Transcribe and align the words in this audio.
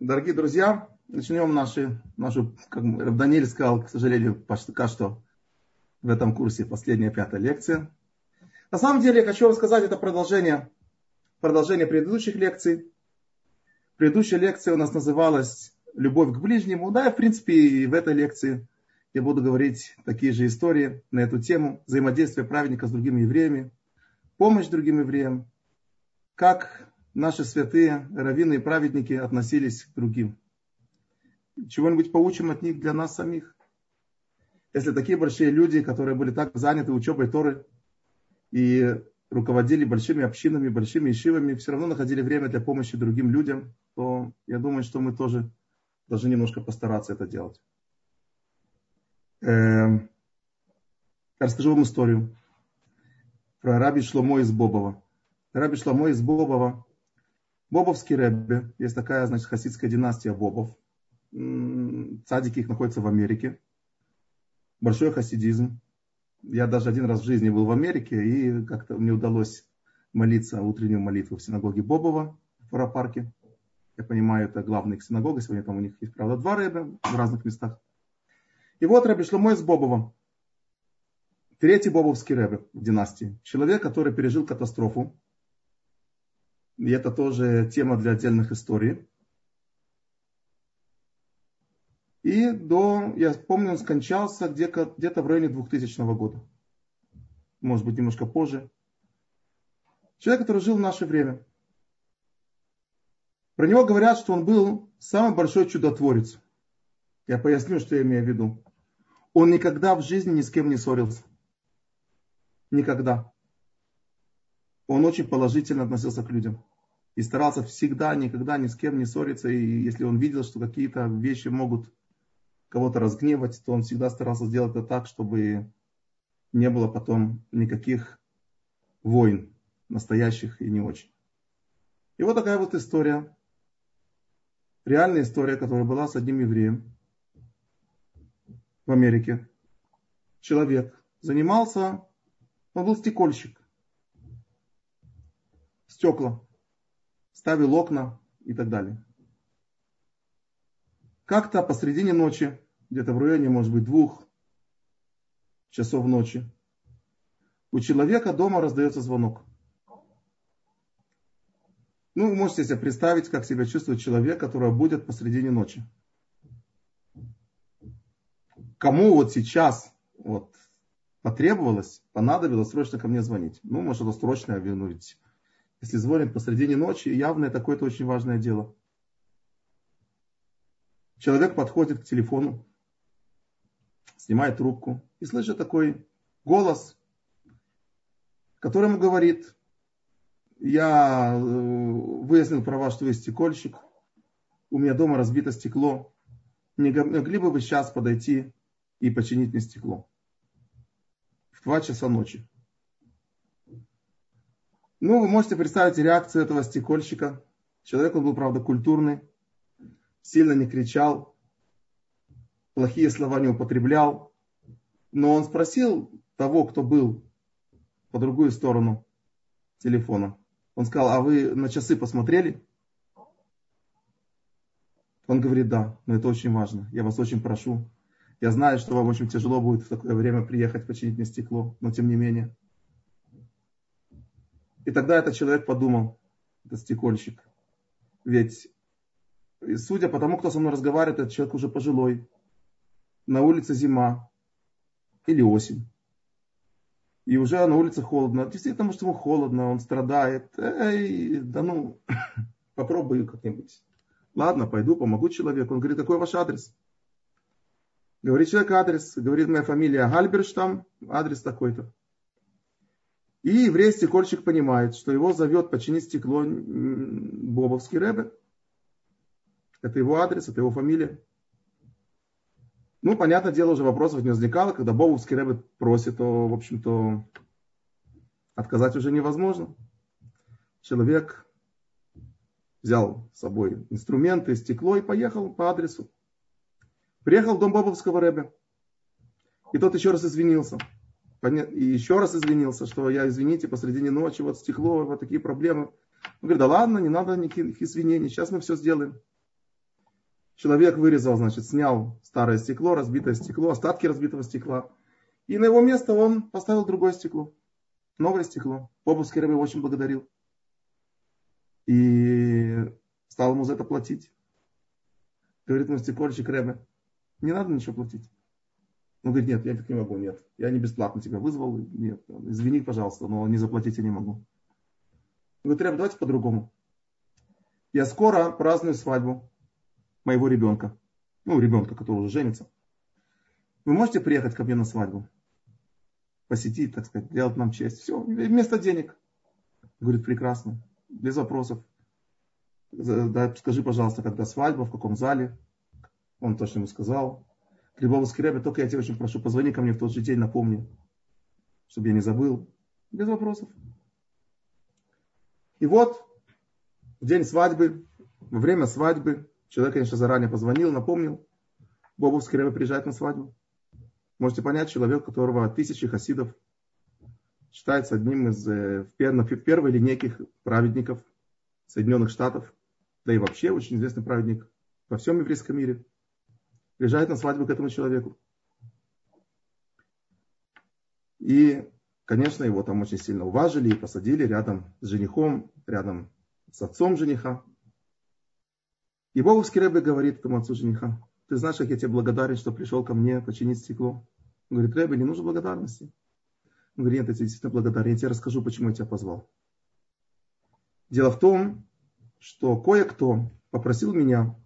Дорогие 0.00 0.32
друзья, 0.32 0.88
начнем 1.08 1.52
наши, 1.52 2.00
нашу, 2.16 2.56
как 2.68 3.16
Даниэль 3.16 3.46
сказал, 3.46 3.82
к 3.82 3.90
сожалению, 3.90 4.36
пока 4.36 4.86
что 4.86 5.20
в 6.02 6.08
этом 6.08 6.36
курсе 6.36 6.64
последняя 6.64 7.10
пятая 7.10 7.40
лекция. 7.40 7.90
На 8.70 8.78
самом 8.78 9.02
деле, 9.02 9.22
я 9.22 9.26
хочу 9.26 9.46
вам 9.46 9.56
сказать, 9.56 9.82
это 9.82 9.96
продолжение, 9.96 10.70
продолжение 11.40 11.84
предыдущих 11.84 12.36
лекций. 12.36 12.92
Предыдущая 13.96 14.38
лекция 14.38 14.74
у 14.74 14.76
нас 14.76 14.94
называлась 14.94 15.76
«Любовь 15.94 16.32
к 16.32 16.38
ближнему». 16.40 16.92
Да, 16.92 17.08
и 17.08 17.12
в 17.12 17.16
принципе 17.16 17.54
и 17.54 17.86
в 17.86 17.94
этой 17.94 18.14
лекции 18.14 18.68
я 19.14 19.22
буду 19.22 19.42
говорить 19.42 19.96
такие 20.04 20.30
же 20.30 20.46
истории 20.46 21.02
на 21.10 21.20
эту 21.20 21.40
тему. 21.40 21.82
Взаимодействие 21.88 22.46
праведника 22.46 22.86
с 22.86 22.92
другими 22.92 23.22
евреями, 23.22 23.72
помощь 24.36 24.68
другим 24.68 25.00
евреям, 25.00 25.50
как 26.36 26.87
наши 27.18 27.44
святые, 27.44 28.08
раввины 28.14 28.54
и 28.54 28.58
праведники 28.58 29.12
относились 29.12 29.84
к 29.84 29.94
другим. 29.94 30.38
Чего-нибудь 31.68 32.12
поучим 32.12 32.50
от 32.50 32.62
них 32.62 32.78
для 32.78 32.92
нас 32.92 33.16
самих. 33.16 33.56
Если 34.72 34.92
такие 34.92 35.18
большие 35.18 35.50
люди, 35.50 35.82
которые 35.82 36.14
были 36.14 36.30
так 36.30 36.52
заняты 36.54 36.92
учебой 36.92 37.28
Торы 37.28 37.66
и 38.52 39.02
руководили 39.30 39.84
большими 39.84 40.22
общинами, 40.22 40.68
большими 40.68 41.10
ишивами, 41.10 41.54
все 41.54 41.72
равно 41.72 41.88
находили 41.88 42.22
время 42.22 42.48
для 42.48 42.60
помощи 42.60 42.96
другим 42.96 43.30
людям, 43.30 43.74
то 43.96 44.32
я 44.46 44.58
думаю, 44.60 44.84
что 44.84 45.00
мы 45.00 45.12
тоже 45.12 45.50
должны 46.06 46.28
немножко 46.28 46.60
постараться 46.60 47.14
это 47.14 47.26
делать. 47.26 47.60
Эм, 49.40 50.08
расскажу 51.40 51.74
вам 51.74 51.82
историю 51.82 52.36
про 53.60 53.80
раби 53.80 54.02
Шломо 54.02 54.38
из 54.38 54.52
Бобова. 54.52 55.02
Раби 55.52 55.76
Шломо 55.76 56.10
из 56.10 56.22
Бобова 56.22 56.84
Бобовский 57.70 58.16
Рэбби, 58.16 58.72
есть 58.78 58.94
такая, 58.94 59.26
значит, 59.26 59.46
хасидская 59.46 59.90
династия 59.90 60.32
Бобов. 60.32 60.74
Цадики 62.26 62.60
их 62.60 62.68
находятся 62.68 63.00
в 63.00 63.06
Америке. 63.06 63.58
Большой 64.80 65.12
хасидизм. 65.12 65.80
Я 66.42 66.66
даже 66.66 66.88
один 66.88 67.04
раз 67.04 67.20
в 67.20 67.24
жизни 67.24 67.50
был 67.50 67.66
в 67.66 67.70
Америке, 67.70 68.22
и 68.24 68.64
как-то 68.64 68.96
мне 68.96 69.12
удалось 69.12 69.66
молиться 70.12 70.62
утреннюю 70.62 71.00
молитву 71.00 71.36
в 71.36 71.42
синагоге 71.42 71.82
Бобова 71.82 72.38
в 72.60 72.68
Фарапарке. 72.70 73.30
Я 73.98 74.04
понимаю, 74.04 74.48
это 74.48 74.62
главная 74.62 74.96
их 74.96 75.02
синагога. 75.02 75.40
Сегодня 75.40 75.64
там 75.64 75.76
у 75.76 75.80
них 75.80 76.00
есть, 76.00 76.14
правда, 76.14 76.36
два 76.36 76.56
рэба 76.56 76.98
в 77.02 77.16
разных 77.16 77.44
местах. 77.44 77.80
И 78.80 78.86
вот 78.86 79.04
Рэбби 79.04 79.24
Шломо 79.24 79.52
из 79.52 79.60
Бобова. 79.60 80.14
Третий 81.58 81.90
бобовский 81.90 82.36
рэбби 82.36 82.60
в 82.72 82.82
династии. 82.82 83.36
Человек, 83.42 83.82
который 83.82 84.12
пережил 84.12 84.46
катастрофу 84.46 85.18
и 86.78 86.90
это 86.90 87.10
тоже 87.10 87.68
тема 87.72 87.96
для 87.96 88.12
отдельных 88.12 88.52
историй. 88.52 89.06
И 92.22 92.50
до, 92.50 93.12
я 93.16 93.34
помню, 93.34 93.72
он 93.72 93.78
скончался 93.78 94.48
где-то, 94.48 94.94
где-то 94.96 95.22
в 95.22 95.26
районе 95.26 95.48
2000 95.48 96.14
года. 96.14 96.40
Может 97.60 97.84
быть, 97.84 97.96
немножко 97.96 98.26
позже. 98.26 98.70
Человек, 100.18 100.42
который 100.42 100.62
жил 100.62 100.76
в 100.76 100.80
наше 100.80 101.04
время. 101.04 101.44
Про 103.56 103.66
него 103.66 103.84
говорят, 103.84 104.18
что 104.18 104.32
он 104.32 104.44
был 104.44 104.88
самый 104.98 105.34
большой 105.34 105.68
чудотворец. 105.68 106.38
Я 107.26 107.38
поясню, 107.38 107.80
что 107.80 107.96
я 107.96 108.02
имею 108.02 108.24
в 108.24 108.28
виду. 108.28 108.62
Он 109.32 109.50
никогда 109.50 109.96
в 109.96 110.02
жизни 110.02 110.32
ни 110.32 110.42
с 110.42 110.50
кем 110.50 110.70
не 110.70 110.76
ссорился. 110.76 111.22
Никогда. 112.70 113.32
Он 114.86 115.04
очень 115.04 115.26
положительно 115.26 115.84
относился 115.84 116.22
к 116.22 116.30
людям 116.30 116.64
и 117.18 117.22
старался 117.22 117.64
всегда, 117.64 118.14
никогда 118.14 118.56
ни 118.58 118.68
с 118.68 118.76
кем 118.76 118.96
не 118.96 119.04
ссориться. 119.04 119.48
И 119.48 119.82
если 119.82 120.04
он 120.04 120.20
видел, 120.20 120.44
что 120.44 120.60
какие-то 120.60 121.06
вещи 121.08 121.48
могут 121.48 121.92
кого-то 122.68 123.00
разгневать, 123.00 123.60
то 123.64 123.72
он 123.72 123.82
всегда 123.82 124.08
старался 124.08 124.46
сделать 124.46 124.70
это 124.70 124.84
так, 124.84 125.08
чтобы 125.08 125.68
не 126.52 126.70
было 126.70 126.86
потом 126.86 127.44
никаких 127.50 128.20
войн, 129.02 129.52
настоящих 129.88 130.62
и 130.62 130.70
не 130.70 130.80
очень. 130.80 131.10
И 132.18 132.22
вот 132.22 132.34
такая 132.34 132.56
вот 132.56 132.76
история. 132.76 133.36
Реальная 134.84 135.22
история, 135.22 135.56
которая 135.56 135.84
была 135.84 136.06
с 136.06 136.14
одним 136.14 136.38
евреем 136.38 136.84
в 138.86 138.92
Америке. 138.92 139.48
Человек 140.40 140.96
занимался, 141.20 142.00
он 142.74 142.84
был 142.84 142.94
стекольщик. 142.94 143.60
Стекла 145.88 146.40
ставил 147.38 147.72
окна 147.76 148.18
и 148.44 148.52
так 148.52 148.68
далее. 148.68 148.96
Как-то 151.24 151.62
посредине 151.62 152.12
ночи, 152.12 152.58
где-то 152.90 153.12
в 153.12 153.18
районе, 153.18 153.48
может 153.48 153.72
быть, 153.72 153.84
двух 153.84 154.26
часов 155.70 156.06
ночи, 156.06 156.44
у 157.70 157.78
человека 157.78 158.32
дома 158.32 158.60
раздается 158.60 159.00
звонок. 159.00 159.42
Ну, 162.16 162.30
вы 162.30 162.34
можете 162.34 162.64
себе 162.64 162.76
представить, 162.76 163.28
как 163.28 163.44
себя 163.44 163.64
чувствует 163.66 164.00
человек, 164.00 164.40
который 164.40 164.72
будет 164.72 165.06
посредине 165.06 165.52
ночи. 165.52 165.84
Кому 168.78 169.14
вот 169.14 169.32
сейчас 169.32 169.94
вот, 170.18 170.52
потребовалось, 171.22 172.02
понадобилось 172.12 172.70
срочно 172.70 172.98
ко 172.98 173.06
мне 173.06 173.22
звонить? 173.22 173.60
Ну, 173.62 173.80
может, 173.80 174.02
это 174.02 174.12
срочно, 174.12 174.54
ведь 174.54 175.16
если 175.80 175.96
звонит 175.96 176.32
посредине 176.32 176.76
ночи, 176.76 177.08
явно 177.08 177.46
это 177.46 177.58
какое-то 177.58 177.84
очень 177.84 178.04
важное 178.04 178.38
дело. 178.38 178.74
Человек 181.18 181.54
подходит 181.54 182.00
к 182.00 182.04
телефону, 182.04 182.66
снимает 184.16 184.56
трубку 184.56 185.02
и 185.20 185.24
слышит 185.24 185.58
такой 185.58 186.06
голос, 186.44 186.96
который 188.58 188.88
ему 188.88 188.98
говорит, 188.98 189.54
я 190.58 191.34
э, 191.34 191.38
выяснил 191.38 192.62
про 192.62 192.78
вас, 192.78 192.94
что 192.94 193.04
вы 193.04 193.14
стекольщик, 193.14 193.76
у 194.70 194.78
меня 194.78 194.94
дома 194.94 195.16
разбито 195.16 195.52
стекло, 195.52 196.12
не 196.76 196.90
могли 196.90 197.38
бы 197.38 197.50
вы 197.50 197.60
сейчас 197.60 197.90
подойти 197.90 198.52
и 199.00 199.10
починить 199.10 199.50
мне 199.50 199.60
стекло? 199.60 200.08
В 201.50 201.64
два 201.64 201.80
часа 201.80 202.08
ночи. 202.08 202.48
Ну, 205.00 205.20
вы 205.20 205.28
можете 205.28 205.54
представить 205.54 205.96
реакцию 205.98 206.44
этого 206.44 206.64
стекольщика. 206.64 207.42
Человек, 207.84 208.16
он 208.16 208.24
был, 208.24 208.34
правда, 208.34 208.60
культурный, 208.60 209.20
сильно 210.22 210.52
не 210.52 210.66
кричал, 210.66 211.36
плохие 212.74 213.08
слова 213.10 213.38
не 213.38 213.48
употреблял. 213.48 214.32
Но 215.12 215.34
он 215.34 215.44
спросил 215.44 216.10
того, 216.36 216.64
кто 216.64 216.82
был 216.82 217.22
по 218.10 218.18
другую 218.18 218.50
сторону 218.50 219.06
телефона. 219.78 220.36
Он 220.74 220.84
сказал, 220.84 221.08
а 221.10 221.20
вы 221.20 221.54
на 221.54 221.68
часы 221.68 221.96
посмотрели? 221.96 222.60
Он 225.28 225.40
говорит, 225.40 225.68
да, 225.68 225.96
но 226.06 226.16
это 226.16 226.26
очень 226.26 226.52
важно. 226.52 226.88
Я 226.92 227.04
вас 227.04 227.18
очень 227.18 227.40
прошу. 227.40 227.88
Я 228.40 228.50
знаю, 228.50 228.78
что 228.78 228.94
вам 228.94 229.06
очень 229.08 229.28
тяжело 229.28 229.60
будет 229.60 229.82
в 229.82 229.88
такое 229.88 230.14
время 230.14 230.44
приехать 230.44 230.86
починить 230.86 231.16
мне 231.16 231.24
стекло, 231.24 231.76
но 231.80 231.90
тем 231.90 232.08
не 232.08 232.16
менее. 232.16 232.54
И 234.84 234.90
тогда 234.90 235.18
этот 235.18 235.34
человек 235.34 235.66
подумал, 235.66 236.18
это 236.64 236.76
стекольщик. 236.76 237.42
Ведь, 238.24 238.68
судя 239.76 240.08
по 240.08 240.20
тому, 240.20 240.38
кто 240.38 240.50
со 240.50 240.60
мной 240.60 240.72
разговаривает, 240.72 241.18
этот 241.18 241.32
человек 241.32 241.54
уже 241.54 241.68
пожилой. 241.68 242.28
На 243.26 243.42
улице 243.42 243.74
зима 243.74 244.30
или 245.26 245.42
осень. 245.42 245.86
И 247.26 247.36
уже 247.36 247.64
на 247.66 247.76
улице 247.76 248.00
холодно. 248.00 248.46
Действительно, 248.46 248.84
может, 248.86 249.02
ему 249.02 249.12
холодно, 249.12 249.70
он 249.70 249.80
страдает. 249.80 250.58
Эй, 250.58 251.40
да 251.40 251.62
ну, 251.62 252.00
попробую 252.74 253.26
как-нибудь. 253.26 253.82
Ладно, 254.34 254.66
пойду, 254.66 254.96
помогу 254.96 255.28
человеку. 255.28 255.74
Он 255.74 255.80
говорит, 255.80 255.98
какой 255.98 256.16
ваш 256.16 256.34
адрес? 256.34 256.74
Говорит 258.22 258.48
человек 258.48 258.70
адрес. 258.70 259.16
Говорит, 259.16 259.48
моя 259.48 259.62
фамилия 259.62 260.08
Гальберштам, 260.08 260.86
адрес 261.08 261.42
такой-то. 261.42 261.92
И 263.48 263.64
еврей 263.64 263.92
стекольщик 263.92 264.44
понимает, 264.44 264.94
что 264.94 265.10
его 265.10 265.32
зовет 265.32 265.70
починить 265.70 266.04
стекло 266.04 266.44
Бобовский 266.44 267.96
Рэбе. 267.96 268.30
Это 269.80 269.98
его 269.98 270.16
адрес, 270.16 270.50
это 270.50 270.60
его 270.60 270.70
фамилия. 270.70 271.18
Ну, 273.00 273.16
понятное 273.16 273.50
дело, 273.50 273.70
уже 273.72 273.84
вопросов 273.84 274.22
не 274.22 274.28
возникало. 274.28 274.72
Когда 274.72 274.92
Бобовский 274.92 275.34
Рэбе 275.34 275.62
просит, 275.78 276.18
то, 276.18 276.46
в 276.46 276.52
общем-то, 276.52 277.26
отказать 278.54 278.96
уже 278.96 279.10
невозможно. 279.10 279.74
Человек 280.82 281.46
взял 282.82 283.30
с 283.32 283.38
собой 283.38 283.86
инструменты, 283.88 284.56
стекло 284.56 284.96
и 284.96 285.00
поехал 285.00 285.48
по 285.54 285.70
адресу. 285.70 286.10
Приехал 287.24 287.56
в 287.56 287.60
дом 287.60 287.72
Бобовского 287.72 288.20
Рэбе. 288.20 288.52
И 289.72 289.78
тот 289.78 289.94
еще 289.94 290.10
раз 290.10 290.22
извинился 290.22 290.76
и 291.42 291.84
еще 291.84 292.18
раз 292.18 292.34
извинился, 292.34 292.86
что 292.86 293.10
я, 293.10 293.28
извините, 293.28 293.68
посредине 293.68 294.10
ночи, 294.10 294.42
вот 294.42 294.58
стекло, 294.58 295.04
вот 295.04 295.20
такие 295.20 295.40
проблемы. 295.40 295.86
Он 295.86 296.48
говорит, 296.48 296.58
да 296.58 296.66
ладно, 296.66 296.98
не 296.98 297.08
надо 297.08 297.36
никаких 297.36 297.80
извинений, 297.80 298.28
сейчас 298.28 298.50
мы 298.50 298.60
все 298.60 298.76
сделаем. 298.76 299.20
Человек 300.56 300.96
вырезал, 300.96 301.36
значит, 301.36 301.64
снял 301.66 302.18
старое 302.24 302.58
стекло, 302.58 302.96
разбитое 302.96 303.34
стекло, 303.34 303.70
остатки 303.70 304.06
разбитого 304.06 304.42
стекла. 304.42 304.90
И 305.46 305.56
на 305.56 305.66
его 305.66 305.80
место 305.80 306.12
он 306.12 306.42
поставил 306.42 306.84
другое 306.84 307.12
стекло. 307.12 307.54
Новое 308.18 308.42
стекло. 308.42 308.90
Бобовский 309.04 309.40
рыбы 309.40 309.54
очень 309.54 309.80
благодарил. 309.80 310.28
И 311.86 312.92
стал 313.28 313.52
ему 313.52 313.62
за 313.62 313.74
это 313.74 313.84
платить. 313.84 314.32
Говорит 315.64 315.88
ему 315.88 315.98
стекольщик 315.98 316.48
Рэбе, 316.48 316.84
не 317.40 317.52
надо 317.52 317.72
ничего 317.72 317.94
платить. 317.94 318.28
Он 319.24 319.32
говорит, 319.32 319.48
нет, 319.48 319.66
я 319.66 319.74
так 319.74 319.88
не 319.88 319.94
могу, 319.96 320.16
нет. 320.16 320.44
Я 320.58 320.70
не 320.70 320.78
бесплатно 320.78 321.20
тебя 321.20 321.38
вызвал, 321.40 321.76
нет. 321.76 322.22
Извини, 322.28 322.80
пожалуйста, 322.80 323.26
но 323.26 323.46
не 323.48 323.56
заплатить 323.56 323.98
я 323.98 324.04
не 324.04 324.10
могу. 324.10 324.32
Он 324.32 324.44
говорит, 325.64 325.82
Рэбе, 325.82 325.96
давайте 325.96 326.18
по-другому. 326.18 326.72
Я 327.92 328.06
скоро 328.06 328.50
праздную 328.50 328.94
свадьбу 328.94 329.50
моего 330.24 330.46
ребенка. 330.48 330.96
Ну, 331.44 331.58
ребенка, 331.58 331.94
который 331.94 332.18
уже 332.18 332.30
женится. 332.30 332.70
Вы 333.84 333.94
можете 333.94 334.20
приехать 334.20 334.54
ко 334.54 334.64
мне 334.64 334.74
на 334.74 334.84
свадьбу? 334.84 335.26
Посетить, 336.46 336.94
так 336.94 337.06
сказать, 337.06 337.30
сделать 337.30 337.56
нам 337.56 337.70
честь. 337.72 338.00
Все, 338.00 338.20
вместо 338.20 338.78
денег. 338.78 339.16
Говорит, 339.98 340.24
прекрасно, 340.24 340.80
без 341.08 341.36
вопросов. 341.36 341.82
Да, 342.92 343.54
скажи, 343.56 343.82
пожалуйста, 343.82 344.22
когда 344.22 344.44
свадьба, 344.44 344.84
в 344.84 344.90
каком 344.90 345.16
зале. 345.16 345.56
Он 346.40 346.56
точно 346.56 346.78
ему 346.78 346.86
сказал. 346.86 347.47
Грибовский 347.98 348.44
Рэбе, 348.44 348.60
только 348.60 348.82
я 348.82 348.88
тебя 348.88 349.00
очень 349.00 349.16
прошу, 349.16 349.40
позвони 349.40 349.72
ко 349.72 349.82
мне 349.82 349.92
в 349.92 349.98
тот 349.98 350.12
же 350.12 350.20
день, 350.20 350.38
напомни, 350.38 350.86
чтобы 351.88 352.08
я 352.08 352.14
не 352.14 352.20
забыл. 352.20 352.72
Без 353.10 353.26
вопросов. 353.26 353.68
И 355.80 355.86
вот, 355.86 356.22
в 357.20 357.26
день 357.26 357.44
свадьбы, 357.44 358.06
во 358.40 358.60
время 358.60 358.86
свадьбы, 358.86 359.50
человек, 359.68 359.94
конечно, 359.94 360.16
заранее 360.16 360.48
позвонил, 360.48 360.92
напомнил, 360.92 361.46
Бобовский 362.16 362.58
Рэбе 362.58 362.72
приезжает 362.72 363.06
на 363.06 363.12
свадьбу. 363.12 363.54
Можете 364.38 364.62
понять, 364.62 364.90
человек, 364.90 365.24
которого 365.24 365.68
тысячи 365.68 366.06
хасидов 366.06 366.54
считается 367.72 368.14
одним 368.14 368.48
из 368.48 368.66
э, 368.68 369.04
в 369.18 369.56
первой 369.56 369.90
линейке 369.90 370.36
праведников 370.62 371.22
Соединенных 371.86 372.30
Штатов, 372.30 372.72
да 373.24 373.32
и 373.32 373.38
вообще 373.38 373.70
очень 373.70 373.96
известный 373.96 374.22
праведник 374.22 374.68
во 375.08 375.16
всем 375.16 375.38
еврейском 375.38 375.76
мире, 375.76 376.04
приезжает 376.98 377.28
на 377.28 377.36
свадьбу 377.36 377.66
к 377.66 377.70
этому 377.70 377.88
человеку. 377.88 378.36
И, 381.38 381.88
конечно, 382.24 382.64
его 382.64 382.82
там 382.82 383.00
очень 383.00 383.18
сильно 383.18 383.46
уважили 383.46 383.90
и 383.90 383.94
посадили 383.94 384.44
рядом 384.44 384.92
с 385.00 385.06
женихом, 385.06 385.70
рядом 385.86 386.30
с 386.72 386.82
отцом 386.82 387.16
жениха. 387.16 387.62
И 389.34 389.40
Боговский 389.40 389.80
Рэбе 389.80 390.00
говорит 390.00 390.40
этому 390.40 390.58
отцу 390.58 390.74
жениха, 390.74 391.18
ты 391.46 391.56
знаешь, 391.56 391.76
как 391.76 391.88
я 391.88 391.96
тебе 391.96 392.08
благодарен, 392.08 392.56
что 392.56 392.72
пришел 392.72 393.04
ко 393.04 393.14
мне 393.14 393.40
починить 393.40 393.78
стекло. 393.78 394.26
Он 394.68 394.78
говорит, 394.78 394.94
Рэбе, 394.96 395.16
не 395.16 395.24
нужно 395.24 395.44
благодарности. 395.44 396.12
Он 396.96 397.04
говорит, 397.04 397.20
нет, 397.20 397.28
я 397.28 397.34
тебе 397.34 397.46
действительно 397.46 397.72
благодарен, 397.72 398.12
я 398.12 398.18
тебе 398.18 398.28
расскажу, 398.28 398.62
почему 398.62 398.88
я 398.88 398.94
тебя 398.96 399.06
позвал. 399.06 399.48
Дело 401.08 401.30
в 401.30 401.38
том, 401.38 401.86
что 402.38 402.76
кое-кто 402.76 403.50
попросил 403.70 404.12
меня 404.12 404.56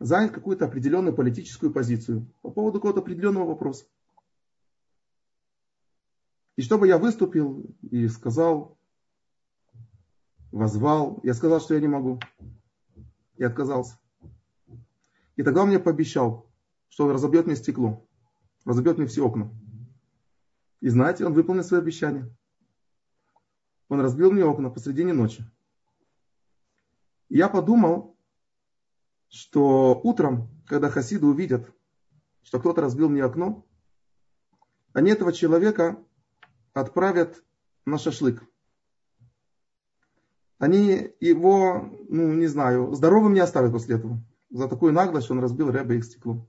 занять 0.00 0.32
какую-то 0.32 0.64
определенную 0.64 1.14
политическую 1.14 1.72
позицию 1.72 2.26
по 2.40 2.50
поводу 2.50 2.78
какого-то 2.78 3.00
определенного 3.00 3.46
вопроса. 3.48 3.84
И 6.56 6.62
чтобы 6.62 6.88
я 6.88 6.98
выступил 6.98 7.64
и 7.82 8.08
сказал, 8.08 8.78
возвал, 10.50 11.20
я 11.22 11.34
сказал, 11.34 11.60
что 11.60 11.74
я 11.74 11.80
не 11.80 11.88
могу. 11.88 12.18
И 13.36 13.44
отказался. 13.44 13.98
И 15.36 15.42
тогда 15.42 15.62
он 15.62 15.68
мне 15.68 15.78
пообещал, 15.78 16.46
что 16.88 17.04
он 17.04 17.12
разобьет 17.12 17.46
мне 17.46 17.56
стекло, 17.56 18.06
разобьет 18.64 18.98
мне 18.98 19.06
все 19.06 19.24
окна. 19.24 19.50
И 20.80 20.88
знаете, 20.88 21.26
он 21.26 21.34
выполнил 21.34 21.62
свое 21.62 21.82
обещание. 21.82 22.28
Он 23.88 24.00
разбил 24.00 24.32
мне 24.32 24.44
окна 24.44 24.70
посредине 24.70 25.12
ночи. 25.12 25.44
И 27.28 27.36
я 27.36 27.48
подумал, 27.48 28.16
что 29.30 29.98
утром, 30.02 30.48
когда 30.66 30.90
хасиды 30.90 31.26
увидят, 31.26 31.72
что 32.42 32.58
кто-то 32.58 32.82
разбил 32.82 33.08
мне 33.08 33.24
окно, 33.24 33.64
они 34.92 35.10
этого 35.12 35.32
человека 35.32 35.98
отправят 36.72 37.42
на 37.86 37.96
шашлык. 37.96 38.42
Они 40.58 41.12
его, 41.20 41.90
ну 42.08 42.34
не 42.34 42.46
знаю, 42.46 42.92
здоровым 42.92 43.32
не 43.32 43.40
оставят 43.40 43.72
после 43.72 43.96
этого. 43.96 44.22
За 44.50 44.68
такую 44.68 44.92
наглость, 44.92 45.26
что 45.26 45.34
он 45.34 45.40
разбил 45.40 45.70
Рэбе 45.70 45.98
их 45.98 46.04
стекло. 46.04 46.46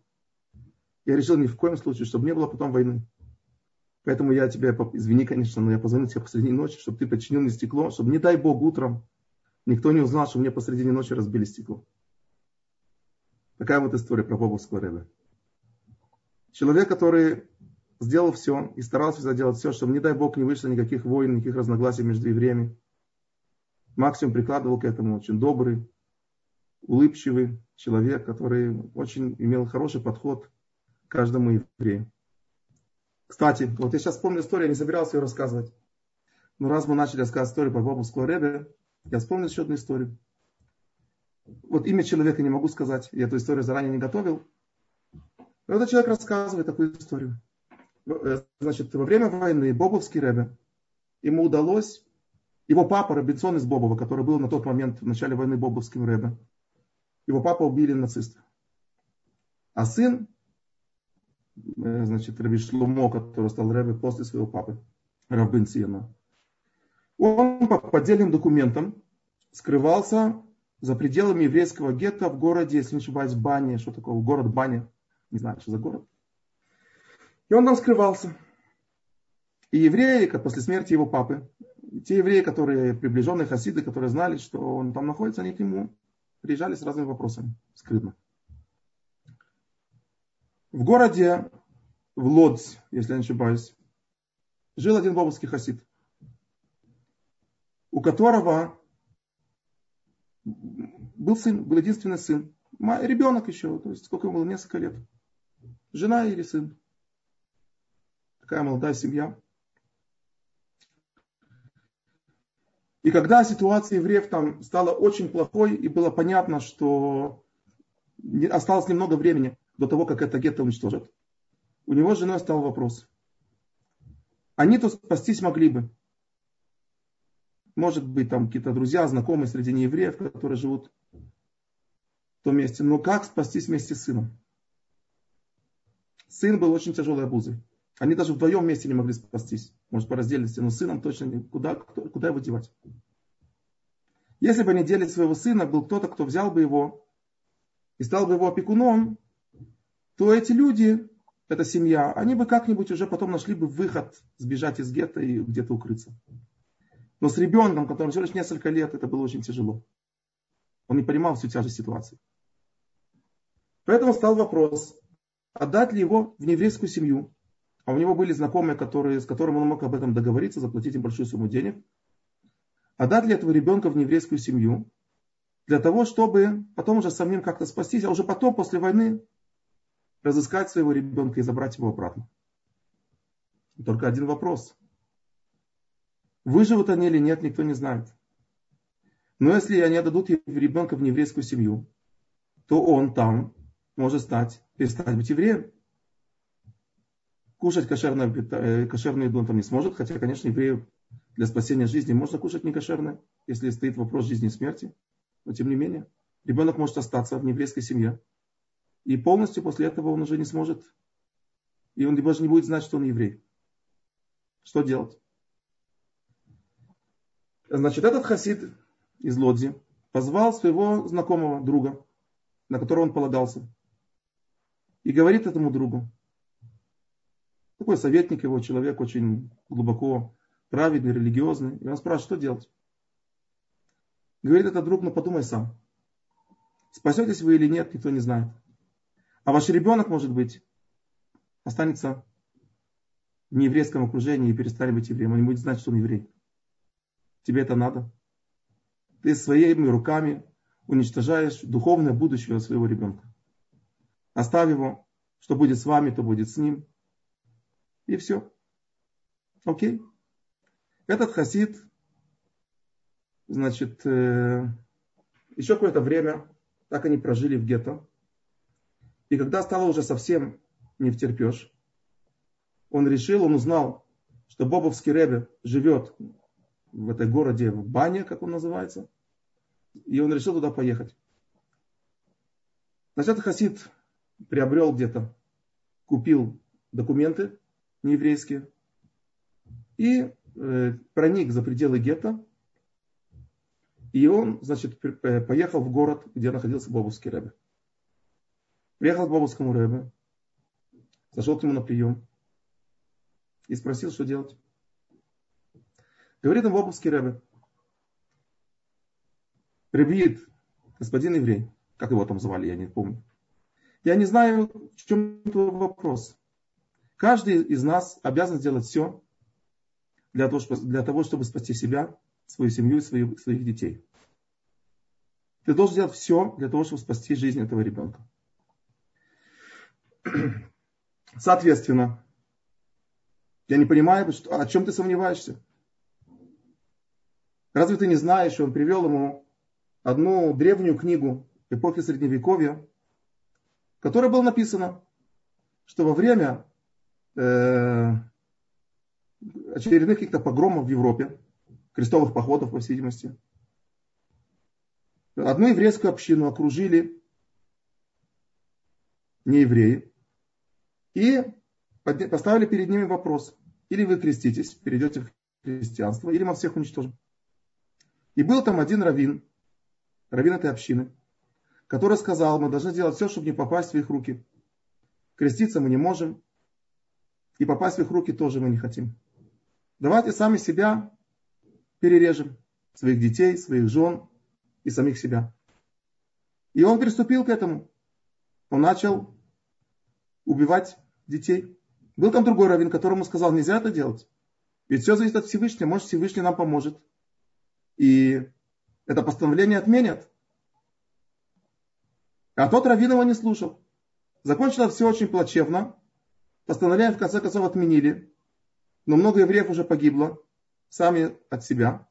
Я 1.06 1.16
решил 1.16 1.38
ни 1.38 1.48
в 1.48 1.56
коем 1.56 1.78
случае, 1.78 2.06
чтобы 2.06 2.26
не 2.26 2.34
было 2.34 2.48
потом 2.48 2.72
войны. 2.72 3.08
Поэтому 4.04 4.32
я 4.32 4.48
тебя, 4.48 4.76
извини, 4.94 5.26
конечно, 5.26 5.62
но 5.62 5.72
я 5.72 5.80
позвоню 5.80 6.08
тебе 6.08 6.22
посреди 6.22 6.52
ночи, 6.52 6.80
чтобы 6.80 6.98
ты 6.98 7.08
починил 7.08 7.42
мне 7.42 7.52
стекло, 7.52 7.92
чтобы, 7.92 8.12
не 8.12 8.18
дай 8.18 8.36
Бог, 8.36 8.62
утром 8.62 9.06
никто 9.68 9.92
не 9.92 10.02
узнал, 10.02 10.28
что 10.28 10.40
мне 10.40 10.50
посредине 10.50 10.92
ночи 10.92 11.14
разбили 11.14 11.46
стекло. 11.46 11.86
Такая 13.62 13.80
вот 13.80 13.94
история 13.94 14.24
про 14.24 14.38
Бобовского 14.38 14.80
Рэбе. 14.80 15.06
Человек, 16.52 16.90
который 16.90 17.44
сделал 18.00 18.32
все 18.32 18.74
и 18.76 18.82
старался 18.82 19.22
сделать 19.22 19.56
все, 19.56 19.72
чтобы, 19.72 19.94
не 19.94 20.00
дай 20.00 20.14
Бог, 20.14 20.36
не 20.36 20.44
вышло 20.44 20.68
никаких 20.68 21.06
войн, 21.06 21.36
никаких 21.36 21.58
разногласий 21.58 22.02
между 22.02 22.28
евреями. 22.28 22.76
Максимум 23.96 24.34
прикладывал 24.34 24.80
к 24.80 24.84
этому 24.84 25.16
очень 25.16 25.40
добрый, 25.40 25.88
улыбчивый 26.82 27.62
человек, 27.76 28.26
который 28.26 28.76
очень 28.96 29.36
имел 29.38 29.68
хороший 29.68 30.02
подход 30.02 30.50
к 31.08 31.12
каждому 31.12 31.64
еврею. 31.78 32.12
Кстати, 33.28 33.70
вот 33.78 33.94
я 33.94 34.00
сейчас 34.00 34.16
вспомнил 34.16 34.42
историю, 34.42 34.66
я 34.66 34.70
не 34.70 34.76
собирался 34.76 35.18
ее 35.18 35.22
рассказывать. 35.22 35.72
Но 36.58 36.68
раз 36.68 36.88
мы 36.88 36.96
начали 36.96 37.20
рассказывать 37.20 37.52
историю 37.52 37.74
по 37.76 37.82
Бобу 37.82 38.04
Склоребе, 38.04 38.74
я 39.04 39.20
вспомнил 39.20 39.50
еще 39.50 39.62
одну 39.62 39.76
историю. 39.76 40.18
Вот 41.70 41.88
имя 41.88 42.04
человека 42.04 42.42
не 42.42 42.50
могу 42.50 42.68
сказать, 42.68 43.10
я 43.12 43.26
эту 43.26 43.38
историю 43.38 43.64
заранее 43.64 43.92
не 43.92 43.98
готовил. 43.98 44.44
Но 45.68 45.76
этот 45.76 45.90
человек 45.90 46.10
рассказывает 46.10 46.66
такую 46.66 46.98
историю. 46.98 47.40
Э, 48.06 48.42
значит, 48.60 48.94
во 48.94 49.06
время 49.06 49.30
войны 49.30 49.74
Бобовский 49.74 50.20
Ребе, 50.20 50.56
ему 51.22 51.44
удалось, 51.44 52.06
его 52.68 52.86
папа 52.86 53.16
Робинсон 53.16 53.58
из 53.58 53.66
Бобова, 53.66 53.96
который 53.98 54.24
был 54.24 54.40
на 54.40 54.50
тот 54.50 54.66
момент 54.66 55.02
в 55.02 55.08
начале 55.08 55.36
войны 55.36 55.58
Бобовским 55.58 56.08
Ребе, 56.08 56.38
его 57.28 57.42
папа 57.42 57.64
убили 57.64 57.94
нацисты. 57.94 58.40
А 59.74 59.86
сын 59.86 60.28
Э, 61.78 62.06
значит, 62.06 62.40
Раби 62.40 62.58
Шлумо, 62.58 63.10
который 63.10 63.50
стал 63.50 63.72
Рэбе 63.72 63.94
после 63.94 64.26
своего 64.26 64.48
папы, 64.48 64.78
Рабин 65.30 65.68
Сиена. 65.68 66.14
Он 67.18 67.68
по 67.68 67.78
поддельным 67.78 68.32
документам 68.32 68.96
скрывался 69.52 70.42
за 70.82 70.96
пределами 70.96 71.44
еврейского 71.44 71.94
гетто 71.94 72.28
в 72.30 72.40
городе, 72.40 72.78
если 72.78 72.96
не 72.96 73.02
ошибаюсь, 73.02 73.36
Бане, 73.36 73.78
что 73.78 73.92
такое, 73.92 74.16
город 74.16 74.52
Баня, 74.52 74.90
не 75.30 75.38
знаю, 75.38 75.60
что 75.62 75.72
за 75.72 75.78
город. 75.78 76.06
И 77.50 77.54
он 77.54 77.66
там 77.66 77.76
скрывался. 77.76 78.36
И 79.70 79.78
евреи, 79.78 80.26
как 80.26 80.44
после 80.44 80.62
смерти 80.62 80.94
его 80.94 81.06
папы, 81.06 81.50
те 82.06 82.18
евреи, 82.18 82.42
которые 82.42 82.94
приближенные 82.94 83.48
хасиды, 83.48 83.84
которые 83.84 84.10
знали, 84.10 84.38
что 84.38 84.60
он 84.60 84.92
там 84.92 85.06
находится, 85.06 85.42
они 85.42 85.54
к 85.54 85.60
нему 85.60 85.96
приезжали 86.42 86.76
с 86.76 86.82
разными 86.82 87.06
вопросами, 87.06 87.54
скрытно. 87.76 88.16
В 90.72 90.84
городе, 90.84 91.50
в 92.16 92.26
Лодз, 92.26 92.78
если 92.92 93.12
я 93.12 93.18
не 93.18 93.24
ошибаюсь, 93.24 93.76
жил 94.78 94.98
один 94.98 95.14
бабовский 95.14 95.48
хасид, 95.48 95.84
у 97.92 98.02
которого 98.02 98.78
был 100.44 101.36
сын, 101.36 101.64
был 101.64 101.78
единственный 101.78 102.18
сын. 102.18 102.54
Ребенок 102.80 103.48
еще, 103.48 103.80
то 103.80 103.92
есть 103.92 104.06
сколько 104.06 104.28
ему 104.28 104.40
было, 104.40 104.46
несколько 104.46 104.80
лет. 104.80 104.96
Жена 105.94 106.26
или 106.26 106.42
сын. 106.42 106.78
Такая 108.40 108.64
молодая 108.64 108.94
семья. 108.94 109.38
И 113.04 113.12
когда 113.12 113.44
ситуация 113.44 113.98
евреев 114.00 114.28
там 114.30 114.62
стала 114.62 114.92
очень 114.92 115.30
плохой, 115.30 115.76
и 115.76 115.88
было 115.88 116.12
понятно, 116.12 116.60
что 116.60 117.44
осталось 118.52 118.88
немного 118.88 119.16
времени, 119.16 119.58
до 119.78 119.88
того, 119.88 120.06
как 120.06 120.22
это 120.22 120.38
гетто 120.38 120.64
уничтожат. 120.64 121.10
У 121.88 121.94
него 121.94 122.14
с 122.14 122.20
женой 122.20 122.40
стал 122.40 122.62
вопрос. 122.62 123.10
Они-то 124.56 124.90
спастись 124.90 125.42
могли 125.42 125.70
бы. 125.70 125.90
Может 127.76 128.06
быть, 128.06 128.30
там 128.30 128.48
какие-то 128.48 128.74
друзья, 128.74 129.08
знакомые 129.08 129.48
среди 129.48 129.72
неевреев, 129.72 130.18
которые 130.18 130.58
живут 130.58 130.92
в 131.12 132.44
том 132.44 132.58
месте. 132.58 132.84
Но 132.84 132.98
как 133.00 133.24
спастись 133.24 133.68
вместе 133.68 133.96
с 133.96 134.04
сыном? 134.04 134.38
Сын 136.28 136.60
был 136.60 136.72
очень 136.74 136.94
тяжелой 136.94 137.26
обузой. 137.26 137.62
Они 138.00 138.16
даже 138.16 138.34
вдвоем 138.34 138.62
вместе 138.62 138.88
не 138.88 138.94
могли 138.94 139.14
спастись. 139.14 139.74
Может, 139.90 140.10
по 140.10 140.16
раздельности, 140.16 140.60
но 140.60 140.70
сыном 140.70 141.02
точно 141.02 141.26
не, 141.26 141.44
куда, 141.44 141.76
куда 141.76 142.30
его 142.30 142.40
девать? 142.40 142.72
Если 144.40 144.64
бы 144.64 144.72
они 144.72 144.84
делили 144.84 145.08
своего 145.08 145.36
сына, 145.36 145.66
был 145.66 145.86
кто-то, 145.86 146.08
кто 146.08 146.26
взял 146.26 146.50
бы 146.50 146.62
его 146.62 147.06
и 148.00 148.04
стал 148.04 148.26
бы 148.26 148.34
его 148.34 148.48
опекуном, 148.48 149.20
то 150.16 150.34
эти 150.34 150.52
люди, 150.52 151.08
эта 151.48 151.64
семья, 151.64 152.12
они 152.14 152.34
бы 152.34 152.48
как-нибудь 152.48 152.90
уже 152.90 153.06
потом 153.06 153.32
нашли 153.32 153.54
бы 153.54 153.68
выход 153.68 154.20
сбежать 154.40 154.80
из 154.80 154.92
гетто 154.92 155.20
и 155.20 155.40
где-то 155.40 155.76
укрыться. 155.76 156.12
Но 157.22 157.30
с 157.30 157.38
ребенком, 157.38 157.88
которому 157.88 158.12
всего 158.12 158.24
лишь 158.24 158.34
несколько 158.34 158.70
лет, 158.70 158.94
это 158.96 159.08
было 159.08 159.22
очень 159.22 159.42
тяжело. 159.42 159.84
Он 160.88 160.98
не 160.98 161.04
понимал 161.04 161.36
всю 161.36 161.48
тяжесть 161.48 161.78
ситуации. 161.78 162.18
Поэтому 163.86 164.14
стал 164.14 164.36
вопрос, 164.36 165.00
отдать 165.54 165.94
ли 165.94 166.00
его 166.00 166.36
в 166.40 166.42
еврейскую 166.42 166.90
семью. 166.90 167.32
А 167.86 167.94
у 167.94 167.98
него 167.98 168.16
были 168.16 168.34
знакомые, 168.34 168.76
которые, 168.76 169.22
с 169.22 169.26
которыми 169.26 169.58
он 169.58 169.68
мог 169.68 169.84
об 169.84 169.94
этом 169.94 170.14
договориться, 170.14 170.60
заплатить 170.60 170.96
им 170.96 171.04
большую 171.04 171.26
сумму 171.28 171.48
денег. 171.48 171.84
Отдать 172.98 173.26
ли 173.26 173.34
этого 173.34 173.52
ребенка 173.52 173.90
в 173.90 173.98
еврейскую 173.98 174.40
семью, 174.40 174.90
для 175.68 175.80
того, 175.80 176.06
чтобы 176.06 176.66
потом 176.76 176.98
уже 176.98 177.12
самим 177.12 177.42
как-то 177.42 177.66
спастись, 177.66 178.04
а 178.04 178.10
уже 178.10 178.24
потом, 178.24 178.56
после 178.56 178.80
войны, 178.80 179.22
разыскать 180.24 180.70
своего 180.70 180.92
ребенка 180.92 181.40
и 181.40 181.44
забрать 181.44 181.78
его 181.78 181.90
обратно. 181.90 182.28
Только 183.84 184.08
один 184.08 184.26
вопрос. 184.26 184.76
Выживут 186.44 186.90
они 186.90 187.08
или 187.08 187.20
нет, 187.20 187.44
никто 187.44 187.64
не 187.64 187.74
знает. 187.74 188.08
Но 189.40 189.54
если 189.54 189.80
они 189.82 189.98
отдадут 189.98 190.30
ребенка 190.30 190.96
в 190.96 191.04
еврейскую 191.04 191.44
семью, 191.44 191.88
то 192.68 192.84
он 192.84 193.14
там 193.14 193.54
может 193.96 194.22
стать, 194.22 194.62
перестать 194.78 195.16
быть 195.16 195.30
евреем. 195.30 195.72
Кушать 197.58 197.88
кошерную, 197.88 198.34
э, 198.52 198.88
кошерную 198.88 199.30
еду 199.30 199.40
он 199.40 199.46
там 199.46 199.56
не 199.56 199.64
сможет, 199.64 199.96
хотя, 199.96 200.18
конечно, 200.18 200.48
еврею 200.48 200.88
для 201.36 201.46
спасения 201.46 201.86
жизни 201.86 202.14
можно 202.14 202.38
кушать 202.38 202.64
некошерное, 202.64 203.20
если 203.46 203.70
стоит 203.70 203.98
вопрос 203.98 204.26
жизни 204.26 204.48
и 204.48 204.52
смерти. 204.52 204.96
Но 205.46 205.54
тем 205.54 205.70
не 205.70 205.76
менее, 205.76 206.08
ребенок 206.44 206.78
может 206.78 206.98
остаться 206.98 207.38
в 207.38 207.48
еврейской 207.48 207.82
семье. 207.82 208.20
И 209.06 209.18
полностью 209.18 209.64
после 209.64 209.88
этого 209.88 210.10
он 210.10 210.22
уже 210.22 210.38
не 210.38 210.46
сможет. 210.46 210.84
И 211.96 212.06
он 212.06 212.16
даже 212.16 212.42
не 212.42 212.48
будет 212.48 212.66
знать, 212.66 212.84
что 212.84 212.98
он 212.98 213.04
еврей. 213.04 213.44
Что 214.64 214.82
делать? 214.82 215.20
Значит, 217.74 218.04
этот 218.04 218.26
хасид 218.26 218.70
из 219.20 219.38
Лодзи 219.38 219.74
позвал 220.12 220.52
своего 220.52 221.08
знакомого 221.08 221.64
друга, 221.64 222.06
на 222.68 222.80
которого 222.80 223.04
он 223.04 223.14
полагался. 223.14 223.66
И 225.06 225.14
говорит 225.14 225.48
этому 225.48 225.72
другу, 225.72 226.12
такой 227.78 227.96
советник 227.96 228.44
его, 228.44 228.60
человек 228.60 229.00
очень 229.00 229.50
глубоко 229.70 230.36
праведный, 230.70 231.14
религиозный. 231.14 231.78
И 231.78 231.88
он 231.88 231.96
спрашивает, 231.96 232.26
что 232.26 232.36
делать? 232.36 232.70
Говорит 234.44 234.66
этот 234.66 234.84
друг, 234.84 235.02
ну 235.02 235.10
подумай 235.10 235.42
сам. 235.42 235.74
Спасетесь 236.92 237.42
вы 237.42 237.56
или 237.56 237.68
нет, 237.68 237.94
никто 237.94 238.10
не 238.10 238.20
знает. 238.20 238.50
А 239.46 239.54
ваш 239.54 239.70
ребенок, 239.70 240.10
может 240.10 240.30
быть, 240.30 240.62
останется 241.64 242.26
в 243.50 243.56
нееврейском 243.56 244.04
окружении 244.04 244.52
и 244.52 244.56
перестанет 244.56 244.94
быть 244.94 245.08
евреем. 245.08 245.32
Он 245.32 245.40
не 245.40 245.46
будет 245.46 245.60
знать, 245.60 245.80
что 245.80 245.92
он 245.92 245.98
еврей. 246.00 246.30
Тебе 247.44 247.62
это 247.62 247.76
надо. 247.76 248.12
Ты 249.22 249.36
своими 249.36 249.88
руками 249.88 250.44
уничтожаешь 250.88 251.62
духовное 251.62 252.14
будущее 252.14 252.60
своего 252.60 252.86
ребенка. 252.86 253.24
Оставь 254.34 254.70
его. 254.70 255.08
Что 255.40 255.56
будет 255.56 255.80
с 255.80 255.86
вами, 255.86 256.12
то 256.12 256.22
будет 256.24 256.50
с 256.50 256.58
ним. 256.58 256.86
И 258.06 258.18
все. 258.18 258.52
Окей. 259.66 260.02
Этот 261.08 261.32
хасид 261.32 261.78
Значит, 263.52 264.06
э, 264.06 264.66
еще 265.58 265.74
какое-то 265.74 266.00
время 266.00 266.48
так 266.88 267.04
они 267.04 267.18
прожили 267.18 267.58
в 267.58 267.66
гетто. 267.66 268.08
И 269.28 269.38
когда 269.38 269.62
стало 269.62 269.90
уже 269.90 270.04
совсем 270.04 270.58
не 271.00 271.12
втерпешь, 271.12 271.70
он 272.90 273.10
решил, 273.10 273.44
он 273.44 273.56
узнал, 273.56 274.08
что 274.48 274.66
Бобовский 274.66 275.12
Ребе 275.12 275.50
живет 275.64 276.16
в 276.92 277.10
этой 277.10 277.28
городе, 277.28 277.72
в 277.72 277.88
бане, 277.88 278.24
как 278.24 278.42
он 278.42 278.52
называется. 278.52 279.08
И 280.06 280.20
он 280.20 280.34
решил 280.34 280.54
туда 280.54 280.72
поехать. 280.72 281.16
Значит, 283.16 283.40
хасид 283.40 283.90
приобрел 284.50 284.94
где-то, 284.94 285.34
купил 286.06 286.60
документы 286.92 287.60
нееврейские 288.04 288.68
и 289.98 290.34
э, 290.56 290.94
проник 291.14 291.52
за 291.52 291.62
пределы 291.62 292.00
гетто 292.00 292.44
и 294.14 294.28
он, 294.28 294.60
значит, 294.62 295.00
поехал 295.00 295.82
в 295.82 295.92
город, 295.92 296.24
где 296.36 296.52
находился 296.52 296.92
Бобовский 296.92 297.32
Рэбе. 297.32 297.54
Приехал 298.98 299.28
к 299.28 299.30
Бобовскому 299.30 299.74
Рэбе, 299.74 300.12
зашел 301.32 301.58
к 301.58 301.64
нему 301.64 301.74
на 301.74 301.82
прием 301.82 302.26
и 303.68 303.76
спросил, 303.76 304.12
что 304.12 304.26
делать. 304.26 304.56
Говорит 306.42 306.64
ему 306.64 306.76
Бобовский 306.76 307.10
Рэбе, 307.10 307.40
Ребит, 309.92 310.48
господин 311.00 311.36
еврей, 311.36 311.70
как 311.98 312.12
его 312.12 312.26
там 312.26 312.40
звали, 312.40 312.68
я 312.68 312.76
не 312.76 312.88
помню. 312.88 313.22
Я 314.04 314.16
не 314.16 314.26
знаю, 314.26 314.68
в 314.96 315.06
чем 315.06 315.42
твой 315.44 315.70
вопрос. 315.70 316.38
Каждый 317.18 317.62
из 317.62 317.84
нас 317.84 318.20
обязан 318.24 318.58
сделать 318.58 318.86
все 318.86 319.22
для 320.34 320.48
того, 320.48 320.60
для 320.78 321.04
того 321.04 321.24
чтобы 321.24 321.44
спасти 321.44 321.74
себя 321.74 322.18
свою 322.48 322.72
семью 322.72 322.98
и 322.98 323.02
своих, 323.02 323.40
своих 323.40 323.64
детей. 323.64 324.04
Ты 325.66 325.76
должен 325.76 325.96
делать 325.96 326.14
все 326.14 326.56
для 326.58 326.70
того, 326.70 326.84
чтобы 326.84 327.02
спасти 327.02 327.36
жизнь 327.36 327.62
этого 327.62 327.82
ребенка. 327.82 328.20
Соответственно, 331.38 332.24
я 333.68 333.78
не 333.78 333.86
понимаю, 333.86 334.32
что, 334.32 334.60
о 334.60 334.66
чем 334.66 334.86
ты 334.86 334.92
сомневаешься. 334.92 335.62
Разве 337.74 337.98
ты 337.98 338.08
не 338.08 338.16
знаешь, 338.16 338.54
что 338.54 338.66
он 338.66 338.74
привел 338.74 339.06
ему 339.06 339.46
одну 340.04 340.54
древнюю 340.54 340.98
книгу 340.98 341.48
эпохи 341.70 342.02
Средневековья, 342.02 342.86
в 344.00 344.02
которой 344.02 344.30
было 344.30 344.42
написано, 344.42 345.02
что 345.86 346.06
во 346.06 346.14
время 346.14 346.66
э, 347.36 348.14
очередных 349.74 350.18
каких-то 350.18 350.40
погромов 350.40 350.86
в 350.86 350.90
Европе, 350.90 351.38
крестовых 351.94 352.34
походов, 352.34 352.72
по 352.72 352.80
всей 352.80 352.94
видимости. 352.94 353.36
Одну 355.36 355.68
еврейскую 355.68 356.12
общину 356.12 356.48
окружили 356.48 357.22
неевреи 359.46 360.12
и 361.14 361.44
поставили 362.04 362.66
перед 362.66 362.90
ними 362.90 363.04
вопрос. 363.04 363.58
Или 363.90 364.04
вы 364.04 364.20
креститесь, 364.20 364.74
перейдете 364.74 365.22
в 365.22 365.32
христианство, 365.64 366.32
или 366.32 366.44
мы 366.44 366.54
всех 366.56 366.76
уничтожим. 366.76 367.14
И 368.36 368.44
был 368.44 368.64
там 368.64 368.80
один 368.80 369.04
раввин, 369.04 369.44
раввин 370.30 370.54
этой 370.54 370.70
общины, 370.72 371.12
который 371.88 372.18
сказал, 372.18 372.60
мы 372.60 372.70
должны 372.70 372.92
сделать 372.92 373.16
все, 373.16 373.28
чтобы 373.28 373.48
не 373.48 373.54
попасть 373.54 373.94
в 373.94 373.98
их 373.98 374.10
руки. 374.10 374.44
Креститься 375.36 375.82
мы 375.82 375.90
не 375.90 375.98
можем, 375.98 376.42
и 377.60 377.66
попасть 377.66 377.98
в 377.98 378.02
их 378.02 378.10
руки 378.12 378.32
тоже 378.32 378.60
мы 378.60 378.70
не 378.70 378.78
хотим. 378.78 379.16
Давайте 380.00 380.32
сами 380.32 380.58
себя 380.58 381.12
перережем 382.00 382.58
своих 382.94 383.20
детей, 383.20 383.58
своих 383.58 383.90
жен 383.90 384.28
и 384.84 384.90
самих 384.90 385.18
себя. 385.18 385.54
И 386.74 386.84
он 386.84 387.00
приступил 387.00 387.44
к 387.44 387.50
этому. 387.50 387.90
Он 388.70 388.82
начал 388.82 389.36
убивать 390.46 390.98
детей. 391.28 391.78
Был 392.16 392.32
там 392.32 392.44
другой 392.44 392.68
раввин, 392.68 392.90
которому 392.90 393.26
сказал, 393.26 393.52
нельзя 393.52 393.78
это 393.78 393.92
делать. 393.92 394.28
Ведь 394.88 395.04
все 395.04 395.16
зависит 395.16 395.36
от 395.36 395.46
Всевышнего. 395.46 395.90
Может, 395.90 396.08
Всевышний 396.08 396.42
нам 396.42 396.56
поможет. 396.56 396.98
И 397.98 398.50
это 399.06 399.24
постановление 399.24 399.78
отменят. 399.78 400.30
А 402.56 402.68
тот 402.68 402.86
раввин 402.86 403.12
его 403.12 403.24
не 403.24 403.34
слушал. 403.34 403.82
Закончилось 404.44 404.94
все 404.94 405.08
очень 405.08 405.28
плачевно. 405.28 405.96
Постановление 406.66 407.16
в 407.16 407.18
конце 407.18 407.42
концов 407.42 407.66
отменили. 407.66 408.34
Но 409.06 409.16
много 409.16 409.42
евреев 409.42 409.70
уже 409.70 409.84
погибло 409.84 410.42
сами 410.90 411.36
от 411.50 411.64
себя. 411.64 412.08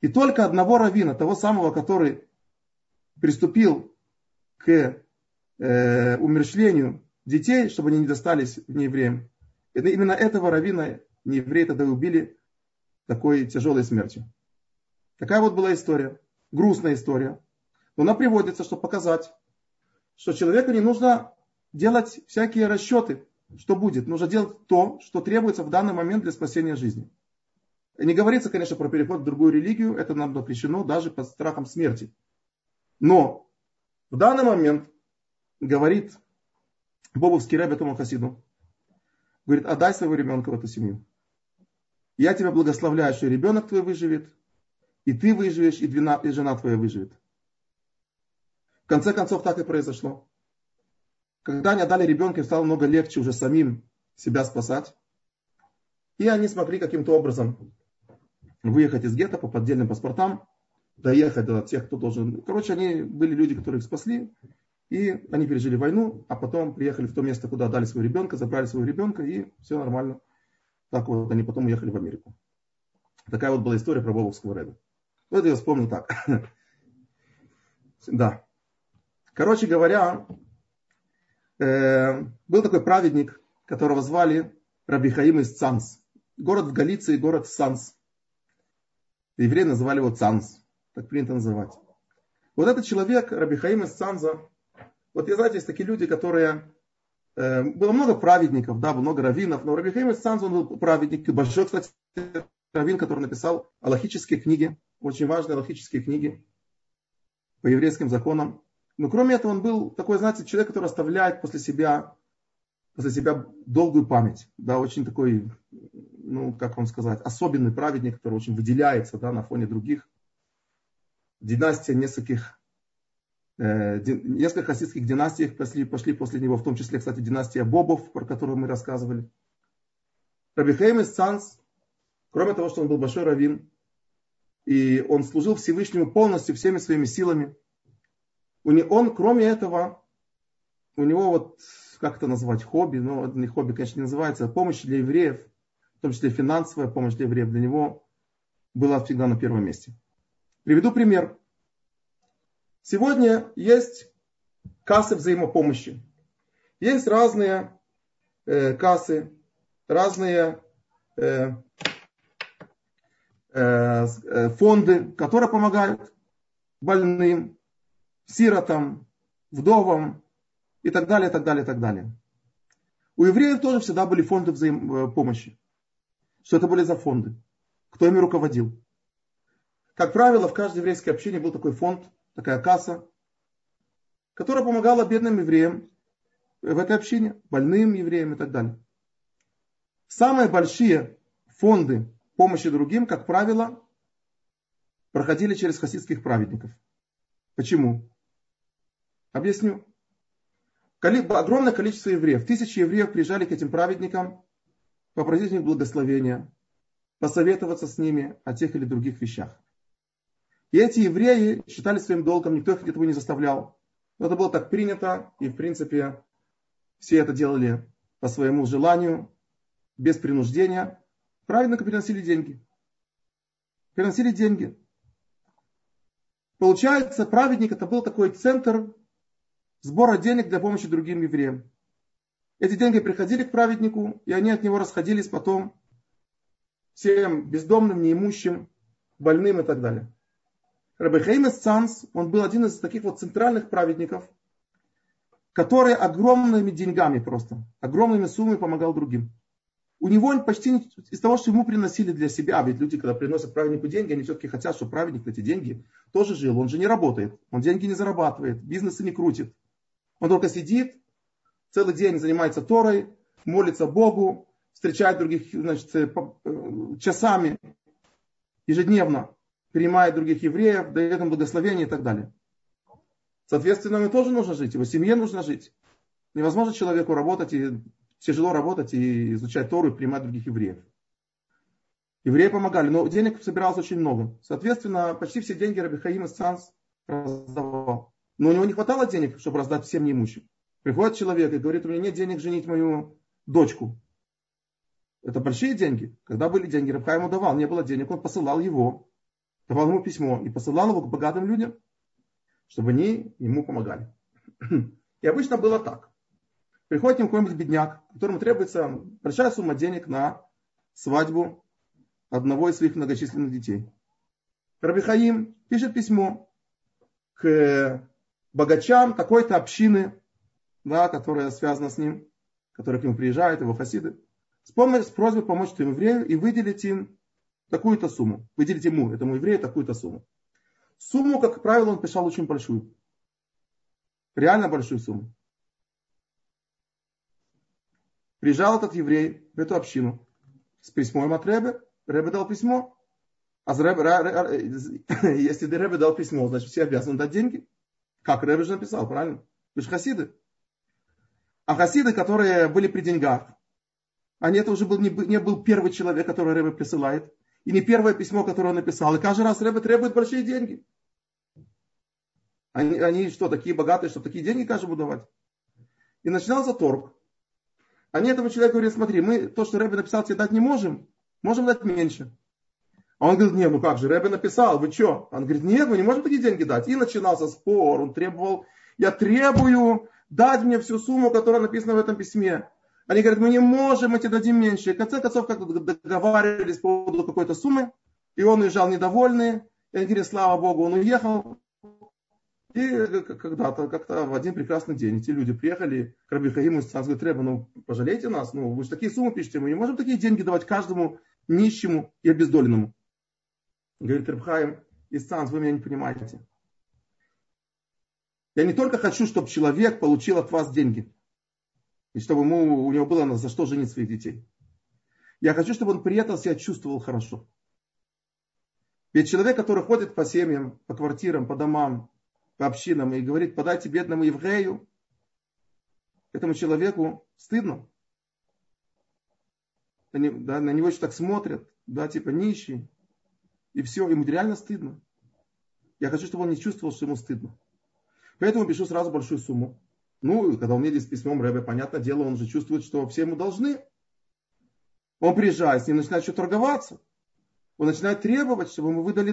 И 0.00 0.08
только 0.08 0.44
одного 0.44 0.78
равина, 0.78 1.14
того 1.14 1.34
самого, 1.34 1.72
который 1.72 2.24
приступил 3.20 3.94
к 4.58 5.02
э, 5.58 6.16
умершлению 6.18 7.02
детей, 7.24 7.68
чтобы 7.68 7.90
они 7.90 8.00
не 8.00 8.06
достались 8.06 8.58
неевреям, 8.66 9.30
именно 9.74 10.12
этого 10.12 10.50
равина 10.50 10.98
неевреи 11.24 11.64
тогда 11.64 11.84
убили 11.84 12.38
такой 13.14 13.46
тяжелой 13.46 13.84
смертью. 13.84 14.24
Такая 15.18 15.42
вот 15.42 15.54
была 15.54 15.74
история. 15.74 16.18
Грустная 16.50 16.94
история. 16.94 17.38
Но 17.96 18.04
она 18.04 18.14
приводится, 18.14 18.64
чтобы 18.64 18.80
показать, 18.80 19.30
что 20.16 20.32
человеку 20.32 20.70
не 20.70 20.80
нужно 20.80 21.34
делать 21.74 22.20
всякие 22.26 22.68
расчеты, 22.68 23.26
что 23.58 23.76
будет. 23.76 24.06
Нужно 24.06 24.28
делать 24.28 24.66
то, 24.66 24.98
что 25.02 25.20
требуется 25.20 25.62
в 25.62 25.68
данный 25.68 25.92
момент 25.92 26.22
для 26.22 26.32
спасения 26.32 26.74
жизни. 26.74 27.10
Не 27.98 28.14
говорится, 28.14 28.48
конечно, 28.48 28.76
про 28.76 28.88
переход 28.88 29.20
в 29.20 29.24
другую 29.24 29.52
религию, 29.52 29.94
это 29.96 30.14
нам 30.14 30.32
запрещено 30.32 30.82
даже 30.82 31.10
под 31.10 31.28
страхом 31.28 31.66
смерти. 31.66 32.14
Но 32.98 33.46
В 34.10 34.16
данный 34.16 34.44
момент 34.44 34.90
говорит 35.60 36.18
Бобовский 37.14 37.58
рэб 37.58 37.72
этому 37.72 37.96
хасиду, 37.96 38.42
говорит, 39.46 39.66
отдай 39.66 39.94
своего 39.94 40.14
ребенка 40.14 40.50
в 40.50 40.54
эту 40.54 40.66
семью. 40.66 41.04
Я 42.16 42.34
тебя 42.34 42.50
благословляю, 42.50 43.14
что 43.14 43.26
ребенок 43.26 43.68
твой 43.68 43.82
выживет, 43.82 44.28
и 45.04 45.12
ты 45.12 45.34
выживешь, 45.34 45.80
и, 45.80 45.86
двина, 45.86 46.20
и 46.22 46.30
жена 46.30 46.56
твоя 46.56 46.76
выживет. 46.76 47.12
В 48.84 48.88
конце 48.88 49.12
концов, 49.12 49.42
так 49.42 49.58
и 49.58 49.64
произошло. 49.64 50.28
Когда 51.42 51.72
они 51.72 51.82
отдали 51.82 52.06
ребенка, 52.06 52.40
им 52.40 52.44
стало 52.44 52.64
много 52.64 52.86
легче 52.86 53.20
уже 53.20 53.32
самим 53.32 53.82
себя 54.14 54.44
спасать. 54.44 54.94
И 56.18 56.28
они 56.28 56.46
смогли 56.46 56.78
каким-то 56.78 57.18
образом 57.18 57.72
выехать 58.62 59.04
из 59.04 59.14
гетто 59.16 59.38
по 59.38 59.48
поддельным 59.48 59.88
паспортам, 59.88 60.46
доехать 60.96 61.46
до 61.46 61.62
тех, 61.62 61.86
кто 61.86 61.96
должен. 61.96 62.42
Короче, 62.42 62.74
они 62.74 63.02
были 63.02 63.34
люди, 63.34 63.54
которые 63.54 63.80
их 63.80 63.84
спасли, 63.84 64.32
и 64.90 65.24
они 65.32 65.46
пережили 65.46 65.74
войну, 65.74 66.24
а 66.28 66.36
потом 66.36 66.74
приехали 66.74 67.06
в 67.06 67.14
то 67.14 67.22
место, 67.22 67.48
куда 67.48 67.66
отдали 67.66 67.86
своего 67.86 68.08
ребенка, 68.08 68.36
забрали 68.36 68.66
своего 68.66 68.86
ребенка, 68.86 69.22
и 69.22 69.46
все 69.60 69.78
нормально. 69.78 70.20
Так 70.92 71.08
вот, 71.08 71.32
они 71.32 71.42
потом 71.42 71.64
уехали 71.64 71.88
в 71.88 71.96
Америку. 71.96 72.34
Такая 73.30 73.50
вот 73.50 73.62
была 73.62 73.76
история 73.76 74.02
про 74.02 74.12
Бобовского 74.12 74.54
Рэба. 74.54 74.76
Вот 75.30 75.44
я 75.46 75.56
вспомнил 75.56 75.88
так. 75.88 76.08
Да. 78.08 78.44
Короче 79.32 79.68
говоря, 79.68 80.26
э, 81.60 82.24
был 82.48 82.62
такой 82.62 82.82
праведник, 82.82 83.40
которого 83.64 84.02
звали 84.02 84.52
Рабихаим 84.88 85.38
из 85.38 85.56
Цанс. 85.56 86.02
Город 86.36 86.66
в 86.66 86.72
Галиции, 86.72 87.16
город 87.16 87.46
Санс. 87.46 87.96
Евреи 89.36 89.62
называли 89.62 89.98
его 89.98 90.10
Цанс. 90.10 90.60
Так 90.94 91.08
принято 91.08 91.34
называть. 91.34 91.72
Вот 92.56 92.66
этот 92.66 92.84
человек, 92.84 93.30
Рабихаим 93.30 93.84
из 93.84 93.92
Цанза, 93.92 94.40
вот 95.14 95.28
я 95.28 95.36
знаете, 95.36 95.54
есть 95.56 95.66
такие 95.68 95.86
люди, 95.86 96.06
которые... 96.06 96.64
Э, 97.36 97.62
было 97.62 97.92
много 97.92 98.14
праведников, 98.14 98.80
да, 98.80 98.92
много 98.92 99.22
раввинов, 99.22 99.64
но 99.64 99.74
Рабихаим 99.74 100.10
из 100.10 100.18
Цанза, 100.18 100.46
он 100.46 100.52
был 100.52 100.76
праведник, 100.76 101.28
большой, 101.30 101.64
кстати, 101.64 101.90
раввин, 102.72 102.98
который 102.98 103.20
написал 103.20 103.70
аллахические 103.80 104.40
книги, 104.40 104.78
очень 105.00 105.26
важные 105.26 105.54
аллахические 105.54 106.02
книги 106.02 106.44
по 107.62 107.68
еврейским 107.68 108.10
законам. 108.10 108.60
Но 108.98 109.08
кроме 109.08 109.36
этого 109.36 109.52
он 109.52 109.62
был 109.62 109.90
такой, 109.90 110.18
знаете, 110.18 110.44
человек, 110.44 110.68
который 110.68 110.86
оставляет 110.86 111.40
после 111.40 111.58
себя, 111.58 112.14
после 112.94 113.10
себя 113.10 113.46
долгую 113.66 114.06
память. 114.06 114.48
Да, 114.58 114.78
очень 114.78 115.04
такой, 115.04 115.50
ну, 115.70 116.52
как 116.52 116.76
вам 116.76 116.86
сказать, 116.86 117.20
особенный 117.22 117.72
праведник, 117.72 118.16
который 118.16 118.34
очень 118.34 118.54
выделяется 118.54 119.18
да, 119.18 119.32
на 119.32 119.42
фоне 119.42 119.66
других. 119.66 120.08
Династия 121.40 121.94
нескольких, 121.94 122.60
несколько 123.58 124.66
хасидских 124.66 125.04
династий 125.04 125.50
пошли, 125.50 125.84
пошли 125.84 126.12
после 126.12 126.40
него, 126.40 126.56
в 126.56 126.62
том 126.62 126.74
числе, 126.74 126.98
кстати, 126.98 127.20
династия 127.20 127.64
Бобов, 127.64 128.12
про 128.12 128.24
которую 128.24 128.56
мы 128.56 128.66
рассказывали. 128.66 129.28
Рабихейм 130.56 131.00
из 131.00 131.12
Цанс, 131.12 131.60
кроме 132.30 132.54
того, 132.54 132.68
что 132.68 132.82
он 132.82 132.88
был 132.88 132.98
большой 132.98 133.24
раввин, 133.24 133.70
и 134.64 135.04
он 135.08 135.24
служил 135.24 135.54
Всевышнему 135.54 136.10
полностью 136.10 136.54
всеми 136.54 136.78
своими 136.78 137.04
силами. 137.04 137.54
Он, 138.64 139.14
кроме 139.14 139.44
этого, 139.44 140.02
у 140.96 141.04
него 141.04 141.30
вот, 141.30 141.60
как 142.00 142.16
это 142.16 142.26
назвать, 142.26 142.62
хобби, 142.62 142.98
ну, 142.98 143.26
не 143.32 143.46
хобби, 143.46 143.72
конечно, 143.72 144.00
не 144.00 144.02
называется, 144.02 144.44
а 144.44 144.48
помощь 144.48 144.82
для 144.82 144.98
евреев, 144.98 145.40
в 145.96 146.00
том 146.00 146.12
числе 146.12 146.30
финансовая 146.30 146.88
помощь 146.88 147.14
для 147.14 147.26
евреев, 147.26 147.50
для 147.50 147.60
него 147.60 148.08
была 148.74 149.02
всегда 149.04 149.26
на 149.26 149.38
первом 149.38 149.64
месте. 149.64 149.92
Приведу 150.64 150.92
пример. 150.92 151.36
Сегодня 152.82 153.50
есть 153.56 154.10
кассы 154.84 155.16
взаимопомощи. 155.16 156.02
Есть 156.80 157.06
разные 157.06 157.78
э, 158.46 158.74
кассы, 158.74 159.30
разные 159.88 160.60
э, 161.16 161.52
Э, 163.54 164.06
э, 164.06 164.48
фонды, 164.48 165.12
которые 165.12 165.50
помогают 165.50 166.14
больным, 166.80 167.58
сиротам, 168.24 169.06
вдовам 169.50 170.22
и 170.82 170.88
так 170.88 171.06
далее, 171.06 171.28
и 171.28 171.32
так 171.32 171.44
далее, 171.44 171.62
и 171.62 171.66
так 171.66 171.78
далее. 171.78 172.10
У 173.16 173.26
евреев 173.26 173.60
тоже 173.60 173.80
всегда 173.80 174.06
были 174.06 174.22
фонды 174.22 174.52
взаимопомощи. 174.52 175.50
Э, 175.50 176.44
Что 176.44 176.56
это 176.56 176.66
были 176.66 176.82
за 176.82 176.96
фонды? 176.96 177.34
Кто 177.90 178.06
ими 178.06 178.16
руководил? 178.18 178.72
Как 179.92 180.14
правило, 180.14 180.48
в 180.48 180.54
каждой 180.54 180.78
еврейской 180.78 181.10
общине 181.10 181.38
был 181.38 181.52
такой 181.52 181.72
фонд, 181.72 182.04
такая 182.34 182.60
касса, 182.60 183.06
которая 184.34 184.64
помогала 184.64 185.04
бедным 185.04 185.38
евреям 185.38 185.90
в 186.62 186.78
этой 186.78 186.96
общине, 186.96 187.40
больным 187.50 187.92
евреям 187.94 188.34
и 188.34 188.36
так 188.36 188.50
далее. 188.50 188.78
Самые 190.08 190.48
большие 190.48 191.18
фонды 191.46 192.12
помощи 192.36 192.70
другим, 192.70 193.06
как 193.06 193.26
правило, 193.26 193.82
проходили 195.12 195.54
через 195.54 195.78
хасидских 195.78 196.22
праведников. 196.22 196.70
Почему? 197.54 198.08
Объясню. 199.32 199.84
Огромное 201.00 201.72
количество 201.72 202.10
евреев, 202.10 202.46
тысячи 202.46 202.78
евреев 202.78 203.12
приезжали 203.12 203.44
к 203.44 203.52
этим 203.52 203.70
праведникам 203.70 204.44
попросить 205.14 205.50
у 205.50 205.54
них 205.56 205.64
благословения, 205.64 206.50
посоветоваться 207.18 207.86
с 207.86 207.98
ними 207.98 208.36
о 208.44 208.54
тех 208.54 208.74
или 208.76 208.84
других 208.84 209.20
вещах. 209.20 209.60
И 210.72 210.78
эти 210.78 211.00
евреи 211.00 211.62
считали 211.68 211.98
своим 211.98 212.24
долгом, 212.24 212.54
никто 212.54 212.72
их 212.72 212.86
этого 212.86 213.04
не 213.04 213.12
заставлял. 213.12 213.78
Но 214.18 214.26
это 214.26 214.36
было 214.36 214.50
так 214.50 214.70
принято, 214.70 215.32
и 215.38 215.48
в 215.48 215.54
принципе 215.54 216.22
все 216.98 217.18
это 217.18 217.32
делали 217.32 217.86
по 218.20 218.28
своему 218.28 218.64
желанию, 218.64 219.30
без 219.98 220.16
принуждения. 220.16 220.98
Праведника 221.46 221.84
приносили 221.84 222.22
деньги. 222.22 222.64
Приносили 223.94 224.32
деньги. 224.32 224.78
Получается, 226.58 227.26
праведник 227.26 227.72
это 227.72 227.86
был 227.86 228.02
такой 228.02 228.30
центр 228.30 228.94
сбора 229.82 230.16
денег 230.16 230.48
для 230.48 230.60
помощи 230.60 230.88
другим 230.88 231.20
евреям. 231.20 231.70
Эти 232.60 232.76
деньги 232.76 233.00
приходили 233.00 233.42
к 233.42 233.50
праведнику, 233.50 234.22
и 234.24 234.32
они 234.32 234.50
от 234.50 234.62
него 234.62 234.78
расходились 234.78 235.28
потом 235.28 235.76
всем 236.94 237.50
бездомным, 237.50 238.00
неимущим, 238.00 238.68
больным 239.18 239.60
и 239.60 239.64
так 239.64 239.82
далее. 239.82 240.10
Рабихаим 241.02 241.46
из 241.46 241.58
Цанс, 241.58 242.06
он 242.12 242.30
был 242.30 242.44
один 242.44 242.64
из 242.64 242.78
таких 242.78 243.02
вот 243.02 243.18
центральных 243.18 243.70
праведников, 243.70 244.28
который 245.52 245.94
огромными 245.94 246.70
деньгами 246.70 247.18
просто, 247.18 247.64
огромными 247.80 248.26
суммами 248.26 248.56
помогал 248.56 248.94
другим 248.94 249.30
у 250.02 250.08
него 250.08 250.28
он 250.28 250.44
почти 250.44 250.78
из 251.12 251.20
того, 251.20 251.36
что 251.36 251.52
ему 251.52 251.64
приносили 251.64 252.10
для 252.10 252.28
себя, 252.28 252.60
ведь 252.62 252.80
люди, 252.80 252.98
когда 252.98 253.14
приносят 253.14 253.54
праведнику 253.54 253.86
деньги, 253.86 254.12
они 254.12 254.24
все-таки 254.24 254.48
хотят, 254.48 254.74
чтобы 254.74 254.90
праведник 254.90 255.28
эти 255.28 255.40
деньги 255.40 255.84
тоже 256.10 256.34
жил. 256.34 256.58
Он 256.58 256.68
же 256.68 256.76
не 256.76 256.88
работает, 256.88 257.38
он 257.52 257.60
деньги 257.60 257.86
не 257.86 257.94
зарабатывает, 257.94 258.60
бизнесы 258.60 259.04
не 259.04 259.12
крутит. 259.12 259.54
Он 260.18 260.28
только 260.28 260.48
сидит, 260.48 261.00
целый 261.70 261.94
день 261.94 262.18
занимается 262.18 262.62
Торой, 262.62 263.10
молится 263.44 263.86
Богу, 263.86 264.48
встречает 264.72 265.18
других 265.18 265.52
значит, 265.52 265.94
э, 265.94 266.12
э, 266.46 266.96
часами, 266.98 267.60
ежедневно, 268.66 269.30
принимает 269.72 270.14
других 270.14 270.42
евреев, 270.42 270.92
дает 270.92 271.20
им 271.20 271.28
благословение 271.28 271.86
и 271.86 271.90
так 271.90 272.02
далее. 272.02 272.32
Соответственно, 273.46 273.96
ему 273.96 274.10
тоже 274.10 274.30
нужно 274.30 274.54
жить, 274.54 274.74
его 274.74 274.84
семье 274.84 275.14
нужно 275.14 275.42
жить. 275.42 275.72
Невозможно 276.34 276.72
человеку 276.72 277.14
работать 277.14 277.52
и 277.52 277.80
тяжело 278.18 278.52
работать 278.52 278.94
и 278.94 279.34
изучать 279.34 279.68
Тору 279.68 279.88
и 279.88 279.96
принимать 279.96 280.22
других 280.22 280.46
евреев. 280.46 280.78
Евреи 282.24 282.48
помогали, 282.48 282.88
но 282.88 283.06
денег 283.08 283.42
собиралось 283.42 283.78
очень 283.78 283.98
много. 283.98 284.38
Соответственно, 284.42 285.14
почти 285.14 285.40
все 285.40 285.54
деньги 285.54 285.80
Рабихаим 285.80 286.24
из 286.24 286.32
Цанс 286.32 286.72
раздавал. 287.08 288.14
Но 288.38 288.50
у 288.50 288.52
него 288.52 288.64
не 288.64 288.72
хватало 288.72 289.06
денег, 289.06 289.40
чтобы 289.40 289.58
раздать 289.58 289.84
всем 289.84 290.04
неимущим. 290.04 290.48
Приходит 290.82 291.16
человек 291.16 291.52
и 291.52 291.58
говорит, 291.58 291.84
у 291.84 291.88
меня 291.88 292.00
нет 292.00 292.14
денег 292.14 292.40
женить 292.40 292.66
мою 292.66 293.18
дочку. 293.46 293.98
Это 295.22 295.40
большие 295.40 295.74
деньги. 295.74 296.16
Когда 296.24 296.48
были 296.48 296.66
деньги, 296.66 296.90
Рабха 296.90 297.14
ему 297.14 297.28
давал. 297.28 297.56
Не 297.56 297.66
было 297.66 297.82
денег, 297.82 298.10
он 298.10 298.20
посылал 298.20 298.60
его. 298.60 299.08
Давал 299.68 299.88
ему 299.88 300.02
письмо 300.02 300.40
и 300.44 300.50
посылал 300.50 300.90
его 300.90 301.02
к 301.02 301.08
богатым 301.08 301.46
людям, 301.46 301.74
чтобы 302.66 302.90
они 302.90 303.34
ему 303.38 303.64
помогали. 303.64 304.12
И 305.20 305.26
обычно 305.26 305.56
было 305.56 305.78
так. 305.78 306.10
Приходит 306.88 307.18
нему 307.20 307.28
какой-нибудь 307.28 307.56
бедняк, 307.56 308.02
которому 308.12 308.38
требуется 308.38 308.88
большая 309.22 309.50
сумма 309.50 309.74
денег 309.74 310.08
на 310.08 310.42
свадьбу 310.94 311.64
одного 312.28 312.68
из 312.68 312.76
своих 312.76 312.96
многочисленных 312.96 313.50
детей. 313.50 313.90
Рабихаим 314.80 315.54
пишет 315.68 315.94
письмо 315.94 316.50
к 317.34 318.06
богачам 318.52 319.14
такой-то 319.14 319.56
общины, 319.56 320.20
да, 320.84 321.08
которая 321.08 321.50
связана 321.50 321.88
с 321.88 321.98
ним, 321.98 322.26
которая 322.72 323.00
к 323.00 323.04
нему 323.04 323.14
приезжает, 323.14 323.60
его 323.60 323.74
хасиды, 323.74 324.18
с, 324.64 324.72
помощью, 324.72 325.04
с 325.04 325.10
просьбой 325.10 325.44
помочь 325.44 325.72
этому 325.72 325.92
еврею 325.92 326.26
и 326.26 326.36
выделить 326.36 326.84
им 326.84 327.18
такую-то 327.72 328.10
сумму. 328.10 328.46
Выделить 328.56 328.84
ему, 328.84 329.12
этому 329.12 329.36
еврею, 329.36 329.58
такую-то 329.58 329.94
сумму. 329.94 330.24
Сумму, 330.98 331.40
как 331.40 331.62
правило, 331.62 331.90
он 331.90 332.00
писал 332.02 332.26
очень 332.26 332.46
большую. 332.46 332.94
Реально 334.36 334.68
большую 334.68 334.98
сумму. 334.98 335.32
Приезжал 338.40 338.76
этот 338.76 338.94
еврей 338.94 339.50
в 339.54 339.58
эту 339.58 339.74
общину 339.74 340.26
с 340.82 340.90
письмом 340.90 341.32
от 341.32 341.46
Ребе. 341.46 341.80
Ребе 342.06 342.30
дал 342.30 342.46
письмо. 342.46 342.94
А 343.64 343.72
Ребе, 343.72 344.68
если 345.40 345.66
Ребе 345.66 345.96
дал 345.96 346.14
письмо, 346.14 346.48
значит 346.48 346.68
все 346.68 346.82
обязаны 346.82 347.16
дать 347.16 347.30
деньги. 347.30 347.66
Как 348.20 348.44
Ребе 348.44 348.64
же 348.64 348.72
написал, 348.72 349.08
правильно? 349.08 349.42
Вы 349.74 349.80
же 349.80 349.88
хасиды. 349.88 350.34
А 351.64 351.74
хасиды, 351.74 352.12
которые 352.12 352.68
были 352.68 352.86
при 352.86 353.00
деньгах, 353.00 353.48
они 354.40 354.58
это 354.58 354.72
уже 354.72 354.84
был, 354.84 354.98
не, 354.98 355.08
не 355.08 355.40
был 355.40 355.62
первый 355.62 355.90
человек, 355.90 356.26
который 356.26 356.52
Рэбе 356.52 356.72
присылает. 356.72 357.32
И 357.64 357.72
не 357.72 357.80
первое 357.80 358.14
письмо, 358.14 358.44
которое 358.44 358.70
он 358.70 358.76
написал. 358.76 359.14
И 359.14 359.20
каждый 359.20 359.42
раз 359.42 359.60
Рэбе 359.60 359.80
требует 359.80 360.14
большие 360.14 360.42
деньги. 360.42 360.84
Они, 362.72 362.98
они 362.98 363.30
что, 363.30 363.48
такие 363.48 363.74
богатые, 363.74 364.10
что 364.10 364.20
такие 364.20 364.44
деньги 364.44 364.64
каждому 364.64 364.96
давать? 364.96 365.24
И 366.22 366.30
начинался 366.30 366.72
торг. 366.72 367.12
Они 368.10 368.30
этому 368.30 368.50
человеку 368.50 368.74
говорят, 368.74 368.94
смотри, 368.94 369.20
мы 369.20 369.46
то, 369.46 369.64
что 369.64 369.78
Рэбе 369.78 369.96
написал, 369.96 370.22
тебе 370.22 370.36
дать 370.36 370.52
не 370.52 370.60
можем. 370.60 371.06
Можем 371.42 371.66
дать 371.66 371.84
меньше. 371.84 372.34
А 373.18 373.28
он 373.28 373.36
говорит, 373.36 373.54
нет, 373.54 373.70
ну 373.70 373.80
как 373.80 373.98
же, 373.98 374.08
Рэбе 374.08 374.28
написал, 374.28 374.80
вы 374.80 374.90
что? 374.90 375.28
Он 375.30 375.44
говорит, 375.44 375.62
нет, 375.62 375.88
мы 375.88 375.96
не 375.96 376.02
можем 376.02 376.22
такие 376.22 376.42
деньги 376.42 376.64
дать. 376.64 376.88
И 376.88 376.96
начинался 376.96 377.46
спор, 377.46 378.00
он 378.00 378.12
требовал, 378.12 378.66
я 378.98 379.12
требую 379.12 380.08
дать 380.28 380.62
мне 380.62 380.80
всю 380.80 380.98
сумму, 380.98 381.30
которая 381.30 381.60
написана 381.60 381.94
в 381.94 381.98
этом 381.98 382.16
письме. 382.16 382.68
Они 383.06 383.22
говорят, 383.22 383.40
мы 383.40 383.50
не 383.50 383.58
можем, 383.58 384.12
мы 384.12 384.18
тебе 384.18 384.30
дадим 384.30 384.60
меньше. 384.60 384.90
И 384.90 384.92
в 384.94 384.96
конце 384.96 385.20
концов, 385.20 385.46
как 385.46 385.58
договаривались 385.58 386.78
по 386.78 387.04
поводу 387.04 387.24
какой-то 387.24 387.54
суммы, 387.54 387.92
и 388.36 388.42
он 388.42 388.62
уезжал 388.62 388.88
недовольный, 388.88 389.62
и 389.92 389.96
они 389.96 390.06
говорят, 390.06 390.26
слава 390.26 390.60
Богу, 390.60 390.84
он 390.84 390.94
уехал. 390.94 391.58
И 392.74 392.88
когда-то, 392.96 393.88
как-то 393.88 394.24
в 394.24 394.34
один 394.34 394.54
прекрасный 394.54 394.94
день 394.94 395.18
эти 395.18 395.30
люди 395.30 395.52
приехали 395.52 396.16
к 396.26 396.32
Раби 396.32 396.48
Хаиму 396.48 396.78
и 396.78 396.82
сказали, 396.82 397.18
Треба, 397.18 397.42
ну 397.42 397.70
пожалейте 397.86 398.30
нас, 398.30 398.54
ну 398.54 398.72
вы 398.72 398.84
же 398.84 398.90
такие 398.90 399.10
суммы 399.10 399.30
пишете, 399.30 399.60
мы 399.60 399.68
не 399.68 399.74
можем 399.74 399.96
такие 399.96 400.16
деньги 400.16 400.40
давать 400.40 400.64
каждому 400.64 401.18
нищему 401.48 402.14
и 402.22 402.30
обездоленному. 402.30 402.94
Говорит 404.00 404.28
Рабхаим, 404.28 404.80
Исцанс, 405.10 405.50
вы 405.50 405.60
меня 405.60 405.72
не 405.72 405.80
понимаете. 405.80 406.40
Я 408.54 408.64
не 408.64 408.72
только 408.72 408.96
хочу, 408.96 409.26
чтобы 409.26 409.48
человек 409.48 410.00
получил 410.00 410.38
от 410.38 410.50
вас 410.50 410.70
деньги, 410.72 411.12
и 412.14 412.20
чтобы 412.20 412.42
ему, 412.42 412.86
у 412.86 412.92
него 412.92 413.06
было 413.06 413.36
за 413.36 413.48
что 413.48 413.66
женить 413.66 413.90
своих 413.90 414.08
детей. 414.08 414.44
Я 415.40 415.54
хочу, 415.54 415.74
чтобы 415.74 415.92
он 415.92 416.02
при 416.02 416.16
этом 416.16 416.36
себя 416.36 416.54
чувствовал 416.54 417.00
хорошо. 417.00 417.48
Ведь 419.12 419.28
человек, 419.28 419.56
который 419.56 419.82
ходит 419.82 420.14
по 420.14 420.24
семьям, 420.24 420.78
по 420.86 420.94
квартирам, 420.94 421.46
по 421.46 421.56
домам, 421.56 422.10
по 422.56 422.66
общинам 422.66 423.12
и 423.12 423.20
говорит, 423.20 423.54
подайте 423.54 423.88
бедному 423.88 424.24
еврею, 424.24 424.86
этому 426.32 426.54
человеку 426.54 427.26
стыдно. 427.36 427.86
Они, 430.12 430.30
да, 430.30 430.60
на 430.60 430.70
него 430.70 430.88
еще 430.88 430.98
так 430.98 431.12
смотрят, 431.12 431.68
да, 431.86 432.08
типа 432.08 432.30
нищий. 432.30 432.88
И 433.72 433.82
все, 433.82 434.08
ему 434.08 434.24
реально 434.24 434.56
стыдно. 434.56 435.00
Я 435.98 436.10
хочу, 436.10 436.26
чтобы 436.26 436.44
он 436.44 436.50
не 436.50 436.56
чувствовал, 436.58 436.94
что 436.94 437.06
ему 437.06 437.16
стыдно. 437.16 437.58
Поэтому 438.38 438.66
пишу 438.66 438.86
сразу 438.86 439.10
большую 439.10 439.38
сумму. 439.38 439.80
Ну, 440.22 440.56
когда 440.56 440.74
он 440.74 440.84
едет 440.84 441.02
с 441.02 441.06
письмом 441.06 441.42
Рэбе, 441.42 441.62
понятное 441.62 442.00
дело, 442.00 442.22
он 442.22 442.36
же 442.36 442.46
чувствует, 442.46 442.84
что 442.84 443.06
все 443.08 443.22
ему 443.22 443.34
должны. 443.34 443.84
Он 445.18 445.34
приезжает, 445.34 445.82
с 445.82 445.88
ним 445.88 445.96
начинает 445.98 446.22
что 446.22 446.32
торговаться. 446.32 447.00
Он 447.76 447.88
начинает 447.88 448.22
требовать, 448.22 448.70
чтобы 448.70 448.90
ему 448.90 449.02
выдали 449.02 449.32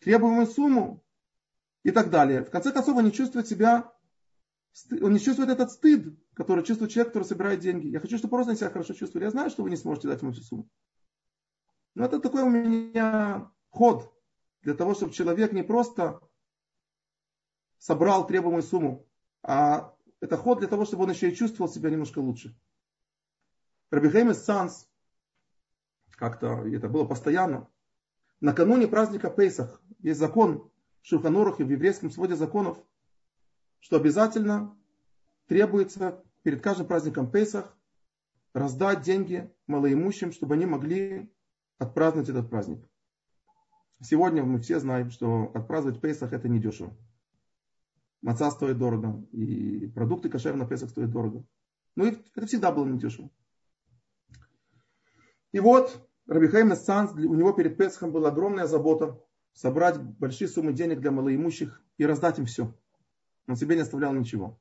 требуемую 0.00 0.46
сумму 0.46 1.02
и 1.82 1.90
так 1.90 2.10
далее. 2.10 2.44
В 2.44 2.50
конце 2.50 2.70
концов, 2.70 2.96
он 2.96 3.06
не 3.06 3.12
чувствует 3.12 3.48
себя, 3.48 3.92
он 4.90 5.12
не 5.14 5.20
чувствует 5.20 5.48
этот 5.48 5.70
стыд, 5.70 6.14
который 6.34 6.64
чувствует 6.64 6.90
человек, 6.90 7.12
который 7.12 7.26
собирает 7.26 7.60
деньги. 7.60 7.86
Я 7.86 8.00
хочу, 8.00 8.18
чтобы 8.18 8.32
просто 8.32 8.56
себя 8.56 8.70
хорошо 8.70 8.92
чувствовали. 8.92 9.24
Я 9.24 9.30
знаю, 9.30 9.48
что 9.48 9.62
вы 9.62 9.70
не 9.70 9.76
сможете 9.76 10.08
дать 10.08 10.20
ему 10.20 10.32
всю 10.32 10.42
сумму. 10.42 10.68
Но 11.94 12.04
это 12.04 12.20
такой 12.20 12.42
у 12.42 12.50
меня 12.50 13.50
ход 13.70 14.12
для 14.62 14.74
того, 14.74 14.94
чтобы 14.94 15.12
человек 15.14 15.52
не 15.52 15.62
просто 15.62 16.20
собрал 17.78 18.26
требуемую 18.26 18.62
сумму, 18.62 19.06
а 19.42 19.93
это 20.24 20.38
ход 20.38 20.60
для 20.60 20.68
того, 20.68 20.86
чтобы 20.86 21.02
он 21.04 21.10
еще 21.10 21.28
и 21.28 21.36
чувствовал 21.36 21.70
себя 21.70 21.90
немножко 21.90 22.18
лучше. 22.18 22.58
Рабихейм 23.90 24.30
из 24.30 24.42
Санс, 24.42 24.88
как-то 26.12 26.66
это 26.66 26.88
было 26.88 27.04
постоянно, 27.04 27.68
накануне 28.40 28.88
праздника 28.88 29.28
Пейсах 29.28 29.82
есть 29.98 30.18
закон 30.18 30.70
в 31.02 31.06
Шуханурах 31.08 31.58
в 31.58 31.68
еврейском 31.68 32.10
своде 32.10 32.36
законов, 32.36 32.78
что 33.80 33.96
обязательно 33.96 34.74
требуется 35.46 36.24
перед 36.42 36.62
каждым 36.62 36.86
праздником 36.86 37.30
Пейсах 37.30 37.76
раздать 38.54 39.02
деньги 39.02 39.52
малоимущим, 39.66 40.32
чтобы 40.32 40.54
они 40.54 40.64
могли 40.64 41.30
отпраздновать 41.76 42.30
этот 42.30 42.48
праздник. 42.48 42.88
Сегодня 44.00 44.42
мы 44.42 44.58
все 44.58 44.80
знаем, 44.80 45.10
что 45.10 45.52
отпраздновать 45.52 46.00
Пейсах 46.00 46.32
это 46.32 46.48
не 46.48 46.60
дешево. 46.60 46.96
Маца 48.24 48.50
стоит 48.50 48.78
дорого, 48.78 49.22
и 49.32 49.86
продукты 49.88 50.30
кошер 50.30 50.56
на 50.56 50.66
Песах 50.66 50.88
стоят 50.88 51.10
дорого. 51.10 51.44
Ну 51.94 52.06
и 52.06 52.16
это 52.34 52.46
всегда 52.46 52.72
было 52.72 52.86
недешево. 52.86 53.30
И 55.52 55.60
вот 55.60 56.08
Рабихайм 56.26 56.72
Эссанс, 56.72 57.12
у 57.12 57.34
него 57.34 57.52
перед 57.52 57.76
Песхом 57.76 58.12
была 58.12 58.30
огромная 58.30 58.66
забота 58.66 59.22
собрать 59.52 60.00
большие 60.00 60.48
суммы 60.48 60.72
денег 60.72 61.00
для 61.00 61.10
малоимущих 61.10 61.84
и 61.98 62.06
раздать 62.06 62.38
им 62.38 62.46
все. 62.46 62.74
Он 63.46 63.56
себе 63.56 63.76
не 63.76 63.82
оставлял 63.82 64.14
ничего. 64.14 64.58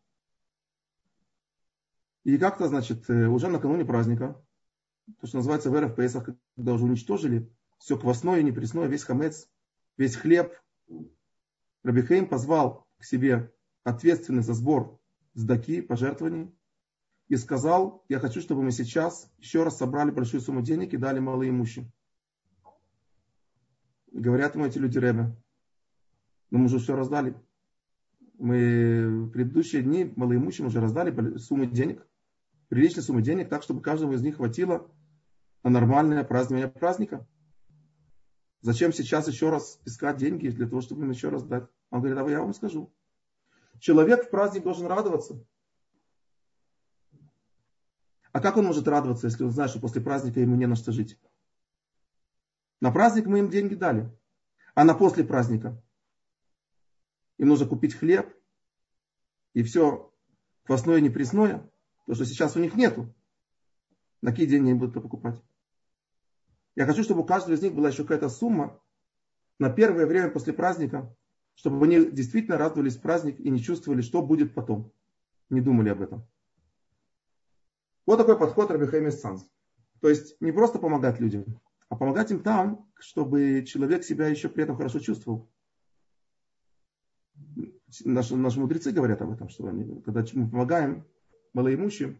И 2.25 2.37
как-то, 2.37 2.67
значит, 2.67 3.09
э, 3.09 3.27
уже 3.27 3.47
накануне 3.47 3.85
праздника, 3.85 4.43
то, 5.21 5.27
что 5.27 5.37
называется 5.37 5.71
в 5.71 5.73
в 5.73 5.95
Песах, 5.95 6.25
когда 6.57 6.73
уже 6.73 6.83
уничтожили 6.83 7.49
все 7.77 7.97
квасное, 7.97 8.41
непресное, 8.41 8.87
весь 8.87 9.05
хамец, 9.05 9.47
весь 9.95 10.17
хлеб, 10.17 10.53
Рабихейм 11.83 12.27
позвал 12.27 12.85
к 12.97 13.05
себе 13.05 13.52
ответственный 13.83 14.43
за 14.43 14.53
сбор 14.53 14.99
сдаки, 15.33 15.81
пожертвований, 15.81 16.53
и 17.27 17.35
сказал, 17.37 18.03
я 18.09 18.19
хочу, 18.19 18.41
чтобы 18.41 18.63
мы 18.63 18.71
сейчас 18.71 19.31
еще 19.37 19.63
раз 19.63 19.77
собрали 19.77 20.11
большую 20.11 20.41
сумму 20.41 20.61
денег 20.61 20.93
и 20.93 20.97
дали 20.97 21.19
малоимущим. 21.19 21.91
Говорят 24.11 24.55
ему 24.55 24.65
эти 24.65 24.77
люди 24.77 24.99
Ребе, 24.99 25.35
ну 26.51 26.59
мы 26.59 26.65
уже 26.65 26.79
все 26.79 26.95
раздали. 26.95 27.35
Мы 28.37 29.25
в 29.25 29.29
предыдущие 29.31 29.81
дни 29.81 30.11
малоимущим 30.15 30.67
уже 30.67 30.79
раздали 30.79 31.37
суммы 31.37 31.65
денег, 31.65 32.05
приличные 32.67 33.03
суммы 33.03 33.21
денег, 33.21 33.49
так, 33.49 33.63
чтобы 33.63 33.81
каждому 33.81 34.13
из 34.13 34.21
них 34.21 34.35
хватило 34.37 34.91
на 35.63 35.69
нормальное 35.69 36.23
празднование 36.23 36.67
праздника. 36.67 37.27
Зачем 38.61 38.93
сейчас 38.93 39.27
еще 39.27 39.49
раз 39.49 39.79
искать 39.85 40.17
деньги 40.17 40.49
для 40.49 40.67
того, 40.67 40.81
чтобы 40.81 41.03
им 41.03 41.09
еще 41.09 41.29
раз 41.29 41.43
дать? 41.43 41.67
Он 41.89 42.01
говорит, 42.01 42.17
а 42.17 42.29
я 42.29 42.41
вам 42.41 42.53
скажу. 42.53 42.93
Человек 43.79 44.25
в 44.25 44.29
праздник 44.29 44.63
должен 44.63 44.87
радоваться. 44.87 45.43
А 48.31 48.39
как 48.39 48.57
он 48.57 48.65
может 48.65 48.87
радоваться, 48.87 49.27
если 49.27 49.43
он 49.43 49.51
знает, 49.51 49.69
что 49.69 49.79
после 49.79 50.01
праздника 50.01 50.39
ему 50.39 50.55
не 50.55 50.65
на 50.65 50.75
что 50.75 50.91
жить? 50.91 51.19
На 52.81 52.91
праздник 52.91 53.27
мы 53.27 53.39
им 53.39 53.49
деньги 53.49 53.75
дали. 53.75 54.11
А 54.75 54.83
на 54.83 54.95
после 54.95 55.23
праздника 55.23 55.81
им 57.37 57.49
нужно 57.49 57.67
купить 57.67 57.93
хлеб 57.93 58.33
и 59.53 59.61
все 59.63 60.11
квасное 60.63 60.97
и 60.97 61.01
непресное, 61.01 61.69
то, 62.07 62.15
что 62.15 62.25
сейчас 62.25 62.55
у 62.55 62.59
них 62.59 62.75
нету. 62.75 63.13
На 64.21 64.31
какие 64.31 64.47
деньги 64.47 64.69
они 64.69 64.79
будут 64.79 64.95
это 64.95 65.01
покупать? 65.01 65.41
Я 66.75 66.85
хочу, 66.85 67.03
чтобы 67.03 67.21
у 67.21 67.25
каждого 67.25 67.53
из 67.53 67.61
них 67.61 67.75
была 67.75 67.89
еще 67.89 68.03
какая-то 68.03 68.29
сумма 68.29 68.81
на 69.59 69.69
первое 69.69 70.07
время 70.07 70.31
после 70.31 70.53
праздника, 70.53 71.15
чтобы 71.55 71.85
они 71.85 72.05
действительно 72.11 72.57
радовались 72.57 72.97
праздник 72.97 73.39
и 73.39 73.49
не 73.49 73.59
чувствовали, 73.59 74.01
что 74.01 74.21
будет 74.21 74.53
потом. 74.53 74.91
Не 75.49 75.61
думали 75.61 75.89
об 75.89 76.01
этом. 76.01 76.25
Вот 78.05 78.17
такой 78.17 78.37
подход 78.37 78.71
Рабихайм 78.71 79.11
Санс. 79.11 79.45
То 80.01 80.09
есть 80.09 80.35
не 80.41 80.51
просто 80.51 80.79
помогать 80.79 81.19
людям, 81.19 81.61
а 81.87 81.95
помогать 81.95 82.31
им 82.31 82.41
там, 82.41 82.89
чтобы 82.99 83.63
человек 83.65 84.03
себя 84.03 84.27
еще 84.27 84.49
при 84.49 84.63
этом 84.63 84.75
хорошо 84.75 84.99
чувствовал. 84.99 85.49
Наши, 88.03 88.35
наши 88.35 88.59
мудрецы 88.59 88.91
говорят 88.91 89.21
об 89.21 89.31
этом, 89.31 89.49
что 89.49 89.67
они, 89.67 90.01
когда 90.01 90.25
мы 90.33 90.49
помогаем 90.49 91.05
малоимущим, 91.53 92.19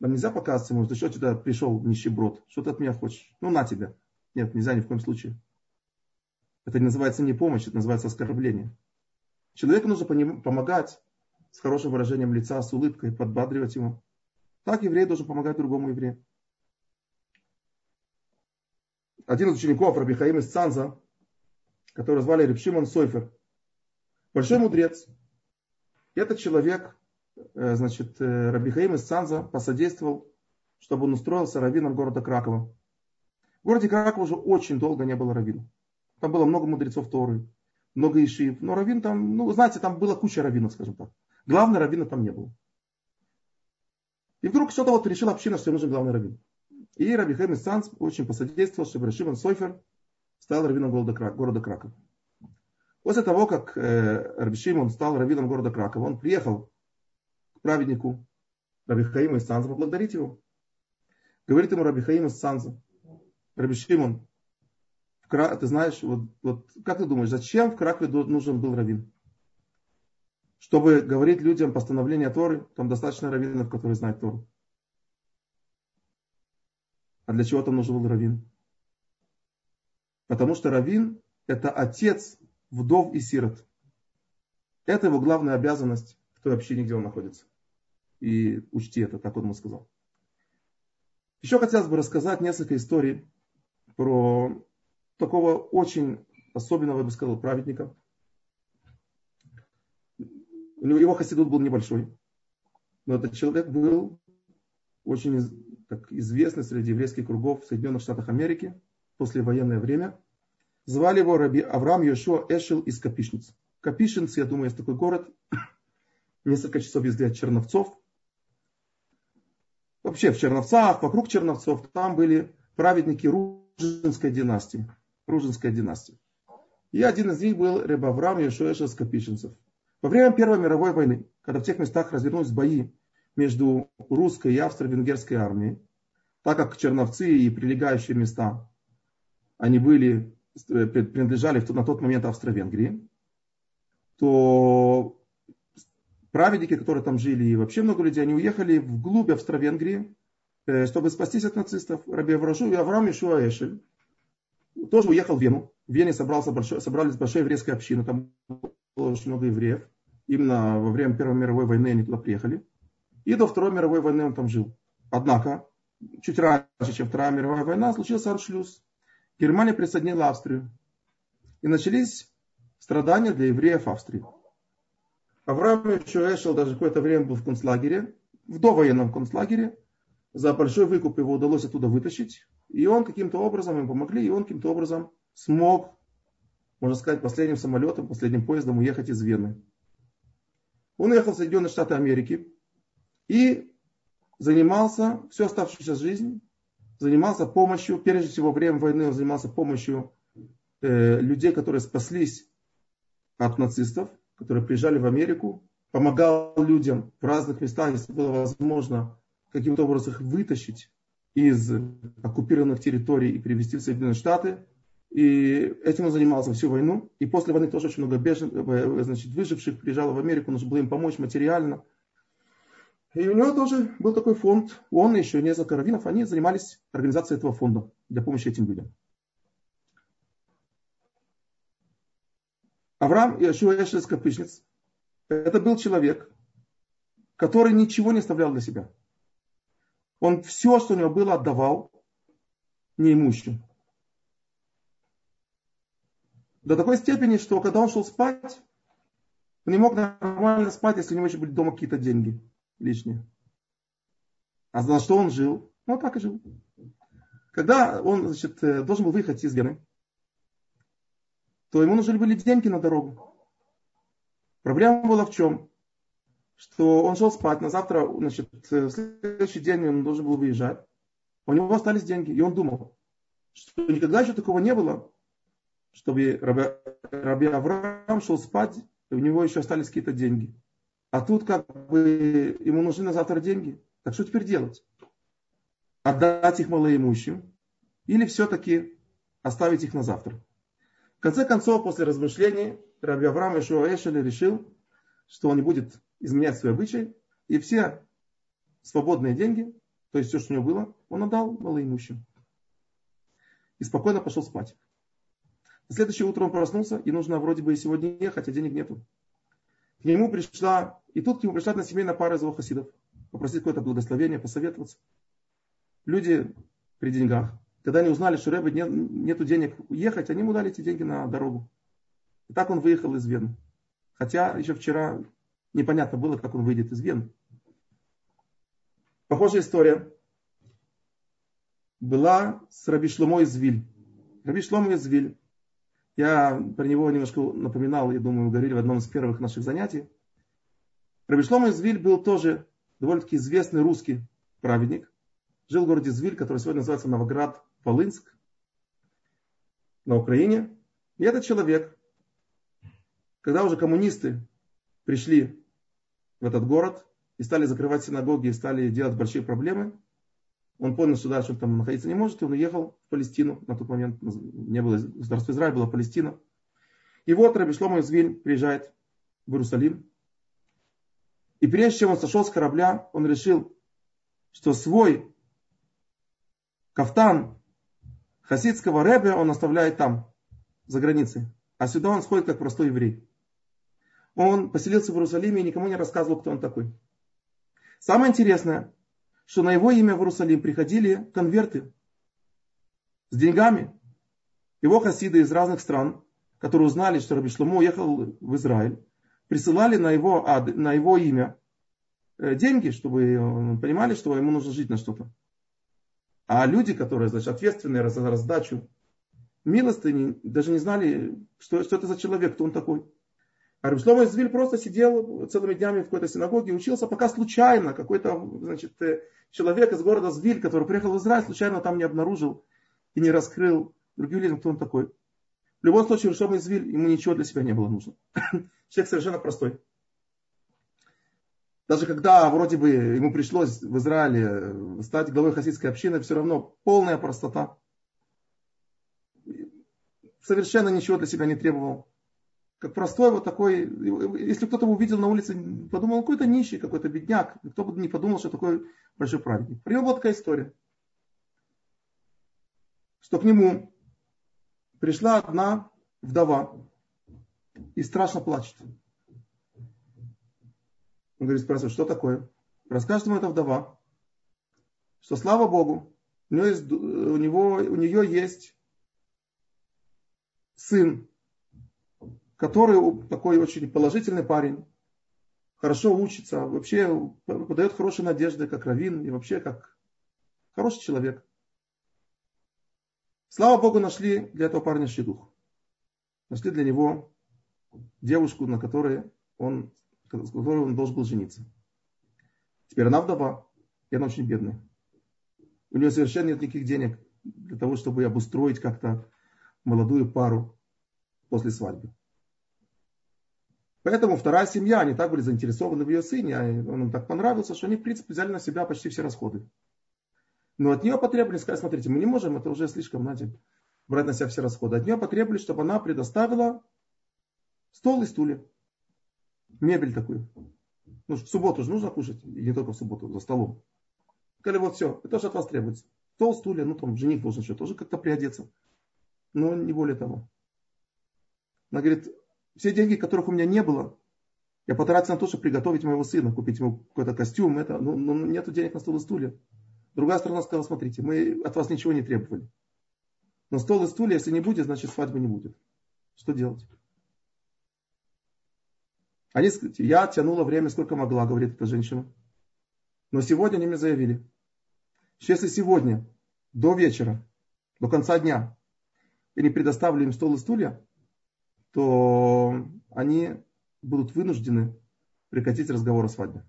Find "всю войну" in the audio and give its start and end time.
216.54-217.10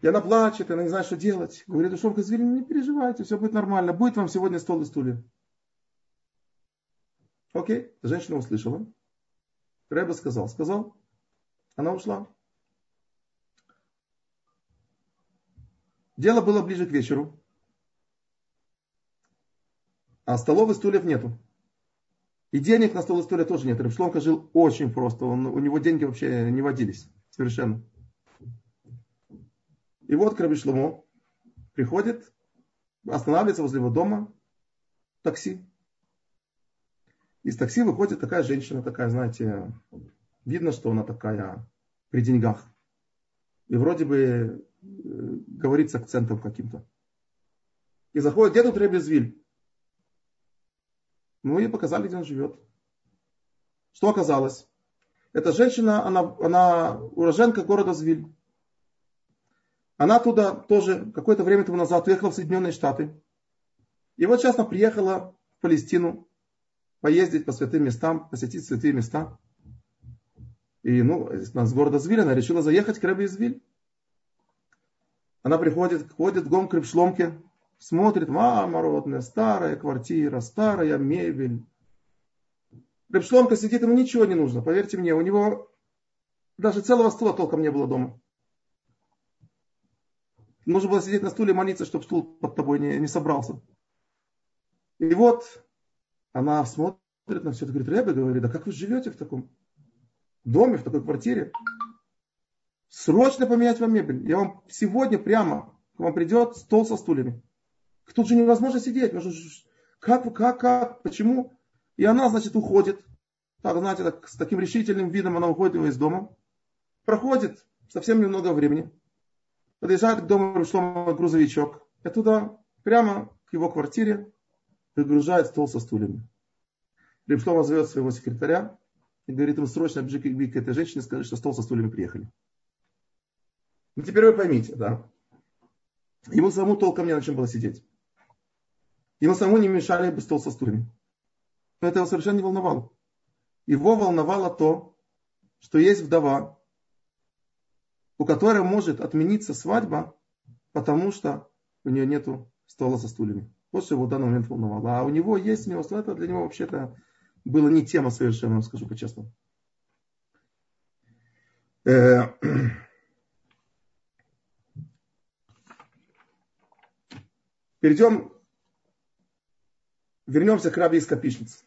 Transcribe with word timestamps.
И 0.00 0.06
она 0.06 0.20
плачет, 0.20 0.70
она 0.70 0.84
не 0.84 0.88
знает, 0.88 1.06
что 1.06 1.16
делать. 1.16 1.64
Говорит, 1.66 1.98
что 1.98 2.14
Извини, 2.16 2.60
не 2.60 2.64
переживайте, 2.64 3.24
все 3.24 3.36
будет 3.36 3.52
нормально. 3.52 3.92
Будет 3.92 4.16
вам 4.16 4.28
сегодня 4.28 4.60
стол 4.60 4.80
и 4.80 4.84
стулья. 4.84 5.22
Окей, 7.52 7.92
женщина 8.02 8.38
услышала. 8.38 8.86
Рэба 9.90 10.12
сказал, 10.12 10.48
сказал. 10.48 10.96
Она 11.74 11.92
ушла. 11.92 12.28
Дело 16.16 16.40
было 16.40 16.62
ближе 16.62 16.86
к 16.86 16.90
вечеру. 16.90 17.36
А 20.24 20.38
столов 20.38 20.70
и 20.70 20.74
стульев 20.74 21.04
нету. 21.04 21.36
И 22.52 22.58
денег 22.58 22.94
на 22.94 23.02
стол 23.02 23.20
история 23.20 23.44
тоже 23.44 23.66
нет. 23.66 23.80
Рыбшломка 23.80 24.20
жил 24.20 24.50
очень 24.52 24.92
просто. 24.92 25.24
Он, 25.24 25.46
у 25.46 25.58
него 25.60 25.78
деньги 25.78 26.04
вообще 26.04 26.50
не 26.50 26.62
водились. 26.62 27.08
Совершенно. 27.30 27.82
И 30.08 30.16
вот 30.16 30.36
к 30.36 30.40
Рабишлому 30.40 31.06
приходит, 31.74 32.32
останавливается 33.08 33.62
возле 33.62 33.78
его 33.78 33.90
дома 33.90 34.32
такси. 35.22 35.64
Из 37.44 37.56
такси 37.56 37.82
выходит 37.82 38.20
такая 38.20 38.42
женщина, 38.42 38.82
такая, 38.82 39.08
знаете, 39.08 39.72
видно, 40.44 40.72
что 40.72 40.90
она 40.90 41.04
такая 41.04 41.64
при 42.10 42.22
деньгах. 42.22 42.66
И 43.68 43.76
вроде 43.76 44.04
бы 44.04 44.18
э, 44.18 44.86
говорит 45.46 45.90
с 45.90 45.94
акцентом 45.94 46.40
каким-то. 46.40 46.84
И 48.12 48.18
заходит, 48.18 48.52
где 48.52 48.62
тут 48.64 48.76
Ребезвиль? 48.76 49.39
Ну 51.42 51.58
и 51.58 51.68
показали, 51.68 52.08
где 52.08 52.16
он 52.16 52.24
живет. 52.24 52.58
Что 53.92 54.10
оказалось? 54.10 54.68
Эта 55.32 55.52
женщина, 55.52 56.04
она, 56.04 56.36
она 56.40 56.98
уроженка 56.98 57.62
города 57.62 57.94
Звиль. 57.94 58.26
Она 59.96 60.18
туда 60.18 60.54
тоже 60.54 61.10
какое-то 61.12 61.44
время 61.44 61.64
тому 61.64 61.78
назад 61.78 62.06
уехала 62.08 62.30
в 62.30 62.34
Соединенные 62.34 62.72
Штаты. 62.72 63.14
И 64.16 64.26
вот 64.26 64.40
сейчас 64.40 64.58
она 64.58 64.66
приехала 64.66 65.36
в 65.58 65.60
Палестину 65.60 66.26
поездить 67.00 67.44
по 67.44 67.52
святым 67.52 67.84
местам, 67.84 68.28
посетить 68.28 68.64
святые 68.64 68.92
места. 68.92 69.38
И 70.82 71.02
ну, 71.02 71.30
с 71.32 71.72
города 71.72 71.98
Звиль 71.98 72.20
она 72.20 72.34
решила 72.34 72.62
заехать 72.62 72.98
к 72.98 73.04
Рэбе 73.04 73.28
Звиль. 73.28 73.62
Она 75.42 75.58
приходит, 75.58 76.10
ходит 76.12 76.44
в 76.44 76.48
гом 76.48 76.68
к 76.68 76.74
Рыбшломке, 76.74 77.40
смотрит, 77.80 78.28
мама 78.28 78.82
родная, 78.82 79.22
старая 79.22 79.74
квартира, 79.74 80.40
старая 80.40 80.98
мебель. 80.98 81.64
Рыбшломка 83.08 83.56
сидит, 83.56 83.82
ему 83.82 83.94
ничего 83.94 84.24
не 84.26 84.36
нужно, 84.36 84.62
поверьте 84.62 84.96
мне, 84.96 85.14
у 85.14 85.20
него 85.20 85.72
даже 86.58 86.82
целого 86.82 87.10
стула 87.10 87.32
толком 87.32 87.62
не 87.62 87.70
было 87.70 87.88
дома. 87.88 88.20
Нужно 90.66 90.90
было 90.90 91.02
сидеть 91.02 91.22
на 91.22 91.30
стуле 91.30 91.52
и 91.52 91.56
молиться, 91.56 91.86
чтобы 91.86 92.04
стул 92.04 92.22
под 92.22 92.54
тобой 92.54 92.78
не, 92.78 92.98
не 92.98 93.08
собрался. 93.08 93.60
И 94.98 95.14
вот 95.14 95.64
она 96.32 96.64
смотрит 96.66 97.00
на 97.26 97.52
все 97.52 97.64
это, 97.64 97.72
говорит, 97.72 97.88
Рэбе, 97.88 98.12
говорит, 98.12 98.42
да 98.42 98.48
как 98.50 98.66
вы 98.66 98.72
живете 98.72 99.10
в 99.10 99.16
таком 99.16 99.50
доме, 100.44 100.76
в 100.76 100.84
такой 100.84 101.02
квартире? 101.02 101.50
Срочно 102.88 103.46
поменять 103.46 103.80
вам 103.80 103.94
мебель. 103.94 104.28
Я 104.28 104.36
вам 104.36 104.62
сегодня 104.68 105.18
прямо 105.18 105.74
к 105.96 106.00
вам 106.00 106.12
придет 106.12 106.56
стол 106.56 106.84
со 106.84 106.96
стульями. 106.96 107.42
Тут 108.14 108.28
же 108.28 108.36
невозможно 108.36 108.80
сидеть. 108.80 109.12
Как, 109.98 110.34
как, 110.34 110.60
как, 110.60 111.02
почему? 111.02 111.52
И 111.96 112.04
она, 112.04 112.28
значит, 112.28 112.56
уходит. 112.56 113.04
Так, 113.62 113.76
знаете, 113.76 114.04
так, 114.04 114.28
с 114.28 114.36
таким 114.36 114.58
решительным 114.60 115.10
видом 115.10 115.36
она 115.36 115.48
уходит 115.48 115.74
из 115.76 115.96
дома. 115.96 116.34
Проходит 117.04 117.64
совсем 117.88 118.20
немного 118.20 118.52
времени 118.52 118.90
подъезжает 119.80 120.20
к 120.20 120.26
дому 120.26 120.54
Рушлома 120.54 121.12
грузовичок. 121.14 121.82
И 122.04 122.08
туда, 122.08 122.56
прямо 122.82 123.34
к 123.46 123.52
его 123.52 123.70
квартире, 123.70 124.30
выгружает 124.94 125.48
стол 125.48 125.66
со 125.66 125.80
стульями. 125.80 126.26
Рибшлома 127.26 127.62
зовет 127.62 127.88
своего 127.88 128.10
секретаря 128.10 128.78
и 129.26 129.32
говорит 129.32 129.56
ему 129.56 129.66
срочно 129.66 130.00
бежи 130.00 130.20
к 130.20 130.56
этой 130.56 130.74
женщине, 130.74 131.02
скажи, 131.02 131.24
что 131.24 131.36
стол 131.36 131.54
со 131.54 131.62
стульями 131.62 131.90
приехали. 131.90 132.28
Ну 133.96 134.02
теперь 134.02 134.26
вы 134.26 134.32
поймите, 134.32 134.74
да. 134.76 135.06
Ему 136.30 136.50
самому 136.50 136.76
толком 136.76 137.06
не 137.06 137.14
на 137.14 137.22
чем 137.22 137.36
было 137.36 137.48
сидеть. 137.48 137.84
Ему 139.20 139.34
самому 139.34 139.58
не 139.58 139.68
мешали 139.68 140.10
бы 140.10 140.20
стол 140.20 140.40
со 140.40 140.50
стульями. 140.50 140.90
Но 141.80 141.88
это 141.88 142.00
его 142.00 142.06
совершенно 142.06 142.38
не 142.38 142.42
волновало. 142.42 142.90
Его 143.66 143.94
волновало 143.94 144.50
то, 144.50 144.96
что 145.60 145.78
есть 145.78 146.02
вдова, 146.02 146.58
у 148.18 148.24
которой 148.24 148.62
может 148.62 149.00
отмениться 149.00 149.54
свадьба, 149.54 150.16
потому 150.72 151.12
что 151.12 151.48
у 151.84 151.90
нее 151.90 152.06
нет 152.06 152.26
стола 152.66 152.98
со 152.98 153.08
стульями. 153.08 153.52
Вот 153.72 153.84
что 153.84 153.94
его 153.94 154.06
в 154.06 154.08
данный 154.08 154.26
момент 154.26 154.48
волновало. 154.48 154.98
А 154.98 155.02
у 155.04 155.10
него 155.10 155.36
есть 155.36 155.66
у 155.66 155.70
него 155.70 155.82
это 155.82 156.14
для 156.14 156.26
него 156.26 156.42
вообще-то 156.42 156.96
было 157.44 157.68
не 157.68 157.84
тема 157.86 158.10
совершенно, 158.10 158.62
скажу 158.62 158.86
по-честному. 158.86 159.32
Э, 161.84 162.28
перейдем, 167.80 168.32
вернемся 170.30 170.70
к 170.70 170.76
рабе 170.76 170.98
из 170.98 171.06
Капишниц, 171.06 171.64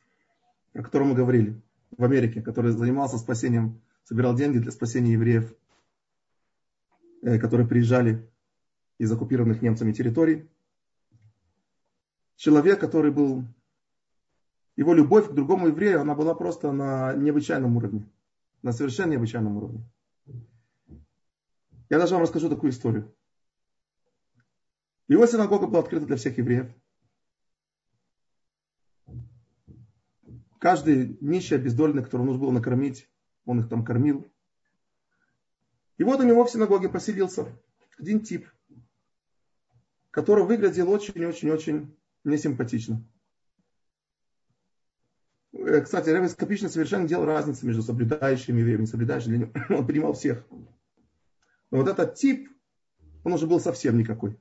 о 0.74 0.82
котором 0.82 1.09
мы 1.09 1.16
говорили 1.16 1.61
в 1.97 2.03
Америке, 2.03 2.41
который 2.41 2.72
занимался 2.72 3.18
спасением, 3.18 3.82
собирал 4.03 4.36
деньги 4.36 4.57
для 4.57 4.72
спасения 4.72 5.14
евреев 5.14 5.53
Э, 7.24 7.39
которые 7.39 7.66
приезжали 7.66 8.30
из 8.97 9.09
оккупированных 9.09 9.61
немцами 9.61 9.93
территорий. 9.93 10.49
Человек, 12.36 12.82
который 12.82 13.11
был... 13.11 13.45
Его 14.76 14.93
любовь 14.93 15.30
к 15.30 15.34
другому 15.34 15.68
еврею, 15.68 16.01
она 16.01 16.16
была 16.16 16.36
просто 16.36 16.74
на 16.74 17.14
необычайном 17.14 17.78
уровне. 17.78 18.09
На 18.61 18.74
совершенно 18.74 19.11
необычайном 19.11 19.55
уровне. 19.55 19.89
Я 21.89 21.97
даже 21.99 22.16
вам 22.16 22.24
расскажу 22.24 22.49
такую 22.49 22.72
историю. 22.72 23.16
Его 25.07 25.26
синагога 25.26 25.68
была 25.68 25.80
открыта 25.80 26.05
для 26.07 26.18
всех 26.18 26.38
евреев. 26.38 26.74
Каждый 30.64 31.18
нищий, 31.20 31.57
обездоленный, 31.57 32.05
которого 32.05 32.26
нужно 32.26 32.43
было 32.43 32.51
накормить, 32.51 33.09
он 33.43 33.59
их 33.59 33.68
там 33.68 33.84
кормил. 33.84 34.32
И 35.97 36.05
вот 36.05 36.22
у 36.22 36.24
него 36.24 36.45
в 36.45 36.49
синагоге 36.49 36.88
поселился 36.88 37.47
один 37.99 38.22
тип, 38.22 38.47
который 40.09 40.45
выглядел 40.45 40.89
очень-очень-очень 40.89 41.93
несимпатично. 42.24 43.05
Э, 45.51 45.82
кстати, 45.82 46.07
Ревес 46.07 46.34
Капичный 46.34 46.70
совершенно 46.70 47.09
делал 47.09 47.26
разницу 47.26 47.68
между 47.68 47.84
соблюдающими 47.84 48.61
и 48.61 48.78
не 48.78 48.88
соблюдающими. 48.88 49.51
Он 49.70 49.86
принимал 49.86 50.14
всех. 50.14 50.47
Но 51.72 51.80
вот 51.80 51.89
этот 51.89 52.16
тип, 52.16 52.49
он 53.26 53.34
уже 53.34 53.47
был 53.47 53.59
совсем 53.59 53.97
никакой. 53.97 54.39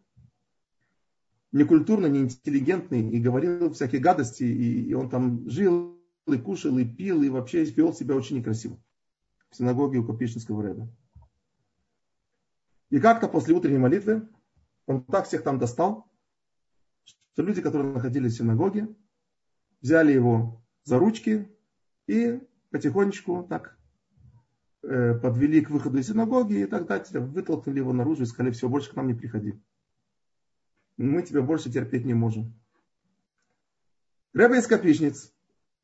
Некультурный, 1.50 2.10
неинтеллигентный, 2.10 3.10
и 3.10 3.18
говорил 3.18 3.72
всякие 3.72 4.00
гадости, 4.00 4.44
и, 4.44 4.84
и 4.84 4.94
он 4.94 5.10
там 5.10 5.50
жил, 5.50 6.01
и 6.26 6.38
кушал, 6.38 6.78
и 6.78 6.84
пил, 6.84 7.22
и 7.22 7.28
вообще 7.28 7.64
вел 7.64 7.92
себя 7.92 8.14
очень 8.14 8.38
некрасиво. 8.38 8.78
В 9.50 9.56
синагоге 9.56 9.98
у 9.98 10.06
Капичинского 10.06 10.62
Рэба. 10.62 10.88
И 12.90 13.00
как-то 13.00 13.28
после 13.28 13.54
утренней 13.54 13.78
молитвы 13.78 14.28
он 14.86 15.04
так 15.04 15.26
всех 15.26 15.42
там 15.42 15.58
достал, 15.58 16.10
что 17.04 17.42
люди, 17.42 17.62
которые 17.62 17.92
находились 17.92 18.34
в 18.34 18.36
синагоге, 18.36 18.94
взяли 19.80 20.12
его 20.12 20.62
за 20.84 20.98
ручки 20.98 21.50
и 22.06 22.40
потихонечку 22.70 23.46
так 23.48 23.78
э, 24.82 25.14
подвели 25.14 25.60
к 25.60 25.70
выходу 25.70 25.98
из 25.98 26.08
синагоги 26.08 26.60
и 26.60 26.66
так 26.66 26.86
далее, 26.86 27.20
вытолкнули 27.20 27.78
его 27.78 27.92
наружу 27.92 28.22
и 28.22 28.26
сказали, 28.26 28.52
все, 28.52 28.68
больше 28.68 28.90
к 28.90 28.96
нам 28.96 29.08
не 29.08 29.14
приходи. 29.14 29.60
Мы 30.96 31.22
тебя 31.22 31.42
больше 31.42 31.70
терпеть 31.70 32.04
не 32.04 32.14
можем. 32.14 32.54
Рэбе 34.34 34.58
из 34.58 34.66
Капичниц 34.66 35.32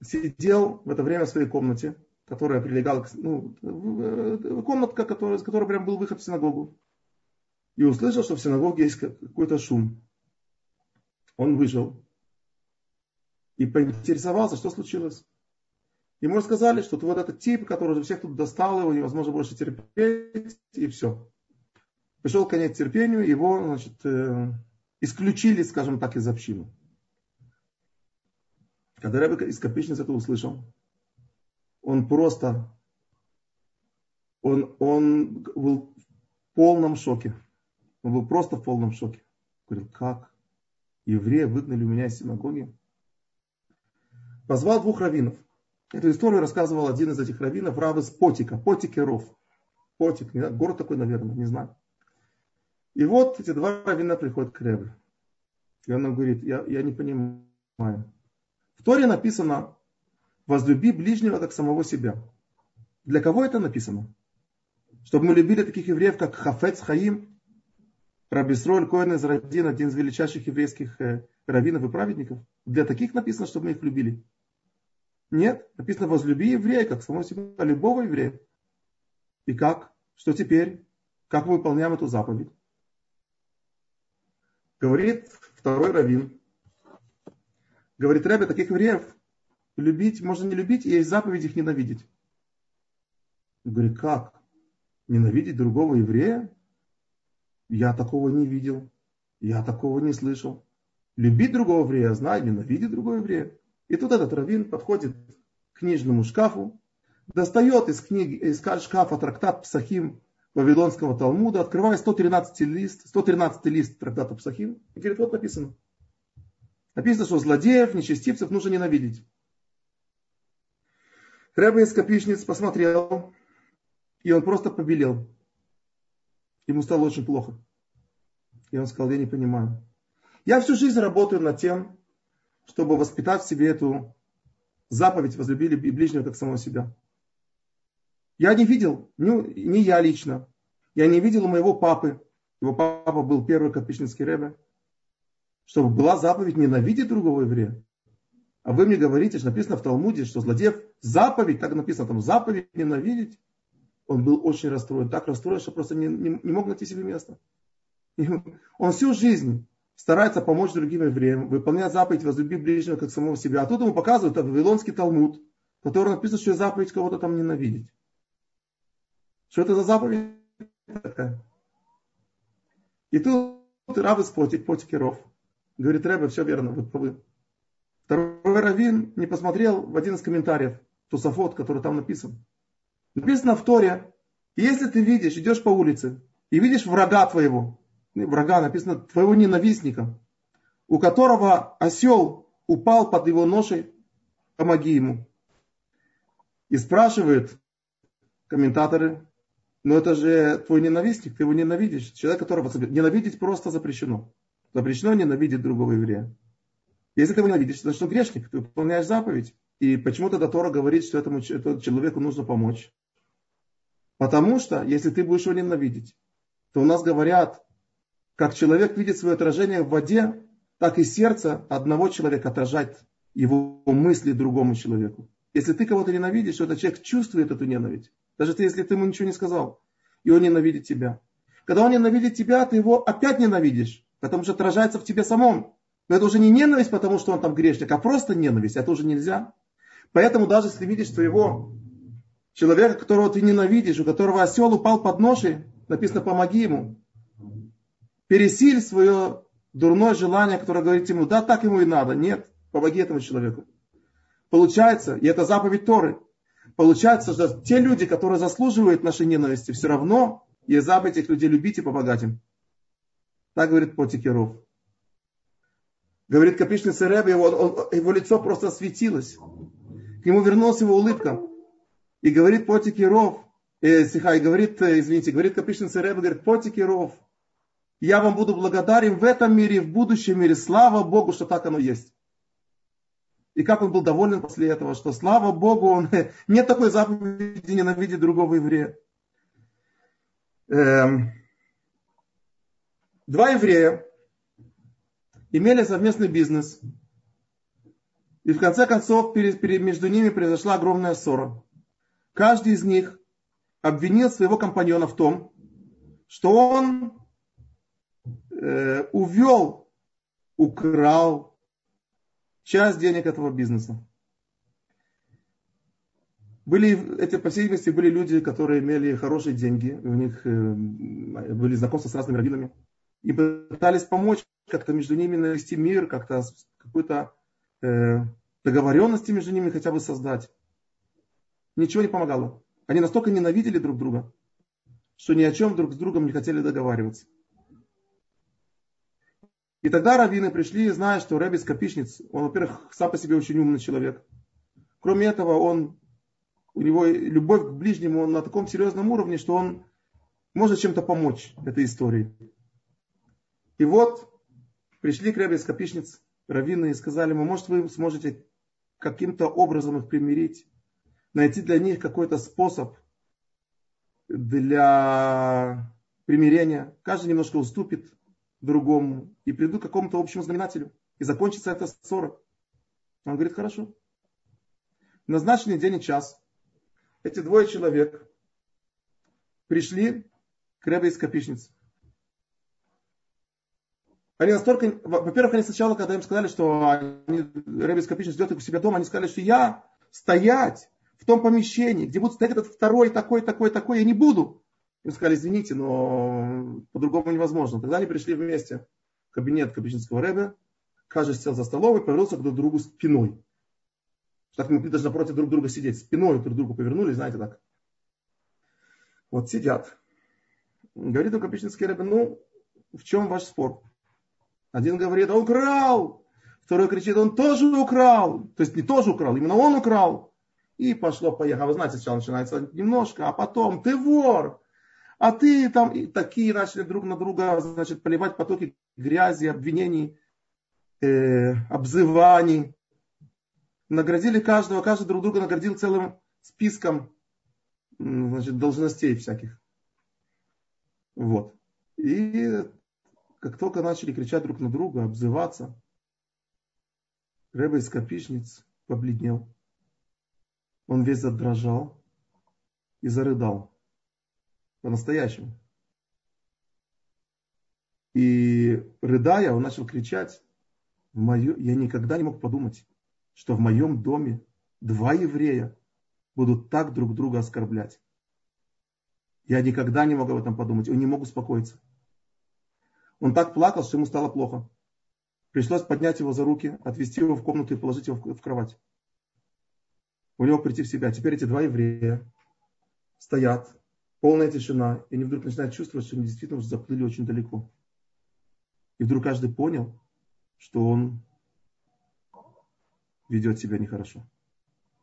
сидел 0.03 0.83
в 0.85 0.91
это 0.91 1.03
время 1.03 1.25
в 1.25 1.29
своей 1.29 1.49
комнате, 1.49 1.97
которая 2.25 2.61
прилегала 2.61 3.03
к... 3.03 3.11
Ну, 3.15 3.57
э, 3.63 4.63
комнатка, 4.65 5.05
которая, 5.05 5.39
с 5.39 5.43
которой 5.43 5.67
прям 5.67 5.85
был 5.85 5.99
выход 5.99 6.21
в 6.21 6.25
синагогу 6.25 6.79
и 7.77 7.85
услышал, 7.85 8.25
что 8.25 8.35
в 8.35 8.41
синагоге 8.41 8.85
есть 8.85 8.97
какой-то 8.97 9.57
шум. 9.57 10.03
Он 11.37 11.57
вышел 11.57 12.05
и 13.57 13.67
поинтересовался, 13.67 14.57
что 14.57 14.71
случилось. 14.71 15.25
Ему 16.21 16.37
рассказали, 16.37 16.83
что 16.83 16.97
вот 16.97 17.19
этот 17.19 17.39
тип, 17.39 17.65
который 17.67 17.93
уже 17.93 18.03
всех 18.03 18.23
тут 18.23 18.35
достал, 18.35 18.81
его 18.81 18.93
невозможно 18.93 19.33
больше 19.33 19.57
терпеть, 19.57 20.59
и 20.73 20.89
все. 20.89 21.31
Пришел 22.23 22.47
конец 22.47 22.77
терпению, 22.77 23.25
его 23.25 23.63
значит, 23.63 24.05
э, 24.05 24.53
исключили, 25.01 25.63
скажем 25.63 26.01
так, 26.01 26.17
из 26.17 26.27
общины. 26.27 26.67
Когда 29.01 29.21
Рэбе 29.21 29.49
из 29.49 29.59
Капичниц 29.59 30.01
это 30.01 30.13
услышал, 30.13 30.65
он 31.83 32.09
просто, 32.09 32.69
он, 34.43 34.75
он 34.79 35.43
был 35.55 35.95
в 35.97 36.55
полном 36.55 36.97
шоке. 36.97 37.35
Он 38.03 38.15
был 38.15 38.27
просто 38.27 38.57
в 38.57 38.63
полном 38.63 38.93
шоке. 38.93 39.23
Говорил, 39.69 39.89
как? 39.93 40.33
Евреи 41.07 41.45
выгнали 41.45 41.85
меня 41.85 42.07
из 42.07 42.19
синагоги? 42.19 42.75
Позвал 44.47 44.81
двух 44.83 45.01
раввинов. 45.01 45.35
Эту 45.93 46.11
историю 46.11 46.41
рассказывал 46.41 46.89
один 46.89 47.11
из 47.11 47.21
этих 47.21 47.41
раввинов, 47.41 47.79
рав 47.79 47.97
из 47.97 48.11
Потика, 48.11 48.59
Потикеров. 48.59 49.25
Потик, 49.97 50.35
не 50.35 50.41
знаю, 50.41 50.57
город 50.57 50.79
такой, 50.79 50.97
наверное, 50.97 51.35
не 51.35 51.45
знаю. 51.45 51.75
И 52.95 53.05
вот 53.05 53.41
эти 53.41 53.53
два 53.53 53.83
раввина 53.85 54.17
приходят 54.17 54.53
к 54.53 54.61
Ребе. 54.61 54.95
И 55.87 55.93
он 55.93 56.15
говорит, 56.15 56.43
я, 56.43 56.65
я 56.67 56.83
не 56.83 56.93
понимаю. 56.93 58.13
В 58.79 58.85
Торе 58.85 59.07
написано, 59.07 59.77
возлюби 60.47 60.93
ближнего 60.93 61.39
как 61.39 61.53
самого 61.53 61.85
себя. 61.85 62.17
Для 63.05 63.21
кого 63.21 63.45
это 63.45 63.59
написано? 63.59 64.13
Чтобы 65.05 65.27
мы 65.27 65.35
любили 65.35 65.63
таких 65.63 65.89
евреев, 65.89 66.17
как 66.17 66.35
Хафец 66.35 66.81
Хаим, 66.81 67.39
Рабисроль 68.31 68.87
Коэн 68.89 69.15
из 69.15 69.25
Радин, 69.25 69.67
один 69.67 69.89
из 69.89 69.95
величайших 69.95 70.47
еврейских 70.47 71.01
э, 71.01 71.27
раввинов 71.47 71.83
и 71.85 71.89
праведников. 71.89 72.39
Для 72.67 72.85
таких 72.85 73.15
написано, 73.15 73.47
чтобы 73.47 73.67
мы 73.67 73.71
их 73.73 73.83
любили. 73.83 74.23
Нет, 75.31 75.67
написано 75.77 76.09
возлюби 76.09 76.51
еврея, 76.51 76.85
как 76.85 77.03
самого 77.03 77.25
себя, 77.25 77.65
любого 77.65 78.03
еврея. 78.03 78.39
И 79.47 79.55
как? 79.55 79.93
Что 80.15 80.33
теперь? 80.33 80.85
Как 81.29 81.47
мы 81.47 81.57
выполняем 81.57 81.95
эту 81.95 82.07
заповедь? 82.07 82.51
Говорит 84.81 85.29
второй 85.57 85.91
раввин. 85.91 86.39
Говорит, 87.99 88.27
Рэбе, 88.27 88.47
таких 88.47 88.71
евреев 88.71 89.05
любить 89.77 90.21
можно 90.23 90.49
не 90.49 90.55
любить, 90.55 90.87
и 90.87 90.91
есть 90.91 91.09
заповедь 91.09 91.45
их 91.45 91.57
ненавидеть. 91.57 92.07
Я 93.65 93.73
говорю, 93.73 93.95
как? 93.95 94.41
Ненавидеть 95.09 95.57
другого 95.57 95.97
еврея? 95.97 96.51
Я 97.69 97.93
такого 97.93 98.29
не 98.29 98.47
видел. 98.47 98.89
Я 99.41 99.63
такого 99.63 100.01
не 100.01 100.13
слышал. 100.13 100.65
Любить 101.17 101.53
другого 101.53 101.85
еврея, 101.85 102.15
знать, 102.15 102.45
ненавидеть 102.45 102.91
другого 102.91 103.17
еврея. 103.17 103.53
И 103.89 103.97
тут 103.97 104.13
этот 104.13 104.33
раввин 104.33 104.71
подходит 104.71 105.17
к 105.73 105.81
книжному 105.81 106.23
шкафу, 106.23 106.81
достает 107.35 107.89
из, 107.89 108.01
книги, 108.01 108.35
из 108.35 108.61
шкафа 108.61 109.17
трактат 109.17 109.63
Псахим 109.63 110.21
Вавилонского 110.55 111.19
Талмуда, 111.19 111.61
открывает 111.61 111.99
113 111.99 112.61
лист, 112.61 113.09
113 113.09 113.65
лист 113.67 113.99
трактата 113.99 114.35
Псахим 114.35 114.81
и 114.95 115.01
говорит, 115.01 115.19
вот 115.19 115.33
написано. 115.33 115.75
Написано, 116.99 117.27
что 117.27 117.39
злодеев, 117.39 117.95
нечестивцев 117.95 118.51
нужно 118.51 118.71
ненавидеть. 118.71 119.25
Рэбе 121.55 121.85
из 121.85 121.93
Капишниц 121.93 122.43
посмотрел, 122.43 123.33
и 124.25 124.33
он 124.33 124.43
просто 124.43 124.69
побелел. 124.69 125.33
Ему 126.67 126.83
стало 126.83 127.05
очень 127.05 127.25
плохо. 127.25 127.57
И 128.73 128.79
он 128.79 128.89
сказал, 128.89 129.13
я 129.13 129.19
не 129.19 129.27
понимаю. 129.27 129.81
Я 130.45 130.61
всю 130.61 130.75
жизнь 130.75 130.99
работаю 130.99 131.41
над 131.41 131.61
тем, 131.61 131.97
чтобы 132.67 132.97
воспитать 132.97 133.45
в 133.45 133.49
себе 133.49 133.69
эту 133.69 134.13
заповедь 134.89 135.37
возлюбили 135.37 135.77
ближнего 135.77 136.25
как 136.25 136.35
самого 136.35 136.59
себя. 136.59 136.93
Я 138.39 138.55
не 138.55 138.65
видел, 138.65 139.09
не, 139.17 139.31
не 139.67 139.83
я 139.83 140.01
лично, 140.01 140.49
я 140.97 141.07
не 141.07 141.21
видел 141.21 141.45
у 141.45 141.49
моего 141.49 141.75
папы, 141.75 142.21
его 142.61 142.75
папа 142.75 143.23
был 143.23 143.47
первый 143.47 143.73
капичницкий 143.73 144.25
рэбе, 144.25 144.57
чтобы 145.69 145.91
была 145.91 146.17
заповедь 146.17 146.57
ненавидеть 146.57 147.09
другого 147.09 147.43
еврея. 147.43 147.85
А 148.63 148.73
вы 148.73 148.87
мне 148.87 148.97
говорите, 148.97 149.39
что 149.39 149.51
написано 149.51 149.77
в 149.77 149.83
Талмуде, 149.83 150.25
что 150.25 150.41
злодеев 150.41 150.81
заповедь, 151.03 151.61
так 151.61 151.75
написано 151.75 152.09
там, 152.09 152.23
заповедь 152.23 152.75
ненавидеть. 152.75 153.39
Он 154.07 154.25
был 154.25 154.41
очень 154.47 154.71
расстроен, 154.71 155.11
так 155.11 155.27
расстроен, 155.29 155.61
что 155.61 155.71
просто 155.71 155.95
не, 155.95 156.07
не, 156.07 156.41
не 156.43 156.53
мог 156.53 156.67
найти 156.67 156.87
себе 156.87 157.05
места. 157.05 157.39
И 158.17 158.27
он 158.79 158.93
всю 158.93 159.13
жизнь 159.13 159.67
старается 159.95 160.41
помочь 160.41 160.73
другим 160.73 161.03
евреям, 161.03 161.49
выполнять 161.51 161.93
заповедь 161.93 162.25
возлюби 162.25 162.57
ближнего 162.57 162.97
как 162.97 163.11
самого 163.11 163.37
себя. 163.37 163.61
А 163.61 163.67
тут 163.67 163.83
ему 163.83 163.93
показывают 163.93 164.39
Вавилонский 164.39 164.95
Талмуд, 164.95 165.39
в 165.81 165.83
котором 165.83 166.13
написано, 166.13 166.41
что 166.41 166.55
заповедь 166.55 166.93
кого-то 166.93 167.19
там 167.19 167.37
ненавидеть. 167.37 167.89
Что 169.51 169.63
это 169.63 169.75
за 169.75 169.83
заповедь 169.83 170.31
такая? 171.03 171.45
И 173.11 173.19
тут 173.19 173.59
Рав 173.87 174.19
из 174.19 174.31
Потик, 174.31 174.65
Потикеров, 174.65 175.19
говорит, 175.79 176.05
Рэбе, 176.05 176.29
все 176.29 176.45
верно, 176.45 176.73
вы. 176.73 177.23
Второй 178.05 178.61
раввин 178.61 179.13
не 179.17 179.27
посмотрел 179.27 179.83
в 179.83 179.97
один 179.97 180.15
из 180.15 180.23
комментариев, 180.23 180.79
Тусафот, 181.09 181.55
который 181.55 181.83
там 181.83 181.97
написан. 181.97 182.45
Написано 183.15 183.57
в 183.57 183.65
Торе, 183.65 184.13
если 184.57 184.87
ты 184.87 185.03
видишь, 185.03 185.37
идешь 185.37 185.63
по 185.63 185.69
улице 185.69 186.21
и 186.51 186.59
видишь 186.59 186.87
врага 186.87 187.27
твоего, 187.27 187.79
врага, 188.15 188.61
написано 188.61 188.97
твоего 188.97 189.35
ненавистника, 189.35 190.19
у 190.89 190.99
которого 190.99 191.77
осел 191.79 192.49
упал 192.67 193.11
под 193.11 193.27
его 193.29 193.47
ношей, 193.47 193.93
помоги 194.57 194.93
ему. 194.93 195.27
И 196.69 196.77
спрашивают 196.77 197.59
комментаторы, 198.47 199.27
но 199.85 199.97
это 199.97 200.15
же 200.15 200.59
твой 200.67 200.81
ненавистник, 200.81 201.37
ты 201.37 201.45
его 201.45 201.53
ненавидишь. 201.53 202.13
Человек, 202.13 202.41
которого 202.41 202.71
ненавидеть 202.79 203.39
просто 203.39 203.71
запрещено. 203.71 204.33
Запрещено 204.75 205.15
ненавидеть 205.15 205.63
другого 205.63 205.93
еврея. 205.93 206.35
Если 207.17 207.35
ты 207.35 207.41
его 207.41 207.49
ненавидишь, 207.49 207.83
значит 207.83 208.03
он 208.03 208.09
грешник, 208.09 208.49
ты 208.49 208.59
выполняешь 208.59 209.07
заповедь. 209.07 209.55
И 209.81 209.97
почему 209.97 210.31
тогда 210.31 210.49
Тора 210.49 210.71
говорит, 210.71 211.05
что 211.05 211.19
этому 211.19 211.41
человеку 211.41 212.21
нужно 212.21 212.45
помочь? 212.45 212.93
Потому 214.19 214.59
что, 214.59 214.83
если 214.83 215.11
ты 215.11 215.25
будешь 215.25 215.47
его 215.47 215.55
ненавидеть, 215.55 216.17
то 216.73 216.81
у 216.81 216.85
нас 216.85 217.03
говорят, 217.03 217.65
как 218.37 218.55
человек 218.55 218.97
видит 218.97 219.17
свое 219.17 219.35
отражение 219.35 219.83
в 219.83 219.89
воде, 219.89 220.45
так 220.79 220.99
и 220.99 221.05
сердце 221.05 221.65
одного 221.69 222.09
человека 222.09 222.51
отражает 222.51 222.99
его 223.35 223.83
мысли 223.87 224.33
другому 224.33 224.75
человеку. 224.75 225.29
Если 225.55 225.73
ты 225.73 225.87
кого-то 225.87 226.13
ненавидишь, 226.13 226.57
то 226.57 226.65
этот 226.65 226.79
человек 226.79 227.03
чувствует 227.03 227.51
эту 227.51 227.65
ненависть. 227.65 228.13
Даже 228.39 228.55
если 228.59 228.83
ты 228.83 228.95
ему 228.95 229.07
ничего 229.07 229.27
не 229.27 229.33
сказал. 229.33 229.81
И 230.25 230.31
он 230.31 230.43
ненавидит 230.43 230.87
тебя. 230.87 231.21
Когда 231.65 231.85
он 231.85 231.93
ненавидит 231.93 232.35
тебя, 232.35 232.65
ты 232.67 232.77
его 232.77 233.03
опять 233.03 233.39
ненавидишь. 233.39 234.05
Потому 234.21 234.43
что 234.43 234.53
отражается 234.53 234.99
в 234.99 235.05
тебе 235.05 235.25
самом. 235.25 235.75
Но 236.09 236.17
это 236.17 236.25
уже 236.25 236.39
не 236.39 236.51
ненависть, 236.51 236.91
потому 236.91 237.19
что 237.19 237.33
он 237.33 237.41
там 237.41 237.55
грешник, 237.55 237.91
а 237.93 237.99
просто 237.99 238.35
ненависть. 238.35 238.77
Это 238.77 238.91
уже 238.91 239.05
нельзя. 239.05 239.53
Поэтому 240.13 240.47
даже 240.47 240.69
если 240.69 240.87
видишь 240.87 241.13
своего 241.13 241.73
человека, 242.55 242.95
которого 242.95 243.31
ты 243.31 243.43
ненавидишь, 243.43 244.01
у 244.01 244.05
которого 244.05 244.43
осел 244.43 244.73
упал 244.73 245.03
под 245.03 245.21
ношей, 245.21 245.65
написано, 245.87 246.21
помоги 246.21 246.61
ему 246.61 246.97
пересиль 248.29 248.81
свое 248.81 249.43
дурное 249.73 250.15
желание, 250.15 250.59
которое 250.59 250.85
говорит 250.85 251.09
ему, 251.09 251.27
да, 251.27 251.43
так 251.43 251.65
ему 251.65 251.81
и 251.81 251.85
надо. 251.85 252.15
Нет, 252.15 252.47
помоги 252.71 253.01
этому 253.01 253.21
человеку. 253.21 253.65
Получается, 254.51 255.17
и 255.17 255.27
это 255.27 255.45
заповедь 255.45 255.85
Торы, 255.85 256.19
получается, 256.77 257.33
что 257.33 257.61
те 257.61 257.81
люди, 257.81 258.07
которые 258.07 258.39
заслуживают 258.39 259.03
нашей 259.03 259.27
ненависти, 259.27 259.73
все 259.73 259.89
равно 259.89 260.47
есть 260.67 260.87
заповедь 260.87 261.17
этих 261.17 261.31
людей 261.31 261.49
любить 261.49 261.79
и 261.79 261.83
помогать 261.83 262.23
им. 262.23 262.41
Так 263.55 263.71
говорит 263.71 263.97
Потикеров. 263.97 264.57
Говорит 266.29 266.59
Капишный 266.59 266.93
Рэбе, 266.93 267.33
его, 267.33 267.45
он, 267.45 267.89
его 267.91 268.13
лицо 268.13 268.39
просто 268.39 268.69
осветилось. 268.69 269.37
К 270.23 270.27
нему 270.27 270.43
вернулась 270.43 270.81
его 270.81 270.97
улыбка. 270.97 271.41
И 272.21 272.31
говорит 272.31 272.67
Потикеров, 272.67 273.41
э, 273.81 274.03
и 274.03 274.41
говорит, 274.41 274.83
э, 274.83 274.99
извините, 274.99 275.33
говорит 275.33 275.55
Капишный 275.55 275.89
Рэбе, 275.89 276.21
говорит, 276.21 276.45
Потикеров, 276.45 277.13
я 278.01 278.21
вам 278.21 278.37
буду 278.37 278.55
благодарен 278.55 279.17
в 279.17 279.25
этом 279.25 279.57
мире 279.57 279.77
и 279.77 279.81
в 279.81 279.91
будущем 279.91 280.41
мире. 280.41 280.55
Слава 280.55 281.03
Богу, 281.03 281.33
что 281.33 281.47
так 281.47 281.65
оно 281.67 281.79
есть. 281.79 282.13
И 283.55 283.65
как 283.65 283.83
он 283.83 283.91
был 283.91 284.03
доволен 284.03 284.41
после 284.41 284.69
этого, 284.69 284.95
что 284.95 285.13
слава 285.13 285.51
Богу, 285.51 285.89
он, 285.89 286.09
нет 286.47 286.67
такой 286.67 286.91
заповеди 286.91 287.73
ненавидеть 287.73 288.21
другого 288.21 288.55
еврея. 288.55 288.97
Эм, 290.69 291.33
два 293.29 293.51
еврея 293.51 294.05
имели 295.53 295.85
совместный 295.85 296.29
бизнес. 296.29 296.81
И 298.43 298.53
в 298.53 298.59
конце 298.59 298.87
концов 298.87 299.37
между 299.37 300.09
ними 300.09 300.31
произошла 300.31 300.75
огромная 300.75 301.15
ссора. 301.15 301.63
Каждый 302.33 302.73
из 302.73 302.83
них 302.83 303.19
обвинил 303.83 304.31
своего 304.31 304.57
компаньона 304.57 305.07
в 305.07 305.15
том, 305.15 305.53
что 306.27 306.71
он 306.71 307.13
э, 308.51 309.05
увел, 309.13 309.91
украл 310.57 311.59
часть 312.63 312.99
денег 312.99 313.27
этого 313.27 313.51
бизнеса. 313.51 314.03
Были, 316.65 317.19
эти, 317.19 317.37
по 317.37 317.51
были 317.93 318.11
люди, 318.11 318.41
которые 318.41 318.81
имели 318.81 319.15
хорошие 319.15 319.55
деньги, 319.55 319.91
у 319.91 320.15
них 320.15 320.47
э, 320.47 320.73
были 320.73 321.75
знакомства 321.75 322.09
с 322.09 322.15
разными 322.15 322.37
раввинами, 322.37 322.73
и 323.23 323.33
пытались 323.33 324.05
помочь 324.05 324.45
как-то 324.69 324.93
между 324.93 325.15
ними 325.15 325.37
навести 325.37 325.77
мир, 325.77 326.07
как-то 326.07 326.43
какую-то 326.79 327.33
э, 327.83 328.21
договоренности 328.65 329.33
между 329.33 329.51
ними 329.53 329.71
хотя 329.71 329.93
бы 329.93 330.01
создать. 330.01 330.51
Ничего 331.77 332.03
не 332.03 332.09
помогало. 332.09 332.63
Они 332.87 333.01
настолько 333.01 333.31
ненавидели 333.31 333.79
друг 333.79 333.99
друга, 333.99 334.33
что 335.17 335.35
ни 335.35 335.43
о 335.43 335.53
чем 335.53 335.77
друг 335.77 335.93
с 335.93 335.97
другом 335.97 336.27
не 336.27 336.33
хотели 336.33 336.61
договариваться. 336.61 337.27
И 339.83 339.91
тогда 339.91 340.17
раввины 340.17 340.51
пришли, 340.51 340.91
зная, 340.91 341.21
что 341.21 341.39
Рэбби 341.39 341.57
Скопичниц, 341.57 342.21
он, 342.33 342.45
во-первых, 342.45 342.89
сам 342.93 343.11
по 343.11 343.19
себе 343.19 343.37
очень 343.37 343.59
умный 343.59 343.79
человек. 343.79 344.25
Кроме 345.01 345.27
этого, 345.27 345.53
он, 345.55 345.99
у 346.75 346.83
него 346.83 347.05
любовь 347.05 347.69
к 347.69 347.71
ближнему 347.71 348.21
он 348.23 348.33
на 348.33 348.43
таком 348.43 348.67
серьезном 348.67 349.11
уровне, 349.11 349.39
что 349.39 349.55
он 349.55 349.85
может 350.55 350.81
чем-то 350.81 351.03
помочь 351.03 351.55
этой 351.65 351.85
истории. 351.85 352.35
И 353.79 353.85
вот 353.85 354.29
пришли 355.01 355.33
к 355.33 355.37
Рэбби 355.37 355.57
Скопичниц, 355.57 356.21
раввины, 356.49 356.91
и 356.91 356.95
сказали 356.95 357.31
ему, 357.31 357.45
может, 357.45 357.69
вы 357.69 357.89
сможете 357.89 358.45
каким-то 358.99 359.47
образом 359.47 359.99
их 359.99 360.09
примирить, 360.09 360.67
найти 361.33 361.63
для 361.63 361.79
них 361.79 362.01
какой-то 362.01 362.39
способ 362.39 362.97
для 364.29 365.95
примирения. 366.27 366.97
Каждый 367.03 367.29
немножко 367.29 367.57
уступит, 367.57 368.13
другому 368.61 369.35
и 369.45 369.53
придут 369.53 369.81
к 369.81 369.85
какому-то 369.85 370.19
общему 370.19 370.43
знаменателю. 370.43 370.93
И 371.19 371.25
закончится 371.25 371.71
эта 371.71 371.87
ссора. 371.87 372.37
Он 373.25 373.35
говорит, 373.35 373.55
хорошо. 373.55 373.95
назначенный 375.27 375.79
день 375.79 375.97
и 375.97 376.01
час 376.01 376.41
эти 377.23 377.41
двое 377.41 377.67
человек 377.67 378.27
пришли 379.69 380.25
к 380.81 380.87
Ребе 380.87 381.09
из 381.09 381.19
Капишницы. 381.19 381.71
Они 384.39 384.53
настолько... 384.53 385.01
Во-первых, 385.05 385.55
они 385.55 385.63
сначала, 385.65 385.97
когда 385.97 386.15
им 386.15 386.23
сказали, 386.23 386.47
что 386.47 386.89
они, 386.89 387.39
Ребе 387.67 388.03
Капишницы 388.03 388.37
ждет 388.37 388.53
их 388.53 388.59
у 388.59 388.61
себя 388.61 388.79
дома, 388.79 388.97
они 388.97 389.05
сказали, 389.05 389.27
что 389.27 389.41
я 389.41 389.85
стоять 390.13 390.91
в 391.19 391.25
том 391.25 391.43
помещении, 391.43 392.07
где 392.07 392.21
будет 392.21 392.35
стоять 392.35 392.53
этот 392.53 392.69
второй, 392.69 393.11
такой, 393.11 393.41
такой, 393.41 393.71
такой, 393.71 393.99
я 393.99 394.05
не 394.05 394.15
буду. 394.15 394.63
Им 395.05 395.11
сказали, 395.11 395.35
извините, 395.35 395.75
но 395.75 396.83
по-другому 396.93 397.33
невозможно. 397.33 397.81
Тогда 397.81 397.97
они 397.97 398.07
пришли 398.07 398.35
вместе 398.35 398.87
в 399.31 399.35
кабинет 399.35 399.73
Капичинского 399.73 400.23
рэбе. 400.23 400.55
Каждый 401.09 401.35
сел 401.35 401.55
за 401.55 401.65
столом 401.65 401.97
и 401.97 402.05
повернулся 402.05 402.37
друг 402.37 402.55
к 402.55 402.57
другу 402.57 402.79
спиной. 402.79 403.43
Так 404.55 404.71
мы 404.71 404.79
даже 404.89 405.05
напротив 405.05 405.35
друг 405.35 405.51
друга 405.51 405.69
сидеть. 405.69 405.99
Спиной 405.99 406.39
друг 406.39 406.55
к 406.55 406.57
другу 406.57 406.75
повернулись, 406.75 407.17
знаете, 407.17 407.39
так. 407.39 407.59
Вот 409.33 409.51
сидят. 409.51 409.97
Говорит 410.95 411.35
у 411.35 411.41
Капичинский 411.41 411.87
рэбе, 411.87 412.05
ну, 412.05 412.41
в 412.93 413.03
чем 413.03 413.27
ваш 413.27 413.43
спор? 413.45 413.83
Один 414.73 414.97
говорит, 414.97 415.31
он 415.31 415.43
украл. 415.43 416.25
Второй 416.63 416.89
кричит, 416.89 417.17
он 417.17 417.35
тоже 417.35 417.67
украл. 417.67 418.49
То 418.57 418.63
есть 418.63 418.77
не 418.77 418.83
тоже 418.83 419.11
украл, 419.11 419.37
именно 419.37 419.57
он 419.57 419.75
украл. 419.75 420.35
И 420.77 420.95
пошло-поехало. 420.95 421.69
Вы 421.69 421.73
знаете, 421.75 421.97
сначала 421.97 422.17
начинается 422.17 422.69
немножко, 422.73 423.29
а 423.29 423.33
потом 423.33 423.83
ты 423.83 423.97
вор. 423.97 424.61
А 425.19 425.33
ты 425.33 425.69
там 425.71 425.91
и 425.93 426.07
такие 426.07 426.55
начали 426.55 426.83
друг 426.83 427.05
на 427.05 427.17
друга 427.17 427.61
значит, 427.61 428.03
поливать 428.03 428.37
потоки 428.37 428.77
грязи, 428.97 429.47
обвинений, 429.47 430.17
э, 431.01 431.55
обзываний. 431.71 432.75
Наградили 433.89 434.39
каждого, 434.39 434.83
каждый 434.83 435.07
друг 435.07 435.23
друга 435.23 435.41
наградил 435.41 435.75
целым 435.75 436.21
списком 436.43 437.11
значит, 437.99 438.59
должностей 438.59 439.17
всяких. 439.17 439.59
Вот. 441.17 441.55
И 441.97 442.63
как 443.41 443.57
только 443.57 443.83
начали 443.83 444.13
кричать 444.13 444.43
друг 444.43 444.59
на 444.59 444.71
друга, 444.71 445.05
обзываться, 445.05 445.81
Рэба 447.53 447.79
из 447.79 447.89
Копичниц 447.89 448.67
побледнел. 448.87 449.49
Он 450.87 451.03
весь 451.03 451.19
задрожал 451.19 452.03
и 453.01 453.09
зарыдал. 453.09 453.73
По-настоящему. 454.81 455.53
И 458.15 458.83
рыдая, 459.01 459.53
он 459.53 459.63
начал 459.63 459.87
кричать, 459.87 460.43
в 461.13 461.19
мою... 461.19 461.57
я 461.57 461.75
никогда 461.75 462.17
не 462.17 462.25
мог 462.25 462.41
подумать, 462.41 462.87
что 463.35 463.55
в 463.55 463.61
моем 463.61 464.03
доме 464.03 464.43
два 464.81 465.13
еврея 465.13 465.77
будут 466.35 466.71
так 466.71 466.93
друг 466.95 467.15
друга 467.15 467.41
оскорблять. 467.41 468.01
Я 469.45 469.63
никогда 469.63 470.05
не 470.05 470.15
мог 470.15 470.29
об 470.31 470.37
этом 470.37 470.57
подумать. 470.57 470.89
Он 470.89 470.99
не 470.99 471.07
мог 471.07 471.23
успокоиться. 471.23 471.81
Он 473.21 473.35
так 473.35 473.55
плакал, 473.55 473.83
что 473.83 473.97
ему 473.97 474.07
стало 474.07 474.29
плохо. 474.29 474.69
Пришлось 475.51 475.83
поднять 475.83 476.21
его 476.21 476.33
за 476.33 476.45
руки, 476.45 476.79
отвести 476.85 477.21
его 477.21 477.35
в 477.35 477.43
комнату 477.43 477.75
и 477.75 477.77
положить 477.77 478.07
его 478.07 478.17
в 478.17 478.41
кровать. 478.41 478.79
У 480.37 480.45
него 480.45 480.59
прийти 480.59 480.83
в 480.83 480.89
себя. 480.89 481.11
Теперь 481.11 481.35
эти 481.35 481.45
два 481.45 481.63
еврея 481.63 482.25
стоят, 483.19 483.75
полная 484.21 484.51
тишина, 484.51 485.05
и 485.11 485.17
они 485.17 485.25
вдруг 485.25 485.45
начинают 485.45 485.75
чувствовать, 485.75 486.07
что 486.07 486.17
они 486.17 486.27
действительно 486.27 486.59
уже 486.59 486.69
заплыли 486.69 487.03
очень 487.03 487.27
далеко. 487.27 487.69
И 488.99 489.05
вдруг 489.05 489.25
каждый 489.25 489.53
понял, 489.53 489.99
что 490.59 490.87
он 490.89 491.21
ведет 493.29 493.59
себя 493.59 493.79
нехорошо, 493.79 494.29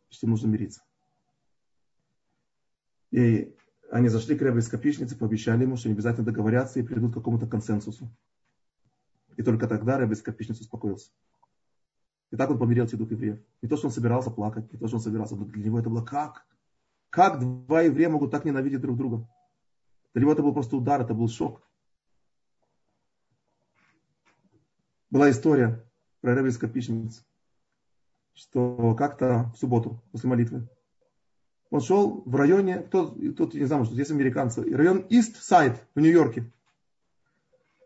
что 0.10 0.28
нужно 0.28 0.48
мириться. 0.48 0.84
И 3.12 3.56
они 3.92 4.10
зашли 4.10 4.38
к 4.38 4.42
Рэбе 4.42 4.60
из 4.60 4.68
копичницы, 4.68 5.18
пообещали 5.18 5.64
ему, 5.64 5.78
что 5.78 5.88
они 5.88 5.94
обязательно 5.94 6.26
договорятся 6.26 6.80
и 6.80 6.84
придут 6.84 7.12
к 7.12 7.16
какому-то 7.16 7.48
консенсусу. 7.48 8.10
И 9.38 9.44
только 9.44 9.68
тогда 9.68 9.98
Рэбе 9.98 10.14
из 10.14 10.22
копичницы 10.22 10.62
успокоился. 10.62 11.12
И 12.32 12.38
так 12.38 12.50
он 12.50 12.58
помирил 12.58 12.86
этих 12.86 12.98
двух 12.98 13.12
евреев. 13.12 13.40
Не 13.62 13.70
то, 13.70 13.78
что 13.78 13.88
он 13.88 13.94
собирался 13.94 14.32
плакать, 14.32 14.72
не 14.72 14.80
то, 14.80 14.88
что 14.88 14.98
он 14.98 15.04
собирался, 15.04 15.36
но 15.36 15.46
для 15.46 15.64
него 15.64 15.80
это 15.80 15.90
было 15.90 16.04
как? 16.04 16.46
Как 17.10 17.40
два 17.40 17.82
еврея 17.82 18.10
могут 18.10 18.32
так 18.32 18.46
ненавидеть 18.46 18.82
друг 18.82 18.98
друга? 18.98 19.28
Для 20.14 20.22
него 20.22 20.34
это 20.34 20.42
был 20.42 20.54
просто 20.54 20.76
удар, 20.76 21.02
это 21.02 21.14
был 21.14 21.28
шок. 21.28 21.62
Была 25.10 25.30
история 25.30 25.86
про 26.22 26.34
Рэбе 26.36 26.50
из 26.50 26.58
копичницы, 26.58 27.24
что 28.34 28.96
как-то 28.96 29.52
в 29.54 29.58
субботу 29.58 30.02
после 30.12 30.30
молитвы 30.30 30.68
он 31.70 31.82
шел 31.82 32.24
в 32.26 32.36
районе, 32.36 32.80
кто, 32.80 33.08
тут 33.08 33.54
не 33.54 33.66
знаю, 33.66 33.86
что 33.86 33.94
здесь 33.94 34.12
американцы, 34.12 34.62
район 34.64 35.06
East 35.10 35.36
Side 35.42 35.78
в 35.94 36.00
Нью-Йорке. 36.00 36.52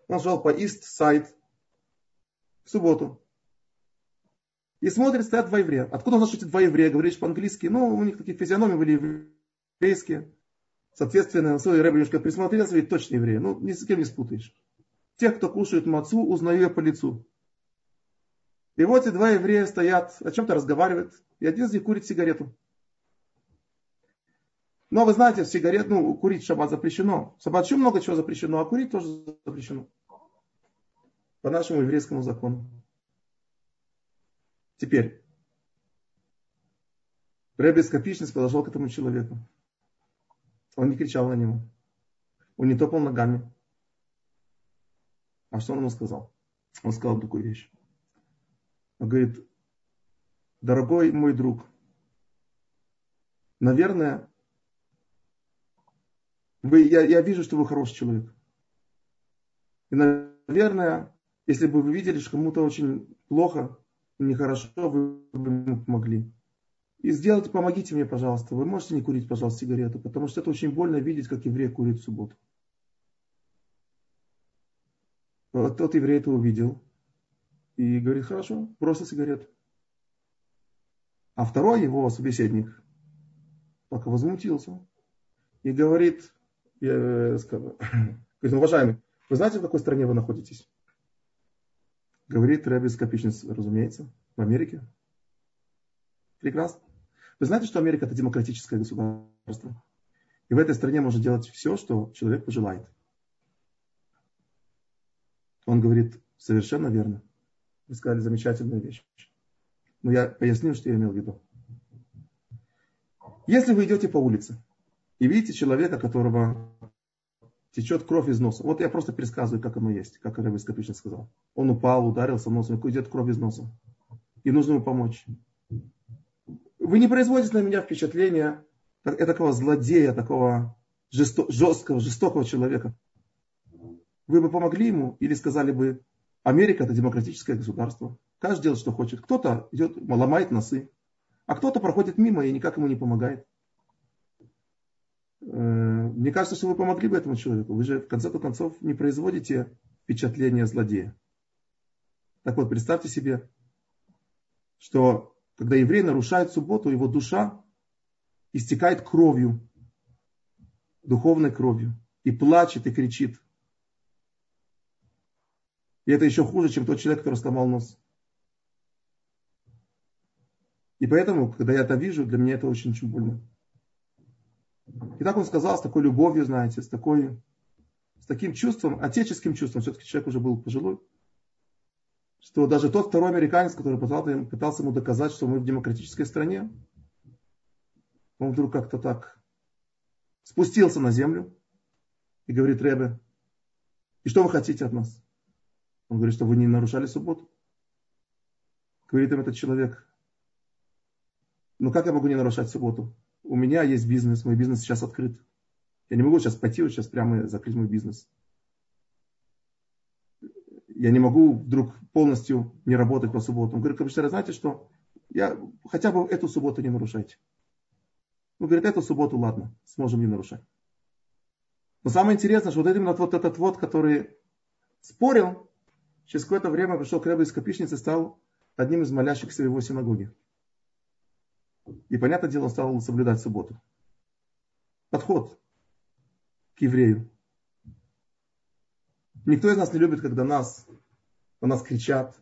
Он 0.08 0.20
шел 0.20 0.42
по 0.42 0.54
East 0.54 0.84
Side 1.00 1.28
в 2.66 2.70
субботу. 2.70 3.22
И 4.82 4.90
смотрит, 4.90 5.26
стоят 5.26 5.48
два 5.48 5.60
еврея. 5.60 5.90
Откуда 5.92 6.18
знал, 6.18 6.28
что 6.28 6.38
эти 6.38 6.46
два 6.46 6.62
еврея? 6.62 6.90
Говоришь 6.90 7.20
по-английски. 7.20 7.68
Ну, 7.68 7.88
у 7.96 8.04
них 8.04 8.18
такие 8.18 8.38
физиономии 8.38 8.76
были 8.76 9.28
еврейские. 9.82 10.32
Соответственно, 10.94 11.60
свой 11.60 11.82
рэб 11.82 11.94
немножко 11.94 12.20
присмотрелся, 12.20 12.76
ведь 12.76 12.90
точно 12.90 13.16
евреи. 13.16 13.38
Ну, 13.38 13.60
ни 13.60 13.74
с 13.74 13.86
кем 13.86 14.00
не 14.00 14.06
спутаешь. 14.06 14.54
Тех, 15.18 15.38
кто 15.38 15.50
кушает 15.50 15.86
мацу, 15.86 16.26
узнаю 16.26 16.62
я 16.62 16.70
по 16.70 16.80
лицу. 16.80 17.26
И 18.78 18.86
вот 18.86 19.06
эти 19.06 19.14
два 19.14 19.32
еврея 19.32 19.66
стоят, 19.66 20.16
о 20.22 20.32
чем-то 20.32 20.56
разговаривают. 20.56 21.14
И 21.40 21.46
один 21.46 21.66
из 21.66 21.74
них 21.74 21.84
курит 21.84 22.06
сигарету. 22.06 22.56
Но 24.92 25.06
вы 25.06 25.14
знаете, 25.14 25.46
сигарет, 25.46 25.88
ну, 25.88 26.16
курить 26.16 26.44
в 26.44 26.46
шаббат 26.46 26.72
запрещено. 26.72 27.36
В 27.38 27.44
шаббат 27.44 27.66
еще 27.66 27.76
много 27.76 28.02
чего 28.02 28.16
запрещено, 28.16 28.60
а 28.60 28.66
курить 28.66 28.92
тоже 28.92 29.08
запрещено. 29.46 29.88
По 31.42 31.50
нашему 31.52 31.82
еврейскому 31.82 32.24
закону. 32.24 32.70
Теперь. 34.78 35.24
Рэбби 37.58 37.82
Скопичниц 37.82 38.32
подошел 38.32 38.64
к 38.64 38.70
этому 38.70 38.90
человеку. 38.90 39.38
Он 40.76 40.90
не 40.90 40.98
кричал 40.98 41.28
на 41.30 41.34
него. 41.34 41.62
Он 42.58 42.68
не 42.68 42.78
топал 42.78 43.00
ногами. 43.00 43.54
А 45.52 45.60
что 45.60 45.74
он 45.74 45.80
ему 45.80 45.90
сказал? 45.90 46.34
Он 46.84 46.92
сказал 46.92 47.20
такую 47.20 47.44
вещь. 47.44 47.72
Он 48.98 49.10
говорит, 49.10 49.48
дорогой 50.62 51.12
мой 51.12 51.34
друг, 51.34 51.66
наверное, 53.60 54.30
вы, 56.62 56.82
я, 56.82 57.02
я 57.02 57.22
вижу, 57.22 57.44
что 57.44 57.58
вы 57.58 57.66
хороший 57.66 57.96
человек. 57.96 58.34
И, 59.92 59.96
наверное, 59.96 61.16
если 61.48 61.68
бы 61.68 61.82
вы 61.82 61.94
видели, 61.94 62.20
что 62.20 62.32
кому-то 62.32 62.64
очень 62.64 63.16
плохо, 63.28 63.78
нехорошо, 64.20 64.70
вы 64.76 65.22
бы 65.34 65.52
ему 65.52 65.84
помогли. 65.84 66.32
И 67.00 67.12
сделайте, 67.12 67.50
помогите 67.50 67.96
мне, 67.96 68.06
пожалуйста. 68.06 68.56
Вы 68.56 68.66
можете 68.66 68.96
не 68.96 69.02
курить, 69.02 69.28
пожалуйста, 69.28 69.62
сигарету, 69.62 70.00
потому 70.00 70.28
что 70.28 70.42
это 70.42 70.50
очень 70.50 70.72
больно 70.72 70.98
видеть, 70.98 71.28
как 71.28 71.46
еврей 71.46 71.70
курит 71.70 72.00
в 72.00 72.04
субботу. 72.04 72.36
Вот 75.54 75.78
тот 75.78 75.96
еврей 75.96 76.20
это 76.20 76.30
увидел 76.30 76.84
и 77.78 78.00
говорит, 78.00 78.26
хорошо, 78.26 78.68
бросил 78.80 79.06
сигарету. 79.06 79.48
А 81.36 81.46
второй 81.46 81.82
его 81.82 82.10
собеседник 82.10 82.84
только 83.90 84.10
возмутился 84.10 84.86
и 85.64 85.72
говорит, 85.72 86.34
я 86.82 86.94
э, 86.94 87.38
сказал, 87.38 87.78
говорит, 88.42 88.58
уважаемый, 88.58 89.02
вы 89.30 89.36
знаете, 89.36 89.60
в 89.60 89.62
какой 89.62 89.80
стране 89.80 90.06
вы 90.06 90.14
находитесь? 90.14 90.70
Говорит 92.28 92.68
Рэбби 92.68 92.88
Скопичниц, 92.88 93.44
разумеется, 93.44 94.10
в 94.36 94.42
Америке. 94.42 94.82
Прекрасно. 96.40 96.82
Вы 97.40 97.46
знаете, 97.46 97.68
что 97.68 97.80
Америка 97.80 98.06
это 98.06 98.16
демократическое 98.16 98.78
государство? 98.78 99.82
И 100.50 100.54
в 100.54 100.58
этой 100.58 100.76
стране 100.76 101.02
можно 101.02 101.22
делать 101.22 101.48
все, 101.48 101.78
что 101.78 102.12
человек 102.14 102.46
пожелает. 102.46 102.88
Он 105.66 105.80
говорит, 105.80 106.20
совершенно 106.38 106.88
верно. 106.88 107.22
Вы 107.88 107.96
сказали 107.96 108.20
замечательную 108.20 108.82
вещь. 108.82 109.06
Но 110.02 110.12
я 110.12 110.28
пояснил, 110.28 110.74
что 110.74 110.90
я 110.90 110.96
имел 110.96 111.12
в 111.12 111.16
виду. 111.16 111.42
Если 113.48 113.74
вы 113.74 113.86
идете 113.86 114.08
по 114.08 114.18
улице, 114.18 114.62
и 115.20 115.28
видите 115.28 115.54
человека, 115.54 116.00
которого 116.00 116.72
течет 117.72 118.04
кровь 118.04 118.30
из 118.30 118.40
носа. 118.40 118.64
Вот 118.64 118.82
я 118.82 118.90
просто 118.90 119.14
пересказываю, 119.14 119.62
как 119.62 119.78
оно 119.78 119.92
есть, 119.92 120.18
как 120.20 120.38
Рэбби 120.38 120.58
Скопичный 120.58 120.96
сказал. 120.96 121.30
Он 121.56 121.70
упал, 121.70 122.08
ударился 122.08 122.50
носом, 122.50 122.80
идет 122.90 123.10
кровь 123.10 123.30
из 123.30 123.38
носа. 123.38 123.70
И 124.44 124.52
нужно 124.52 124.74
ему 124.74 124.84
помочь. 124.84 125.26
Вы 126.80 127.00
не 127.00 127.08
производите 127.08 127.54
на 127.54 127.62
меня 127.62 127.82
впечатление 127.82 128.64
такого 129.04 129.52
злодея, 129.54 130.14
такого 130.14 130.76
жесто, 131.12 131.46
жесткого, 131.52 132.00
жестокого 132.00 132.46
человека. 132.46 132.96
Вы 134.28 134.42
бы 134.42 134.50
помогли 134.50 134.88
ему 134.88 135.18
или 135.20 135.34
сказали 135.34 135.72
бы, 135.72 136.02
Америка 136.44 136.86
это 136.86 136.94
демократическое 136.94 137.56
государство. 137.56 138.18
Каждый 138.40 138.64
делает, 138.64 138.80
что 138.80 138.92
хочет. 138.92 139.22
Кто-то 139.22 139.68
идет, 139.72 139.98
ломает 139.98 140.52
носы, 140.52 140.90
а 141.46 141.56
кто-то 141.56 141.80
проходит 141.80 142.18
мимо 142.18 142.46
и 142.46 142.52
никак 142.52 142.78
ему 142.78 142.88
не 142.88 142.96
помогает. 142.96 143.46
Э, 145.42 145.46
мне 145.46 146.32
кажется, 146.32 146.56
что 146.56 146.68
вы 146.68 146.76
помогли 146.76 147.08
бы 147.08 147.18
этому 147.18 147.36
человеку. 147.36 147.74
Вы 147.74 147.84
же 147.84 148.00
в 148.00 148.08
конце 148.08 148.30
концов 148.30 148.82
не 148.82 148.94
производите 148.94 149.76
впечатление 150.04 150.66
злодея. 150.66 151.16
Так 152.44 152.58
вот, 152.58 152.70
представьте 152.70 153.10
себе, 153.10 153.50
что 154.78 155.36
когда 155.56 155.76
еврей 155.76 156.04
нарушает 156.04 156.52
субботу, 156.52 156.90
его 156.90 157.08
душа 157.08 157.64
истекает 158.54 159.02
кровью, 159.02 159.60
духовной 161.04 161.52
кровью, 161.52 161.94
и 162.24 162.32
плачет, 162.32 162.88
и 162.88 162.94
кричит. 162.94 163.42
И 166.06 166.12
это 166.12 166.26
еще 166.26 166.44
хуже, 166.44 166.70
чем 166.70 166.86
тот 166.86 167.00
человек, 167.00 167.24
который 167.24 167.36
сломал 167.36 167.68
нос. 167.68 168.00
И 171.00 171.08
поэтому, 171.08 171.54
когда 171.54 171.74
я 171.74 171.82
это 171.82 171.96
вижу, 171.96 172.26
для 172.26 172.38
меня 172.38 172.56
это 172.56 172.68
очень-очень 172.68 173.10
больно. 173.10 173.42
И 175.20 175.24
так 175.24 175.38
он 175.38 175.46
сказал, 175.46 175.78
с 175.78 175.82
такой 175.82 176.04
любовью, 176.04 176.46
знаете, 176.46 176.82
с, 176.82 176.88
такой, 176.88 177.42
с 178.20 178.26
таким 178.26 178.54
чувством, 178.54 179.00
отеческим 179.02 179.54
чувством, 179.54 179.82
все-таки 179.82 180.06
человек 180.06 180.28
уже 180.28 180.40
был 180.40 180.62
пожилой, 180.62 181.00
что 182.40 182.68
даже 182.68 182.90
тот 182.90 183.08
второй 183.08 183.30
американец, 183.30 183.76
который 183.76 184.00
пытался, 184.00 184.46
пытался 184.46 184.84
ему 184.84 184.92
доказать, 184.92 185.32
что 185.32 185.48
мы 185.48 185.60
в 185.60 185.66
демократической 185.66 186.26
стране, 186.26 186.72
он 188.38 188.52
вдруг 188.52 188.72
как-то 188.72 188.98
так 188.98 189.40
спустился 190.44 191.00
на 191.00 191.12
землю 191.12 191.54
и 192.48 192.54
говорит, 192.54 192.82
Ребе, 192.82 193.20
и 194.24 194.30
что 194.30 194.44
вы 194.44 194.50
хотите 194.50 194.86
от 194.86 194.94
нас? 194.94 195.22
Он 196.08 196.18
говорит, 196.18 196.36
что 196.36 196.46
вы 196.46 196.56
не 196.56 196.68
нарушали 196.68 197.06
субботу. 197.06 197.50
Говорит 199.08 199.32
им 199.32 199.42
этот 199.42 199.56
человек, 199.56 200.08
ну 201.78 201.92
как 201.92 202.06
я 202.06 202.14
могу 202.14 202.28
не 202.28 202.36
нарушать 202.36 202.70
субботу? 202.70 203.14
У 203.50 203.56
меня 203.56 203.82
есть 203.82 204.08
бизнес, 204.08 204.46
мой 204.46 204.56
бизнес 204.56 204.82
сейчас 204.82 205.02
открыт. 205.02 205.36
Я 206.12 206.18
не 206.18 206.22
могу 206.22 206.38
сейчас 206.38 206.56
пойти 206.56 206.84
вот 206.84 206.92
сейчас 206.92 207.08
прямо 207.08 207.48
закрыть 207.48 207.76
мой 207.76 207.88
бизнес. 207.88 208.30
Я 210.88 211.10
не 211.10 211.18
могу 211.18 211.54
вдруг 211.54 211.96
полностью 212.14 212.72
не 212.86 212.96
работать 212.96 213.32
по 213.32 213.40
субботам. 213.40 213.78
Он 213.78 213.82
говорит, 213.82 213.98
Кабиштер, 213.98 214.30
знаете 214.30 214.52
что? 214.52 214.88
Я 215.30 215.60
хотя 215.90 216.12
бы 216.12 216.28
эту 216.28 216.48
субботу 216.48 216.84
не 216.84 216.92
нарушайте. 216.92 217.38
Он 218.60 218.68
говорит, 218.68 218.86
эту 218.86 219.02
субботу, 219.02 219.40
ладно, 219.40 219.76
сможем 219.84 220.20
не 220.20 220.28
нарушать. 220.28 220.62
Но 222.04 222.12
самое 222.12 222.36
интересное, 222.36 222.72
что 222.72 222.84
вот 222.84 222.96
именно 222.96 223.14
вот 223.14 223.34
этот 223.34 223.58
вот, 223.58 223.80
который 223.80 224.30
спорил, 225.02 225.72
через 226.28 226.46
какое-то 226.46 226.70
время 226.70 227.00
пришел 227.00 227.20
к 227.20 227.26
Рэбе 227.26 227.46
из 227.46 227.52
Копичницы, 227.52 227.98
стал 227.98 228.40
одним 228.76 229.02
из 229.02 229.12
молящихся 229.12 229.64
в 229.64 229.66
его 229.66 229.82
синагоге. 229.82 230.32
И, 232.10 232.18
понятное 232.18 232.50
дело, 232.50 232.66
он 232.66 232.70
стал 232.70 233.02
соблюдать 233.02 233.40
субботу. 233.40 233.80
Подход 235.10 235.60
к 236.76 236.82
еврею. 236.82 237.30
Никто 239.46 239.70
из 239.70 239.78
нас 239.78 239.94
не 239.94 240.00
любит, 240.00 240.22
когда 240.22 240.44
нас, 240.44 240.86
на 241.62 241.68
нас 241.68 241.82
кричат, 241.82 242.40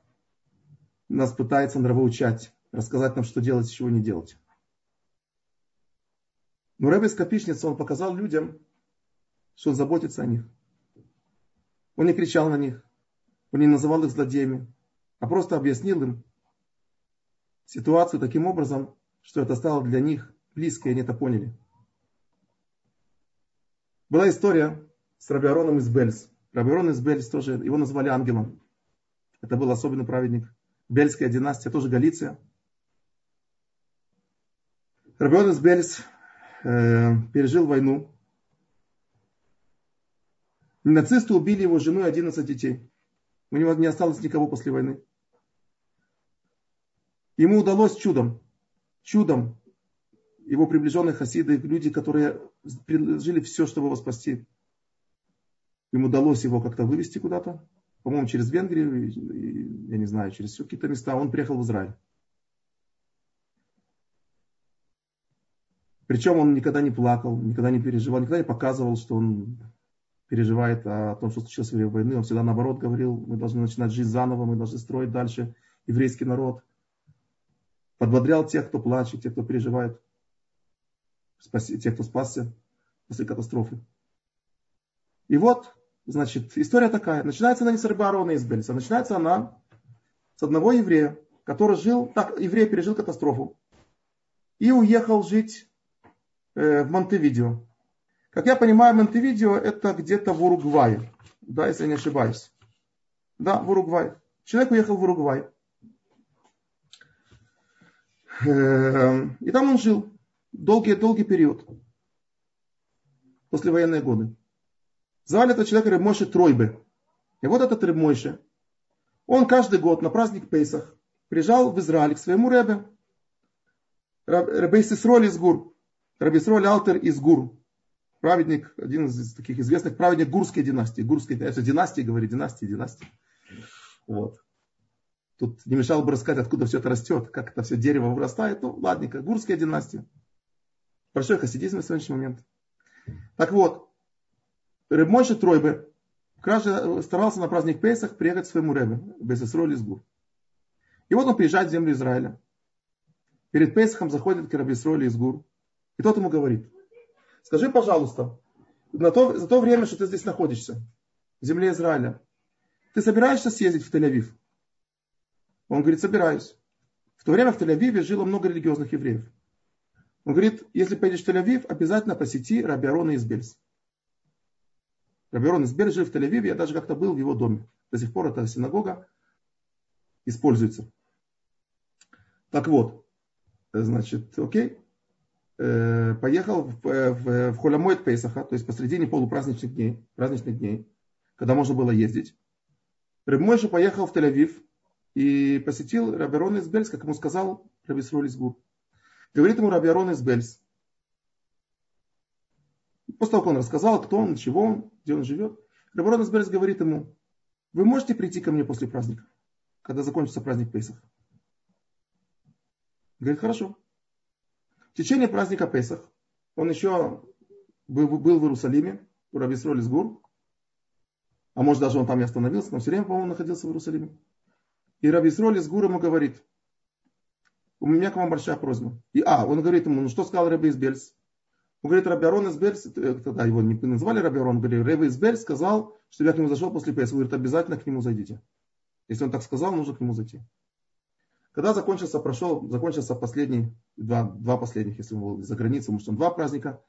нас 1.09 1.31
пытаются 1.31 1.79
нравоучать, 1.79 2.53
рассказать 2.71 3.15
нам, 3.15 3.23
что 3.23 3.41
делать, 3.41 3.71
чего 3.71 3.89
не 3.89 4.01
делать. 4.01 4.37
Но 6.77 6.89
Рэбе 6.89 7.07
из 7.07 7.15
Копичницы, 7.15 7.67
он 7.67 7.77
показал 7.77 8.15
людям, 8.15 8.59
что 9.55 9.71
он 9.71 9.75
заботится 9.75 10.21
о 10.21 10.25
них. 10.25 10.47
Он 11.95 12.05
не 12.05 12.13
кричал 12.13 12.49
на 12.49 12.57
них, 12.57 12.83
он 13.51 13.61
не 13.61 13.67
называл 13.67 14.03
их 14.03 14.11
злодеями, 14.11 14.71
а 15.19 15.27
просто 15.27 15.55
объяснил 15.55 16.03
им 16.03 16.23
ситуацию 17.65 18.19
таким 18.19 18.45
образом, 18.45 18.95
что 19.27 19.41
это 19.41 19.57
стало 19.57 19.83
для 19.83 19.99
них 19.99 20.33
близко, 20.55 20.87
и 20.87 20.93
они 20.93 21.01
это 21.01 21.13
поняли. 21.13 21.53
Была 24.07 24.29
история 24.29 24.81
с 25.17 25.29
Рабиароном 25.29 25.79
из 25.79 25.89
Бельс. 25.89 26.31
Рабиарон 26.53 26.91
из 26.91 27.01
Бельс 27.01 27.27
тоже, 27.27 27.55
его 27.55 27.75
назвали 27.75 28.07
ангелом. 28.07 28.61
Это 29.41 29.57
был 29.57 29.69
особенный 29.69 30.05
праведник. 30.05 30.47
Бельская 30.87 31.27
династия, 31.27 31.69
тоже 31.69 31.89
Галиция. 31.89 32.39
Рабион 35.17 35.49
из 35.49 35.59
Бельс 35.59 35.99
э, 36.63 37.11
пережил 37.33 37.67
войну. 37.67 38.09
Нацисты 40.85 41.33
убили 41.33 41.63
его 41.63 41.79
жену 41.79 41.99
и 41.99 42.03
11 42.03 42.45
детей. 42.45 42.89
У 43.51 43.57
него 43.57 43.73
не 43.73 43.87
осталось 43.87 44.21
никого 44.21 44.47
после 44.47 44.71
войны. 44.71 45.03
Ему 47.35 47.59
удалось 47.59 47.97
чудом 47.97 48.41
чудом 49.07 49.57
его 50.45 50.67
приближенные 50.67 51.13
хасиды, 51.13 51.55
люди, 51.55 51.89
которые 51.89 52.41
предложили 52.85 53.39
все, 53.39 53.65
чтобы 53.65 53.87
его 53.87 53.95
спасти. 53.95 54.45
Им 55.93 56.03
удалось 56.03 56.43
его 56.43 56.59
как-то 56.61 56.85
вывести 56.85 57.17
куда-то, 57.17 57.65
по-моему, 58.03 58.27
через 58.27 58.51
Венгрию, 58.51 59.89
я 59.89 59.97
не 59.97 60.05
знаю, 60.05 60.31
через 60.31 60.57
какие-то 60.57 60.89
места. 60.89 61.15
Он 61.15 61.31
приехал 61.31 61.57
в 61.57 61.63
Израиль. 61.63 61.93
Причем 66.07 66.37
он 66.37 66.53
никогда 66.53 66.81
не 66.81 66.91
плакал, 66.91 67.37
никогда 67.37 67.71
не 67.71 67.81
переживал, 67.81 68.19
никогда 68.19 68.39
не 68.39 68.43
показывал, 68.43 68.97
что 68.97 69.15
он 69.15 69.57
переживает 70.27 70.85
о 70.85 71.15
том, 71.15 71.31
что 71.31 71.41
случилось 71.41 71.71
во 71.71 71.77
время 71.77 71.91
войны. 71.91 72.15
Он 72.17 72.23
всегда 72.23 72.43
наоборот 72.43 72.79
говорил, 72.79 73.15
мы 73.15 73.37
должны 73.37 73.61
начинать 73.61 73.91
жизнь 73.91 74.09
заново, 74.09 74.45
мы 74.45 74.57
должны 74.57 74.77
строить 74.77 75.11
дальше 75.11 75.55
еврейский 75.85 76.25
народ 76.25 76.61
подбодрял 77.97 78.45
тех, 78.45 78.67
кто 78.67 78.79
плачет, 78.79 79.23
тех, 79.23 79.31
кто 79.31 79.43
переживает, 79.43 79.99
спаси, 81.39 81.79
тех, 81.79 81.93
кто 81.93 82.03
спасся 82.03 82.51
после 83.07 83.25
катастрофы. 83.25 83.79
И 85.27 85.37
вот, 85.37 85.75
значит, 86.05 86.57
история 86.57 86.89
такая. 86.89 87.23
Начинается 87.23 87.63
она 87.63 87.71
не 87.71 87.77
с 87.77 87.85
Рыбарона 87.85 88.31
из 88.31 88.45
Бельса, 88.45 88.73
начинается 88.73 89.15
она 89.15 89.57
с 90.35 90.43
одного 90.43 90.71
еврея, 90.71 91.17
который 91.43 91.77
жил, 91.77 92.07
так, 92.07 92.39
еврей 92.39 92.67
пережил 92.67 92.95
катастрофу 92.95 93.57
и 94.59 94.71
уехал 94.71 95.23
жить 95.23 95.69
э, 96.55 96.83
в 96.83 96.91
Монтевидео. 96.91 97.65
Как 98.29 98.45
я 98.45 98.55
понимаю, 98.55 98.95
Монтевидео 98.95 99.55
это 99.55 99.93
где-то 99.93 100.33
в 100.33 100.43
Уругвае, 100.43 101.11
да, 101.41 101.67
если 101.67 101.83
я 101.83 101.89
не 101.89 101.95
ошибаюсь. 101.95 102.51
Да, 103.39 103.61
в 103.61 103.69
Уругвае. 103.69 104.15
Человек 104.43 104.71
уехал 104.71 104.97
в 104.97 105.03
Уругвай. 105.03 105.47
Эм, 108.45 109.37
и 109.39 109.51
там 109.51 109.71
он 109.71 109.77
жил 109.77 110.11
долгий-долгий 110.51 111.23
период. 111.23 111.65
После 113.49 113.71
военные 113.71 114.01
годы. 114.01 114.35
Звали 115.25 115.51
этого 115.51 115.65
человека 115.65 115.91
Рыбмойши 115.91 116.25
Тройбе. 116.25 116.79
И 117.41 117.47
вот 117.47 117.61
этот 117.61 117.83
Рыбмойши, 117.83 118.39
он 119.25 119.47
каждый 119.47 119.79
год 119.79 120.01
на 120.01 120.09
праздник 120.09 120.49
Пейсах 120.49 120.95
приезжал 121.29 121.71
в 121.71 121.79
Израиль 121.79 122.15
к 122.15 122.19
своему 122.19 122.49
Ребе. 122.49 122.85
Рабейс 124.25 124.91
Исроль 124.91 125.25
из 125.25 125.37
Гур. 125.37 125.73
Рабейсроль 126.19 126.65
Алтер 126.65 126.97
из 126.97 127.19
Гур. 127.19 127.57
Праведник, 128.19 128.73
один 128.77 129.05
из 129.05 129.33
таких 129.33 129.59
известных 129.59 129.95
праведник 129.95 130.29
Гурской 130.29 130.63
династии. 130.63 131.01
Гурской, 131.01 131.37
это 131.37 131.61
династии, 131.61 132.01
говорит, 132.01 132.31
династии, 132.31 132.65
династии. 132.65 133.07
Вот. 134.07 134.43
Тут 135.37 135.65
не 135.65 135.75
мешало 135.75 136.03
бы 136.03 136.11
рассказать, 136.11 136.43
откуда 136.43 136.65
все 136.65 136.79
это 136.79 136.89
растет, 136.89 137.29
как 137.29 137.51
это 137.51 137.61
все 137.61 137.77
дерево 137.77 138.09
вырастает. 138.09 138.61
Ну, 138.61 138.75
ладненько, 138.81 139.21
гурская 139.21 139.55
династия. 139.55 140.05
Большой 141.13 141.37
хасидизм 141.37 141.77
на 141.77 141.83
сегодняшний 141.83 142.15
момент. 142.15 142.45
Так 143.35 143.51
вот, 143.51 143.89
Рыбмойши 144.89 145.35
Тройбе 145.35 145.87
старался 146.41 147.39
на 147.39 147.47
праздник 147.47 147.81
Песах 147.81 148.17
приехать 148.17 148.47
к 148.47 148.49
своему 148.49 148.73
Ребе, 148.73 148.99
Бесесроль 149.19 149.73
из 149.73 149.81
Гур. 149.81 150.03
И 151.09 151.15
вот 151.15 151.27
он 151.27 151.35
приезжает 151.35 151.69
в 151.69 151.71
землю 151.71 151.93
Израиля. 151.93 152.39
Перед 153.51 153.73
Песахом 153.73 154.09
заходит 154.09 154.49
к 154.49 154.53
Рабисроль 154.53 155.05
из 155.05 155.15
Гур. 155.15 155.43
И 155.97 156.03
тот 156.03 156.17
ему 156.17 156.29
говорит, 156.29 156.71
скажи, 157.43 157.69
пожалуйста, 157.69 158.39
на 158.91 159.11
то, 159.11 159.37
за 159.37 159.47
то 159.47 159.61
время, 159.61 159.85
что 159.85 159.97
ты 159.97 160.05
здесь 160.07 160.25
находишься, 160.25 160.81
в 161.41 161.45
земле 161.45 161.69
Израиля, 161.69 162.21
ты 162.93 163.01
собираешься 163.01 163.49
съездить 163.49 163.83
в 163.83 163.93
Тель-Авив? 163.93 164.31
Он 165.69 165.81
говорит, 165.81 165.99
собираюсь. 165.99 166.57
В 167.17 167.23
то 167.23 167.31
время 167.31 167.51
в 167.51 167.61
Тель-Авиве 167.61 168.01
жило 168.01 168.23
много 168.23 168.47
религиозных 168.47 168.93
евреев. 168.93 169.29
Он 170.23 170.33
говорит, 170.33 170.63
если 170.73 170.95
поедешь 170.95 171.23
в 171.23 171.27
Тель-Авив, 171.27 171.65
обязательно 171.67 172.15
посети 172.15 172.63
Раби 172.63 172.87
Арона 172.87 173.11
из 173.11 173.25
Бельс. 173.25 173.57
Раби 175.31 175.47
Арон 175.47 175.63
из 175.63 175.73
Бельс 175.73 175.93
жил 175.93 176.05
в 176.05 176.11
Тель-Авиве, 176.11 176.47
я 176.47 176.55
даже 176.55 176.73
как-то 176.73 176.95
был 176.95 177.13
в 177.13 177.17
его 177.17 177.33
доме. 177.33 177.67
До 177.91 177.97
сих 177.97 178.13
пор 178.13 178.27
эта 178.27 178.45
синагога 178.47 179.07
используется. 180.25 180.89
Так 182.49 182.67
вот, 182.67 183.05
значит, 183.73 184.37
окей, 184.37 184.77
э, 185.57 186.15
поехал 186.15 186.63
в, 186.63 186.81
в, 186.81 187.51
в 187.51 187.57
Холямойт 187.57 188.03
Пейсаха, 188.03 188.43
то 188.43 188.53
есть 188.53 188.65
посредине 188.65 189.07
полупраздничных 189.07 189.73
дней, 189.73 190.05
праздничных 190.15 190.57
дней, 190.57 190.87
когда 191.35 191.55
можно 191.55 191.73
было 191.73 191.91
ездить. 191.91 192.37
Рыбмойша 193.25 193.67
поехал 193.67 194.07
в 194.07 194.13
Тель-Авив 194.13 194.61
и 195.17 195.57
посетил 195.57 196.15
Рабиарон 196.15 196.57
из 196.57 196.67
Бельс, 196.67 196.91
как 196.91 197.01
ему 197.01 197.15
сказал 197.15 197.67
Рабисроль 197.87 198.27
из 198.27 198.35
Гур. 198.35 198.55
Говорит 199.33 199.57
ему 199.57 199.71
Рабиарон 199.71 200.11
из 200.11 200.21
Бельс. 200.21 200.61
После 203.17 203.31
того, 203.31 203.41
как 203.41 203.49
он 203.49 203.57
рассказал, 203.57 203.99
кто 203.99 204.17
он, 204.17 204.35
чего 204.35 204.61
он, 204.61 204.91
где 205.03 205.15
он 205.15 205.23
живет, 205.23 205.59
Рабиарон 205.95 206.21
из 206.21 206.29
Бельс 206.29 206.49
говорит 206.49 206.81
ему, 206.81 207.15
вы 207.73 207.83
можете 207.83 208.13
прийти 208.13 208.41
ко 208.41 208.51
мне 208.51 208.63
после 208.63 208.87
праздника, 208.87 209.25
когда 209.81 210.03
закончится 210.03 210.39
праздник 210.39 210.71
Пейсах? 210.71 211.01
Говорит, 213.19 213.39
хорошо. 213.39 213.75
течение 214.93 215.27
праздника 215.27 215.65
Песах 215.65 216.07
он 216.53 216.69
еще 216.69 217.23
был, 217.87 218.07
был 218.07 218.39
в 218.39 218.43
Иерусалиме, 218.43 219.03
у 219.31 219.39
Рабисроли 219.39 219.81
Сгур, 219.81 220.21
а 221.55 221.63
может 221.63 221.81
даже 221.81 221.97
он 221.97 222.05
там 222.05 222.19
и 222.19 222.23
остановился, 222.23 222.71
но 222.71 222.77
все 222.77 222.91
время, 222.91 223.05
по-моему, 223.05 223.29
находился 223.29 223.65
в 223.65 223.71
Иерусалиме. 223.71 224.15
И 225.01 225.11
Рабисроли 225.11 225.59
Сгур 225.59 225.85
ему 225.85 225.99
говорит, 225.99 226.43
у 227.79 227.87
меня 227.87 228.09
к 228.09 228.15
вам 228.15 228.29
большая 228.29 228.57
просьба. 228.57 228.99
И, 229.13 229.21
а, 229.21 229.45
он 229.45 229.61
говорит 229.61 229.85
ему, 229.85 230.01
ну 230.01 230.09
что 230.09 230.23
сказал 230.23 230.49
Раби 230.49 230.69
Избельс? 230.69 231.13
Он 231.83 231.89
говорит, 231.89 232.07
Раби 232.07 232.25
Арон 232.25 232.49
Избельс, 232.49 232.85
э, 232.85 233.13
тогда 233.23 233.45
его 233.45 233.61
не 233.61 233.75
назвали 233.75 234.19
Раби 234.19 234.39
Арон, 234.39 234.59
говорит, 234.59 234.85
Раби 234.85 235.07
Избельс 235.07 235.41
сказал, 235.41 235.95
что 236.09 236.23
я 236.23 236.33
к 236.33 236.37
нему 236.37 236.47
зашел 236.47 236.71
после 236.71 236.93
Песха. 236.93 237.15
Говорит, 237.15 237.33
обязательно 237.33 237.77
к 237.77 237.85
нему 237.85 238.01
зайдите. 238.01 238.41
Если 239.07 239.23
он 239.23 239.31
так 239.31 239.43
сказал, 239.43 239.73
нужно 239.73 239.95
к 239.95 240.01
нему 240.01 240.13
зайти. 240.13 240.41
Когда 241.51 241.73
закончился, 241.73 242.19
прошел, 242.19 242.67
закончился 242.69 243.15
последний, 243.15 243.75
два, 243.95 244.23
два 244.23 244.57
последних, 244.57 244.97
если 244.97 245.15
он 245.15 245.21
был 245.21 245.43
за 245.43 245.55
границей, 245.55 245.91
может 245.91 246.09
он 246.09 246.15
два 246.15 246.29
праздника, 246.29 246.81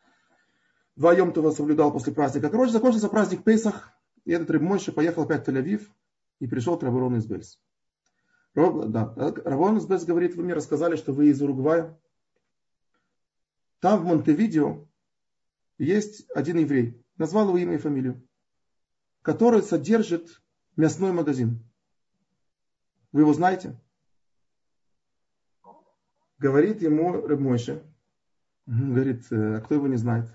два 0.97 1.15
Йомтова 1.15 1.53
соблюдал 1.53 1.93
после 1.93 2.13
праздника. 2.13 2.51
Короче, 2.51 2.73
закончился 2.73 3.09
праздник 3.09 3.45
Песах, 3.45 3.93
и 4.25 4.33
этот 4.33 4.51
Рыбмойши 4.51 4.93
поехал 4.93 5.23
опять 5.23 5.47
в 5.47 5.49
Тель-Авив 5.49 5.87
и 6.41 6.47
пришел 6.47 6.79
к 6.79 6.83
Рабарон 6.83 7.17
из 7.17 7.27
Бельс. 7.27 7.59
Да, 8.55 9.15
Рабарон 9.17 9.79
из 9.79 9.87
Бельс 9.87 10.05
говорит, 10.05 10.35
вы 10.35 10.45
мне 10.45 10.55
рассказали, 10.55 10.97
что 10.97 11.13
вы 11.13 11.29
из 11.29 11.41
Уругвая. 11.41 11.99
Там 13.81 14.01
в 14.01 14.05
Монтевидео 14.05 14.89
есть 15.79 16.29
один 16.35 16.59
еврей, 16.59 17.01
назвал 17.17 17.49
его 17.49 17.59
имя 17.59 17.75
и 17.75 17.79
фамилию, 17.79 18.27
который 19.23 19.63
содержит 19.63 20.43
мясной 20.77 21.13
магазин. 21.13 21.63
Вы 23.13 23.21
его 23.21 23.33
знаете? 23.33 23.81
Говорит 26.39 26.83
ему 26.83 27.13
Рыбмойша, 27.13 27.83
говорит, 28.67 29.27
«Э, 29.33 29.57
а 29.57 29.61
кто 29.61 29.75
его 29.75 29.89
не 29.89 29.97
знает? 29.97 30.31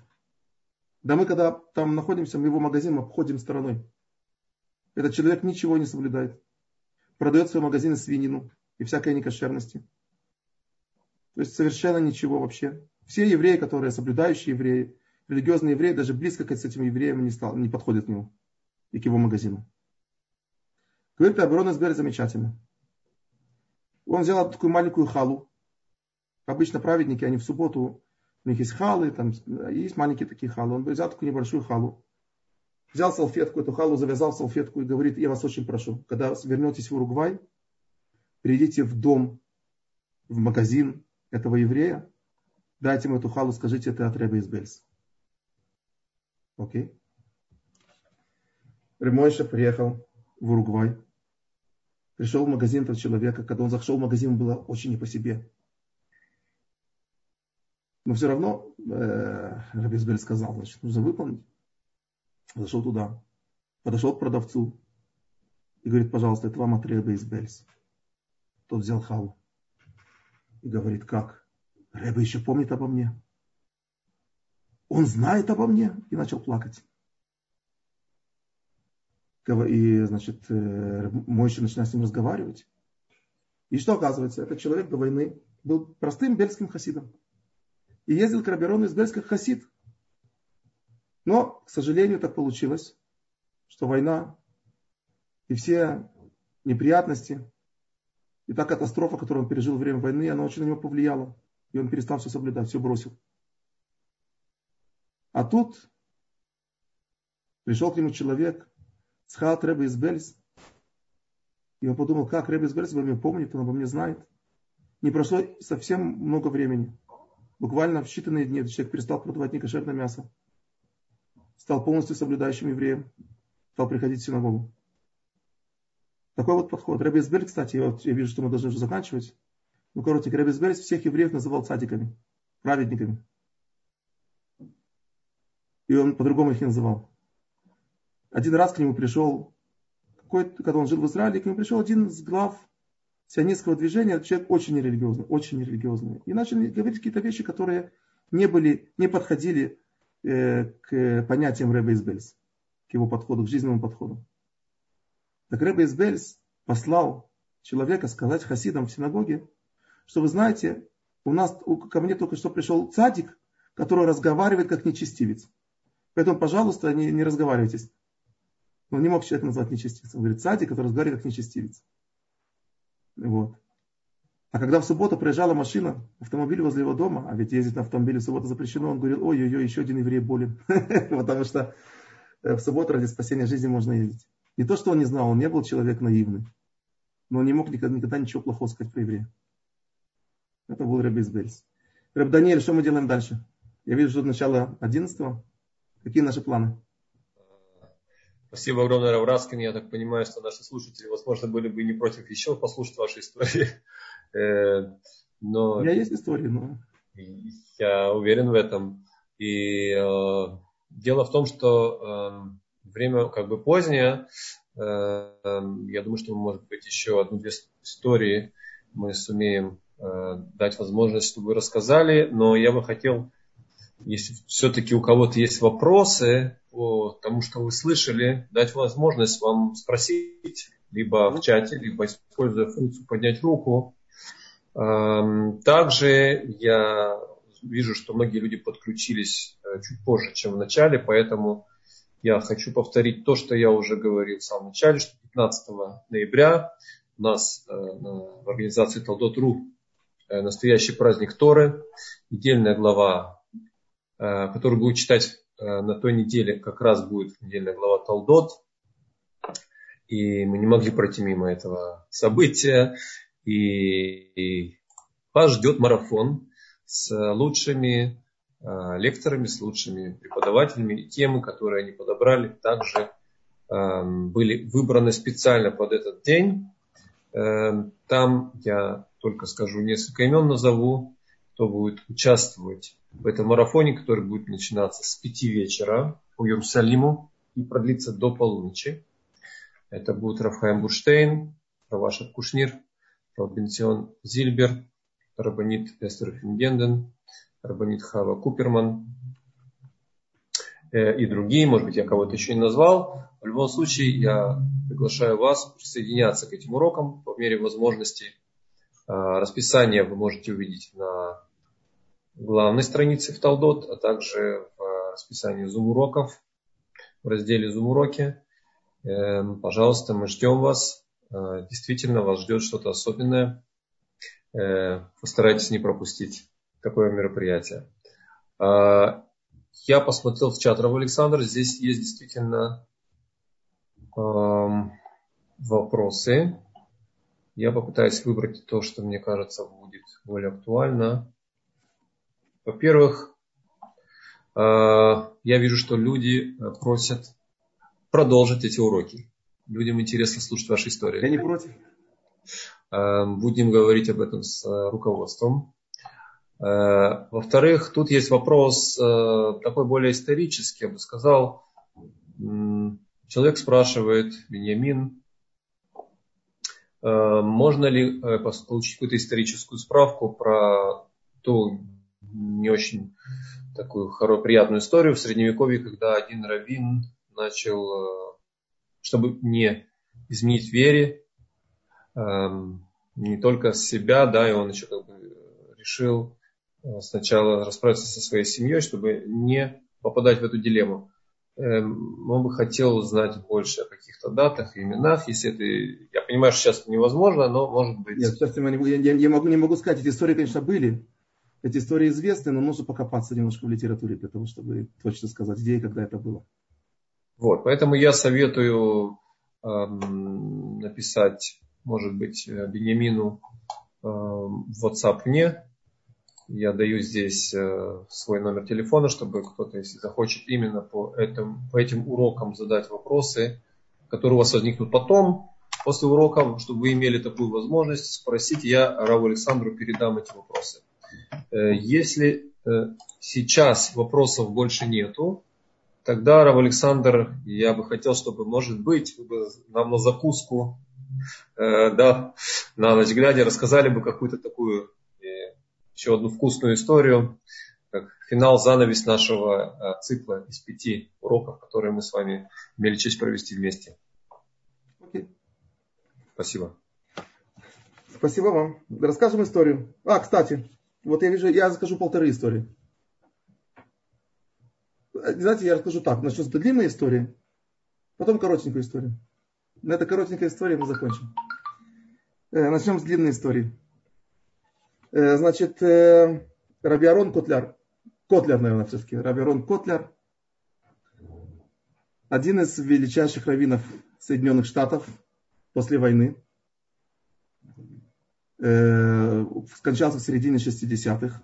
Да 1.02 1.16
мы 1.16 1.24
когда 1.26 1.52
там 1.52 1.94
находимся, 1.94 2.38
мы 2.38 2.46
его 2.46 2.60
магазин 2.60 2.98
обходим 2.98 3.38
стороной. 3.38 3.86
Этот 4.94 5.14
человек 5.14 5.42
ничего 5.42 5.76
не 5.76 5.86
соблюдает. 5.86 6.42
Продает 7.18 7.48
свой 7.48 7.62
магазин 7.62 7.96
свинину 7.96 8.50
и 8.78 8.84
всякой 8.84 9.14
некошерности. 9.14 9.86
То 11.34 11.40
есть 11.40 11.54
совершенно 11.54 11.98
ничего 11.98 12.40
вообще. 12.40 12.86
Все 13.06 13.28
евреи, 13.28 13.56
которые 13.56 13.90
соблюдающие 13.90 14.54
евреи, 14.54 14.96
религиозные 15.28 15.72
евреи, 15.72 15.92
даже 15.92 16.14
близко 16.14 16.44
к 16.44 16.52
этим 16.52 16.82
евреям 16.82 17.24
не, 17.24 17.30
стал, 17.30 17.56
не 17.56 17.68
подходят 17.68 18.06
к 18.06 18.08
нему 18.08 18.34
и 18.92 19.00
к 19.00 19.04
его 19.04 19.18
магазину. 19.18 19.68
Говорит, 21.18 21.38
Аброн 21.38 21.70
Эсбер 21.70 21.94
замечательно. 21.94 22.58
Он 24.06 24.22
взял 24.22 24.50
такую 24.50 24.70
маленькую 24.70 25.06
халу, 25.06 25.50
Обычно 26.46 26.78
праведники, 26.78 27.24
они 27.24 27.38
в 27.38 27.42
субботу, 27.42 28.02
у 28.44 28.48
них 28.48 28.58
есть 28.58 28.72
халы, 28.72 29.10
там 29.10 29.32
есть 29.70 29.96
маленькие 29.96 30.28
такие 30.28 30.50
халы. 30.50 30.74
Он 30.74 30.84
взял 30.84 31.08
такую 31.08 31.30
небольшую 31.30 31.62
халу, 31.62 32.04
взял 32.94 33.12
салфетку, 33.12 33.60
эту 33.60 33.72
халу 33.72 33.96
завязал 33.96 34.32
салфетку 34.32 34.80
и 34.80 34.84
говорит, 34.84 35.18
я 35.18 35.28
вас 35.28 35.44
очень 35.44 35.66
прошу, 35.66 35.98
когда 36.08 36.34
вернетесь 36.44 36.90
в 36.90 36.94
Уругвай, 36.94 37.40
придите 38.40 38.84
в 38.84 38.98
дом, 38.98 39.40
в 40.28 40.38
магазин 40.38 41.04
этого 41.30 41.56
еврея, 41.56 42.08
дайте 42.80 43.08
ему 43.08 43.18
эту 43.18 43.28
халу, 43.28 43.52
скажите, 43.52 43.90
это 43.90 44.06
от 44.06 44.16
Рэба 44.16 44.36
из 44.36 44.46
Бельс. 44.46 44.82
Окей? 46.56 46.96
Ремойша 49.00 49.44
приехал 49.44 50.06
в 50.40 50.52
Уругвай, 50.52 50.96
пришел 52.16 52.46
в 52.46 52.48
магазин 52.48 52.84
этого 52.84 52.96
человека, 52.96 53.42
когда 53.42 53.64
он 53.64 53.70
зашел 53.70 53.96
в 53.96 54.00
магазин, 54.00 54.38
было 54.38 54.54
очень 54.54 54.90
не 54.90 54.96
по 54.96 55.06
себе. 55.06 55.50
Но 58.04 58.14
все 58.14 58.28
равно 58.28 58.72
э, 58.78 59.60
Рабизбель 59.72 60.18
сказал, 60.18 60.54
значит, 60.54 60.82
нужно 60.82 61.02
выполнить. 61.02 61.44
Зашел 62.54 62.82
туда, 62.82 63.22
подошел 63.82 64.14
к 64.14 64.20
продавцу 64.20 64.80
и 65.82 65.88
говорит, 65.88 66.10
пожалуйста, 66.10 66.48
это 66.48 66.58
вам 66.58 66.74
от 66.74 66.86
Рэба 66.86 67.12
из 67.12 67.24
Бельс. 67.24 67.66
Тот 68.66 68.82
взял 68.82 69.00
халу 69.00 69.36
и 70.62 70.68
говорит, 70.68 71.04
как? 71.04 71.46
Рэба 71.92 72.20
еще 72.20 72.38
помнит 72.38 72.72
обо 72.72 72.86
мне. 72.86 73.20
Он 74.88 75.06
знает 75.06 75.50
обо 75.50 75.66
мне 75.66 75.96
и 76.10 76.16
начал 76.16 76.40
плакать. 76.40 76.84
И, 79.46 80.02
значит, 80.04 80.50
э, 80.50 81.10
мой 81.10 81.50
еще 81.50 81.60
начинает 81.60 81.90
с 81.90 81.92
ним 81.92 82.02
разговаривать. 82.02 82.66
И 83.70 83.78
что 83.78 83.94
оказывается? 83.94 84.42
Этот 84.42 84.58
человек 84.58 84.88
до 84.88 84.96
войны 84.96 85.42
был 85.64 85.86
простым 85.96 86.36
бельским 86.36 86.68
хасидом 86.68 87.12
и 88.06 88.14
ездил 88.14 88.42
к 88.42 88.48
Раберону 88.48 88.84
из 88.84 88.94
Бельска 88.94 89.22
хасид. 89.22 89.68
Но, 91.24 91.62
к 91.66 91.70
сожалению, 91.70 92.20
так 92.20 92.34
получилось, 92.34 92.96
что 93.68 93.86
война 93.86 94.36
и 95.48 95.54
все 95.54 96.08
неприятности, 96.64 97.50
и 98.46 98.52
та 98.52 98.64
катастрофа, 98.64 99.16
которую 99.16 99.44
он 99.44 99.48
пережил 99.48 99.74
во 99.74 99.80
время 99.80 99.98
войны, 99.98 100.28
она 100.28 100.44
очень 100.44 100.62
на 100.62 100.66
него 100.66 100.76
повлияла. 100.76 101.34
И 101.72 101.78
он 101.78 101.88
перестал 101.88 102.18
все 102.18 102.28
соблюдать, 102.28 102.68
все 102.68 102.78
бросил. 102.78 103.18
А 105.32 105.44
тут 105.44 105.90
пришел 107.64 107.90
к 107.92 107.96
нему 107.96 108.10
человек, 108.10 108.68
Схат 109.26 109.64
Рэбе 109.64 109.86
из 109.86 109.96
Бельс, 109.96 110.36
и 111.80 111.88
он 111.88 111.96
подумал, 111.96 112.26
как 112.26 112.48
Рэбе 112.48 112.66
из 112.66 112.74
Бельс 112.74 112.92
обо 112.92 113.02
мне 113.02 113.16
помнит, 113.16 113.54
он 113.54 113.62
обо 113.62 113.72
мне 113.72 113.86
знает. 113.86 114.18
Не 115.02 115.10
прошло 115.10 115.40
совсем 115.60 116.02
много 116.02 116.48
времени. 116.48 116.96
Буквально 117.58 118.02
в 118.02 118.06
считанные 118.06 118.44
дни 118.44 118.66
человек 118.68 118.92
перестал 118.92 119.22
продавать 119.22 119.52
некошерное 119.52 119.94
мясо. 119.94 120.30
Стал 121.56 121.84
полностью 121.84 122.16
соблюдающим 122.16 122.68
евреем. 122.68 123.10
Стал 123.72 123.88
приходить 123.88 124.20
в 124.20 124.24
синагогу. 124.24 124.72
Такой 126.34 126.54
вот 126.54 126.70
подход. 126.70 127.00
Рэбби 127.00 127.20
кстати, 127.44 127.76
я, 127.76 127.90
вот, 127.90 128.04
я 128.04 128.12
вижу, 128.12 128.30
что 128.30 128.42
мы 128.42 128.50
должны 128.50 128.68
уже 128.68 128.78
заканчивать. 128.78 129.36
Ну, 129.94 130.02
короче, 130.02 130.30
Рэбби 130.30 130.72
всех 130.72 131.04
евреев 131.04 131.32
называл 131.32 131.64
цадиками, 131.64 132.16
праведниками. 132.62 133.22
И 135.86 135.94
он 135.94 136.16
по-другому 136.16 136.50
их 136.50 136.60
не 136.60 136.66
называл. 136.66 137.10
Один 138.30 138.54
раз 138.56 138.72
к 138.72 138.78
нему 138.78 138.94
пришел, 138.94 139.54
когда 140.28 140.78
он 140.78 140.88
жил 140.88 141.00
в 141.00 141.06
Израиле, 141.06 141.40
к 141.40 141.44
нему 141.44 141.56
пришел 141.56 141.78
один 141.78 142.06
из 142.06 142.22
глав 142.22 142.58
сионистского 143.28 143.76
движения, 143.76 144.20
человек 144.20 144.50
очень 144.50 144.74
нерелигиозный, 144.74 145.24
очень 145.26 145.58
нерелигиозный. 145.58 146.20
И 146.26 146.32
начали 146.32 146.66
говорить 146.66 146.98
какие-то 146.98 147.20
вещи, 147.20 147.44
которые 147.44 147.92
не, 148.30 148.46
были, 148.46 148.92
не 148.98 149.08
подходили 149.08 149.78
к 150.24 151.26
понятиям 151.28 151.70
Рэба 151.70 151.92
Избельс, 151.92 152.36
к 152.88 152.94
его 152.94 153.06
подходу, 153.06 153.44
к 153.44 153.48
жизненному 153.48 153.80
подходу. 153.80 154.24
Так 155.50 155.60
Рэба 155.60 155.84
Избельс 155.84 156.40
послал 156.64 157.30
человека 157.62 158.08
сказать 158.08 158.42
хасидам 158.42 158.86
в 158.86 158.92
синагоге, 158.92 159.46
что 160.06 160.20
вы 160.20 160.28
знаете, 160.28 160.86
у 161.24 161.32
нас 161.32 161.56
ко 161.90 162.00
мне 162.00 162.14
только 162.14 162.36
что 162.36 162.50
пришел 162.50 162.90
цадик, 162.90 163.38
который 163.74 164.06
разговаривает 164.06 164.68
как 164.68 164.84
нечестивец. 164.84 165.48
Поэтому, 166.14 166.38
пожалуйста, 166.38 166.92
не, 166.94 167.10
не 167.10 167.24
разговаривайте. 167.24 167.90
Он 168.90 169.02
не 169.02 169.08
мог 169.08 169.24
человека 169.24 169.46
назвать 169.46 169.70
нечестивцем. 169.70 170.20
Он 170.20 170.24
говорит, 170.24 170.42
цадик, 170.42 170.68
который 170.68 170.86
разговаривает 170.86 171.22
как 171.22 171.26
нечестивец. 171.26 171.82
Вот. 173.16 173.56
А 174.54 174.60
когда 174.60 174.80
в 174.80 174.84
субботу 174.84 175.18
проезжала 175.18 175.52
машина, 175.52 176.00
автомобиль 176.20 176.62
возле 176.62 176.82
его 176.82 176.94
дома, 176.94 177.26
а 177.28 177.34
ведь 177.34 177.50
ездить 177.50 177.74
на 177.74 177.82
автомобиле 177.82 178.20
в 178.20 178.22
субботу 178.22 178.46
запрещено, 178.46 178.88
он 178.88 179.00
говорил, 179.00 179.26
ой-ой-ой, 179.26 179.64
еще 179.64 179.80
один 179.80 179.96
еврей 179.96 180.20
болен. 180.20 180.60
Потому 181.10 181.42
что 181.42 181.74
э, 182.44 182.54
в 182.54 182.60
субботу 182.60 182.92
ради 182.92 183.06
спасения 183.06 183.46
жизни 183.46 183.66
можно 183.66 183.90
ездить. 183.90 184.28
Не 184.56 184.62
то, 184.62 184.76
что 184.76 184.92
он 184.92 185.00
не 185.00 185.06
знал, 185.06 185.28
он 185.28 185.40
не 185.40 185.48
был 185.48 185.64
человек 185.64 186.00
наивный. 186.00 186.44
Но 187.30 187.40
он 187.40 187.46
не 187.46 187.52
мог 187.52 187.68
никогда, 187.68 187.96
никогда 187.96 188.16
ничего 188.16 188.42
плохого 188.42 188.68
сказать 188.68 188.92
про 188.92 189.00
еврея. 189.00 189.28
Это 190.68 190.84
был 190.84 191.02
Рэб 191.02 191.18
Избельс. 191.18 191.64
Рэб 192.14 192.30
Даниэль, 192.30 192.60
что 192.60 192.74
мы 192.74 192.84
делаем 192.84 193.08
дальше? 193.08 193.44
Я 193.86 193.96
вижу, 193.96 194.10
что 194.10 194.22
начало 194.22 194.78
11 194.78 195.18
-го. 195.18 195.42
Какие 196.04 196.22
наши 196.22 196.40
планы? 196.40 196.80
Спасибо 198.46 198.84
огромное, 198.84 199.10
Равраскин. 199.10 199.58
Я 199.58 199.72
так 199.72 199.90
понимаю, 199.90 200.24
что 200.24 200.40
наши 200.40 200.62
слушатели, 200.62 201.08
возможно, 201.08 201.48
были 201.48 201.66
бы 201.66 201.82
не 201.82 201.92
против 201.92 202.30
еще 202.30 202.54
послушать 202.54 202.96
ваши 202.98 203.18
истории. 203.18 203.66
Э, 204.34 204.90
но... 205.40 205.78
У 205.78 205.80
меня 205.80 205.92
есть 205.92 206.12
истории, 206.12 206.48
но... 206.48 206.78
Я 207.78 208.12
уверен 208.12 208.50
в 208.50 208.54
этом. 208.54 209.04
И 209.38 209.90
э, 209.90 210.46
дело 210.90 211.24
в 211.24 211.30
том, 211.30 211.46
что 211.46 212.54
э, 212.84 212.88
время 212.88 213.28
как 213.28 213.48
бы 213.48 213.62
позднее. 213.62 214.26
Э, 214.76 215.30
я 215.88 216.02
думаю, 216.02 216.18
что, 216.18 216.34
может 216.34 216.66
быть, 216.68 216.86
еще 216.86 217.20
одну-две 217.20 217.50
истории 217.82 218.52
мы 218.92 219.12
сумеем 219.14 219.80
э, 219.98 220.02
дать 220.54 220.78
возможность, 220.78 221.30
чтобы 221.30 221.48
вы 221.48 221.54
рассказали. 221.54 222.28
Но 222.30 222.56
я 222.56 222.72
бы 222.72 222.82
хотел, 222.82 223.30
если 224.04 224.34
все-таки 224.46 224.94
у 224.94 225.00
кого-то 225.00 225.38
есть 225.38 225.60
вопросы, 225.60 226.58
по 226.70 227.18
тому, 227.22 227.40
что 227.40 227.60
вы 227.60 227.70
слышали, 227.70 228.48
дать 228.50 228.74
возможность 228.74 229.40
вам 229.40 229.76
спросить, 229.76 230.70
либо 230.90 231.30
в 231.30 231.40
чате, 231.40 231.78
либо 231.78 232.06
используя 232.06 232.68
функцию 232.68 233.06
поднять 233.06 233.42
руку. 233.42 233.94
Также 234.74 236.44
я 236.58 237.16
вижу, 237.62 237.94
что 237.94 238.12
многие 238.12 238.40
люди 238.40 238.56
подключились 238.56 239.58
э, 239.64 239.80
чуть 239.80 240.04
позже, 240.04 240.32
чем 240.34 240.52
в 240.52 240.56
начале, 240.56 240.98
поэтому 240.98 241.66
я 242.22 242.40
хочу 242.40 242.72
повторить 242.72 243.24
то, 243.24 243.36
что 243.36 243.54
я 243.54 243.70
уже 243.70 243.96
говорил 243.96 244.38
в 244.38 244.44
самом 244.44 244.68
начале, 244.68 244.98
что 244.98 245.16
15 245.22 245.68
ноября 246.10 246.72
у 247.18 247.22
нас 247.22 247.64
э, 247.68 247.72
в 247.72 248.48
организации 248.48 249.00
Талдот.ру 249.00 249.68
настоящий 250.28 250.92
праздник 250.92 251.34
Торы, 251.34 251.84
недельная 252.30 252.74
глава, 252.74 253.42
которую 254.16 254.80
будет 254.80 254.96
читать 254.96 255.36
на 255.60 256.00
той 256.00 256.14
неделе, 256.14 256.58
как 256.58 256.80
раз 256.80 257.06
будет 257.06 257.40
недельная 257.42 257.74
глава 257.74 258.02
Талдот. 258.02 258.52
И 260.08 260.46
мы 260.46 260.56
не 260.56 260.66
могли 260.66 260.90
пройти 260.90 261.22
мимо 261.22 261.52
этого 261.52 262.06
события. 262.08 262.96
И, 263.44 263.52
и 263.52 264.78
вас 265.32 265.52
ждет 265.52 265.78
марафон 265.78 266.48
с 266.86 267.10
лучшими 267.34 268.22
э, 268.60 268.98
лекторами, 268.98 269.46
с 269.46 269.60
лучшими 269.60 270.12
преподавателями. 270.14 271.02
И 271.02 271.08
темы, 271.08 271.42
которые 271.42 271.84
они 271.84 271.92
подобрали, 271.92 272.48
также 272.48 273.10
э, 273.70 274.02
были 274.04 274.68
выбраны 274.68 275.12
специально 275.12 275.70
под 275.70 275.92
этот 275.92 276.22
день. 276.22 276.70
Э, 277.32 277.84
там 278.06 278.52
я 278.64 279.06
только 279.18 279.46
скажу 279.46 279.80
несколько 279.80 280.24
имен 280.24 280.46
назову, 280.46 281.16
кто 281.54 281.68
будет 281.68 282.00
участвовать 282.08 282.96
в 283.12 283.26
этом 283.26 283.46
марафоне, 283.46 283.94
который 283.94 284.24
будет 284.24 284.48
начинаться 284.48 285.02
с 285.04 285.16
5 285.16 285.42
вечера 285.44 286.20
по 286.36 286.46
Иерусалиму 286.46 287.32
и 287.54 287.62
продлиться 287.62 288.12
до 288.12 288.34
полуночи. 288.34 289.04
Это 289.90 290.12
будет 290.12 290.40
Рафхайм 290.40 290.82
Буштейн, 290.82 291.54
Раваша 291.88 292.24
Кушнир, 292.32 292.74
Равбенсион 293.36 294.14
Зильбер, 294.22 294.84
Рабанит 295.36 295.90
Эстер 296.00 296.32
Фингенден, 296.32 297.12
Рабанит 297.62 298.02
Хава 298.02 298.40
Куперман 298.40 299.06
э, 300.92 301.18
и 301.20 301.26
другие, 301.26 301.66
может 301.66 301.86
быть, 301.86 301.96
я 301.96 302.04
кого-то 302.04 302.32
еще 302.32 302.54
не 302.54 302.60
назвал. 302.60 303.24
В 303.40 303.46
любом 303.46 303.68
случае, 303.68 304.10
я 304.18 304.58
приглашаю 304.88 305.36
вас 305.36 305.66
присоединяться 305.76 306.48
к 306.48 306.52
этим 306.52 306.74
урокам 306.74 307.22
по 307.22 307.36
мере 307.36 307.58
возможности. 307.58 308.34
А, 309.06 309.40
расписание 309.40 310.02
вы 310.02 310.16
можете 310.16 310.52
увидеть 310.52 310.90
на 310.94 311.40
главной 312.34 312.82
странице 312.82 313.34
в 313.34 313.38
Талдот, 313.38 313.88
а 313.90 313.96
также 313.96 314.66
в 314.78 315.12
расписании 315.12 315.66
зум-уроков 315.66 316.32
в 317.22 317.28
разделе 317.28 317.70
зум-уроки. 317.70 318.40
Эм, 319.04 319.60
пожалуйста, 319.60 320.14
мы 320.14 320.26
ждем 320.26 320.60
вас. 320.60 321.03
Э, 321.30 321.66
действительно, 321.68 322.22
вас 322.22 322.40
ждет 322.42 322.62
что-то 322.62 322.90
особенное. 322.90 323.64
Э, 324.52 325.04
постарайтесь 325.20 325.70
не 325.70 325.78
пропустить 325.78 326.48
такое 326.80 327.10
мероприятие. 327.10 327.88
А, 328.58 329.24
я 329.86 330.00
посмотрел 330.00 330.50
в 330.50 330.58
чат 330.58 330.78
Рав 330.80 330.94
Александр. 330.94 331.42
Здесь 331.42 331.80
есть 331.80 332.00
действительно 332.00 332.86
вопросы. 335.58 336.56
Я 337.56 337.72
попытаюсь 337.72 338.24
выбрать 338.24 338.64
то, 338.66 338.80
что 338.80 339.02
мне 339.02 339.18
кажется 339.18 339.64
будет 339.64 340.04
более 340.24 340.50
актуально. 340.50 341.32
Во-первых, 342.64 343.34
э, 344.54 344.60
я 344.60 345.58
вижу, 345.58 345.76
что 345.76 345.96
люди 345.96 346.56
просят 346.80 347.34
продолжить 348.10 348.64
эти 348.64 348.78
уроки. 348.78 349.28
Людям 349.66 350.00
интересно 350.00 350.42
слушать 350.42 350.68
ваши 350.68 350.88
истории. 350.88 351.22
Я 351.22 351.30
не 351.30 351.38
против. 351.38 351.70
Эм, 352.90 353.40
будем 353.40 353.70
говорить 353.70 354.10
об 354.10 354.20
этом 354.20 354.42
с 354.42 354.64
э, 354.64 354.90
руководством. 354.90 355.74
Э, 356.60 357.26
во-вторых, 357.30 357.92
тут 357.92 358.10
есть 358.10 358.30
вопрос 358.30 358.98
э, 358.98 359.60
такой 359.62 359.86
более 359.86 360.12
исторический, 360.12 360.84
я 360.84 360.90
бы 360.90 360.98
сказал. 360.98 361.64
Человек 363.28 363.58
спрашивает, 363.58 364.34
Вениамин, 364.48 365.22
можно 367.00 367.86
ли 367.86 368.20
получить 368.20 368.94
какую-то 368.94 369.16
историческую 369.16 369.78
справку 369.78 370.30
про 370.30 371.06
ту 371.42 371.80
не 372.22 372.70
очень 372.70 373.14
такую 373.76 374.10
приятную 374.42 374.80
историю 374.80 375.14
в 375.14 375.20
Средневековье, 375.20 375.80
когда 375.80 376.14
один 376.14 376.44
раввин 376.44 377.04
начал, 377.36 378.23
чтобы 379.04 379.38
не 379.42 379.86
изменить 380.28 380.72
вере, 380.72 381.24
Эм, 382.14 382.86
не 383.16 383.36
только 383.38 383.72
себя, 383.72 384.26
да, 384.26 384.48
и 384.48 384.52
он 384.52 384.70
еще 384.70 384.86
как 384.86 385.04
бы 385.06 385.14
решил 385.76 386.36
э, 386.84 387.00
сначала 387.00 387.64
расправиться 387.64 388.06
со 388.06 388.20
своей 388.20 388.44
семьей, 388.44 388.80
чтобы 388.80 389.24
не 389.26 389.82
попадать 390.00 390.40
в 390.40 390.44
эту 390.44 390.58
дилемму. 390.58 391.10
Эм, 391.56 392.30
он 392.30 392.44
бы 392.44 392.52
хотел 392.52 392.96
узнать 392.96 393.36
больше 393.48 393.82
о 393.82 393.88
каких-то 393.88 394.30
датах, 394.30 394.76
именах, 394.76 395.26
если 395.26 395.52
это, 395.52 395.64
я 396.12 396.22
понимаю, 396.22 396.52
что 396.52 396.62
сейчас 396.62 396.82
это 396.82 396.92
невозможно, 396.92 397.48
но 397.48 397.68
может 397.68 397.98
быть. 397.98 398.16
Нет, 398.16 398.34
сейчас 398.34 398.56
я, 398.56 398.62
я, 398.62 399.12
я 399.12 399.28
могу, 399.28 399.48
не 399.48 399.56
могу 399.56 399.74
сказать, 399.76 400.00
эти 400.00 400.08
истории, 400.08 400.34
конечно, 400.34 400.60
были, 400.60 401.04
эти 401.62 401.78
истории 401.78 402.08
известны, 402.08 402.52
но 402.52 402.60
нужно 402.60 402.84
покопаться 402.84 403.34
немножко 403.34 403.66
в 403.66 403.70
литературе 403.70 404.14
для 404.14 404.28
того, 404.28 404.46
чтобы 404.46 404.88
точно 405.02 405.26
сказать, 405.26 405.58
где 405.58 405.78
и 405.78 405.80
когда 405.80 406.04
это 406.04 406.16
было. 406.18 406.44
Вот, 407.38 407.64
поэтому 407.64 407.94
я 407.94 408.12
советую 408.12 409.18
эм, 409.62 410.78
написать 410.78 411.60
может 411.84 412.14
быть, 412.14 412.48
э, 412.48 412.66
Бениамину 412.66 413.40
э, 414.02 414.06
в 414.08 414.84
WhatsApp 414.84 415.20
мне. 415.26 415.62
Я 416.48 416.72
даю 416.72 417.00
здесь 417.00 417.54
э, 417.54 418.04
свой 418.08 418.40
номер 418.40 418.66
телефона, 418.66 419.08
чтобы 419.08 419.42
кто-то, 419.42 419.78
если 419.78 419.98
захочет 419.98 420.46
именно 420.46 420.80
по, 420.80 421.14
этим, 421.16 421.68
по 421.70 421.78
этим 421.78 422.08
урокам 422.08 422.54
задать 422.54 422.90
вопросы, 422.90 423.62
которые 424.08 424.34
у 424.34 424.38
вас 424.38 424.52
возникнут 424.52 424.90
потом, 424.90 425.50
после 425.84 426.08
уроков, 426.08 426.60
чтобы 426.60 426.80
вы 426.80 426.92
имели 426.92 427.18
такую 427.18 427.50
возможность 427.50 428.12
спросить, 428.12 428.64
я 428.64 428.94
Раву 429.06 429.26
Александру 429.26 429.74
передам 429.74 430.18
эти 430.18 430.34
вопросы. 430.34 430.82
Если 431.50 432.52
сейчас 433.20 433.94
вопросов 433.94 434.50
больше 434.52 434.86
нету, 434.86 435.44
тогда, 436.04 436.44
Рав 436.44 436.56
Александр, 436.56 437.34
я 437.44 437.74
бы 437.74 437.84
хотел, 437.84 438.14
чтобы, 438.14 438.44
может 438.44 438.80
быть, 438.80 439.16
вы 439.18 439.24
бы 439.24 439.48
нам 439.68 439.90
на 439.90 439.98
закуску 439.98 440.78
Э, 441.56 441.90
да, 441.90 442.34
на 442.76 442.94
ночь 442.94 443.12
глядя 443.12 443.44
рассказали 443.44 443.88
бы 443.88 444.02
какую-то 444.02 444.38
такую 444.38 444.90
э, 445.20 445.54
еще 445.94 446.14
одну 446.14 446.28
вкусную 446.28 446.74
историю, 446.74 447.38
как 447.90 448.08
финал, 448.28 448.58
занавес 448.58 449.06
нашего 449.06 449.76
э, 449.98 450.02
цикла 450.02 450.44
из 450.48 450.58
пяти 450.60 451.12
уроков, 451.20 451.60
которые 451.60 451.92
мы 451.92 452.02
с 452.02 452.12
вами 452.12 452.48
имели 452.76 452.96
честь 452.96 453.18
провести 453.18 453.54
вместе. 453.56 453.96
Okay. 455.00 455.28
Спасибо. 456.34 456.76
Спасибо 458.12 458.46
вам. 458.46 458.80
Расскажем 459.00 459.42
историю. 459.42 459.94
А, 460.04 460.18
кстати, 460.18 460.68
вот 461.04 461.22
я 461.22 461.30
вижу, 461.30 461.48
я 461.48 461.68
расскажу 461.68 461.96
полторы 461.96 462.30
истории. 462.30 462.66
Знаете, 465.26 465.64
я 465.64 465.74
расскажу 465.74 466.02
так. 466.02 466.22
Начну 466.22 466.44
с 466.44 466.48
длинной 466.48 466.88
истории, 466.88 467.34
потом 468.18 468.38
коротенькую 468.38 468.82
историю. 468.82 469.18
На 469.80 469.94
этой 469.94 470.06
коротенькой 470.06 470.48
истории 470.48 470.76
мы 470.76 470.86
закончим. 470.86 471.34
Э, 472.50 472.68
начнем 472.68 473.00
с 473.00 473.02
длинной 473.02 473.30
истории. 473.30 473.72
Э, 475.12 475.38
значит, 475.38 475.82
э, 475.82 476.46
Рабиарон 476.82 477.32
Котляр, 477.32 477.74
Котляр, 478.28 478.60
наверное, 478.60 478.84
все-таки, 478.84 479.16
Рабиарон 479.16 479.66
Котляр, 479.66 480.12
один 482.28 482.60
из 482.60 482.78
величайших 482.78 483.46
раввинов 483.46 483.82
Соединенных 484.18 484.66
Штатов 484.66 485.06
после 485.72 485.98
войны, 485.98 486.36
скончался 488.56 490.18
в 490.18 490.22
середине 490.22 490.56
60-х. 490.56 491.42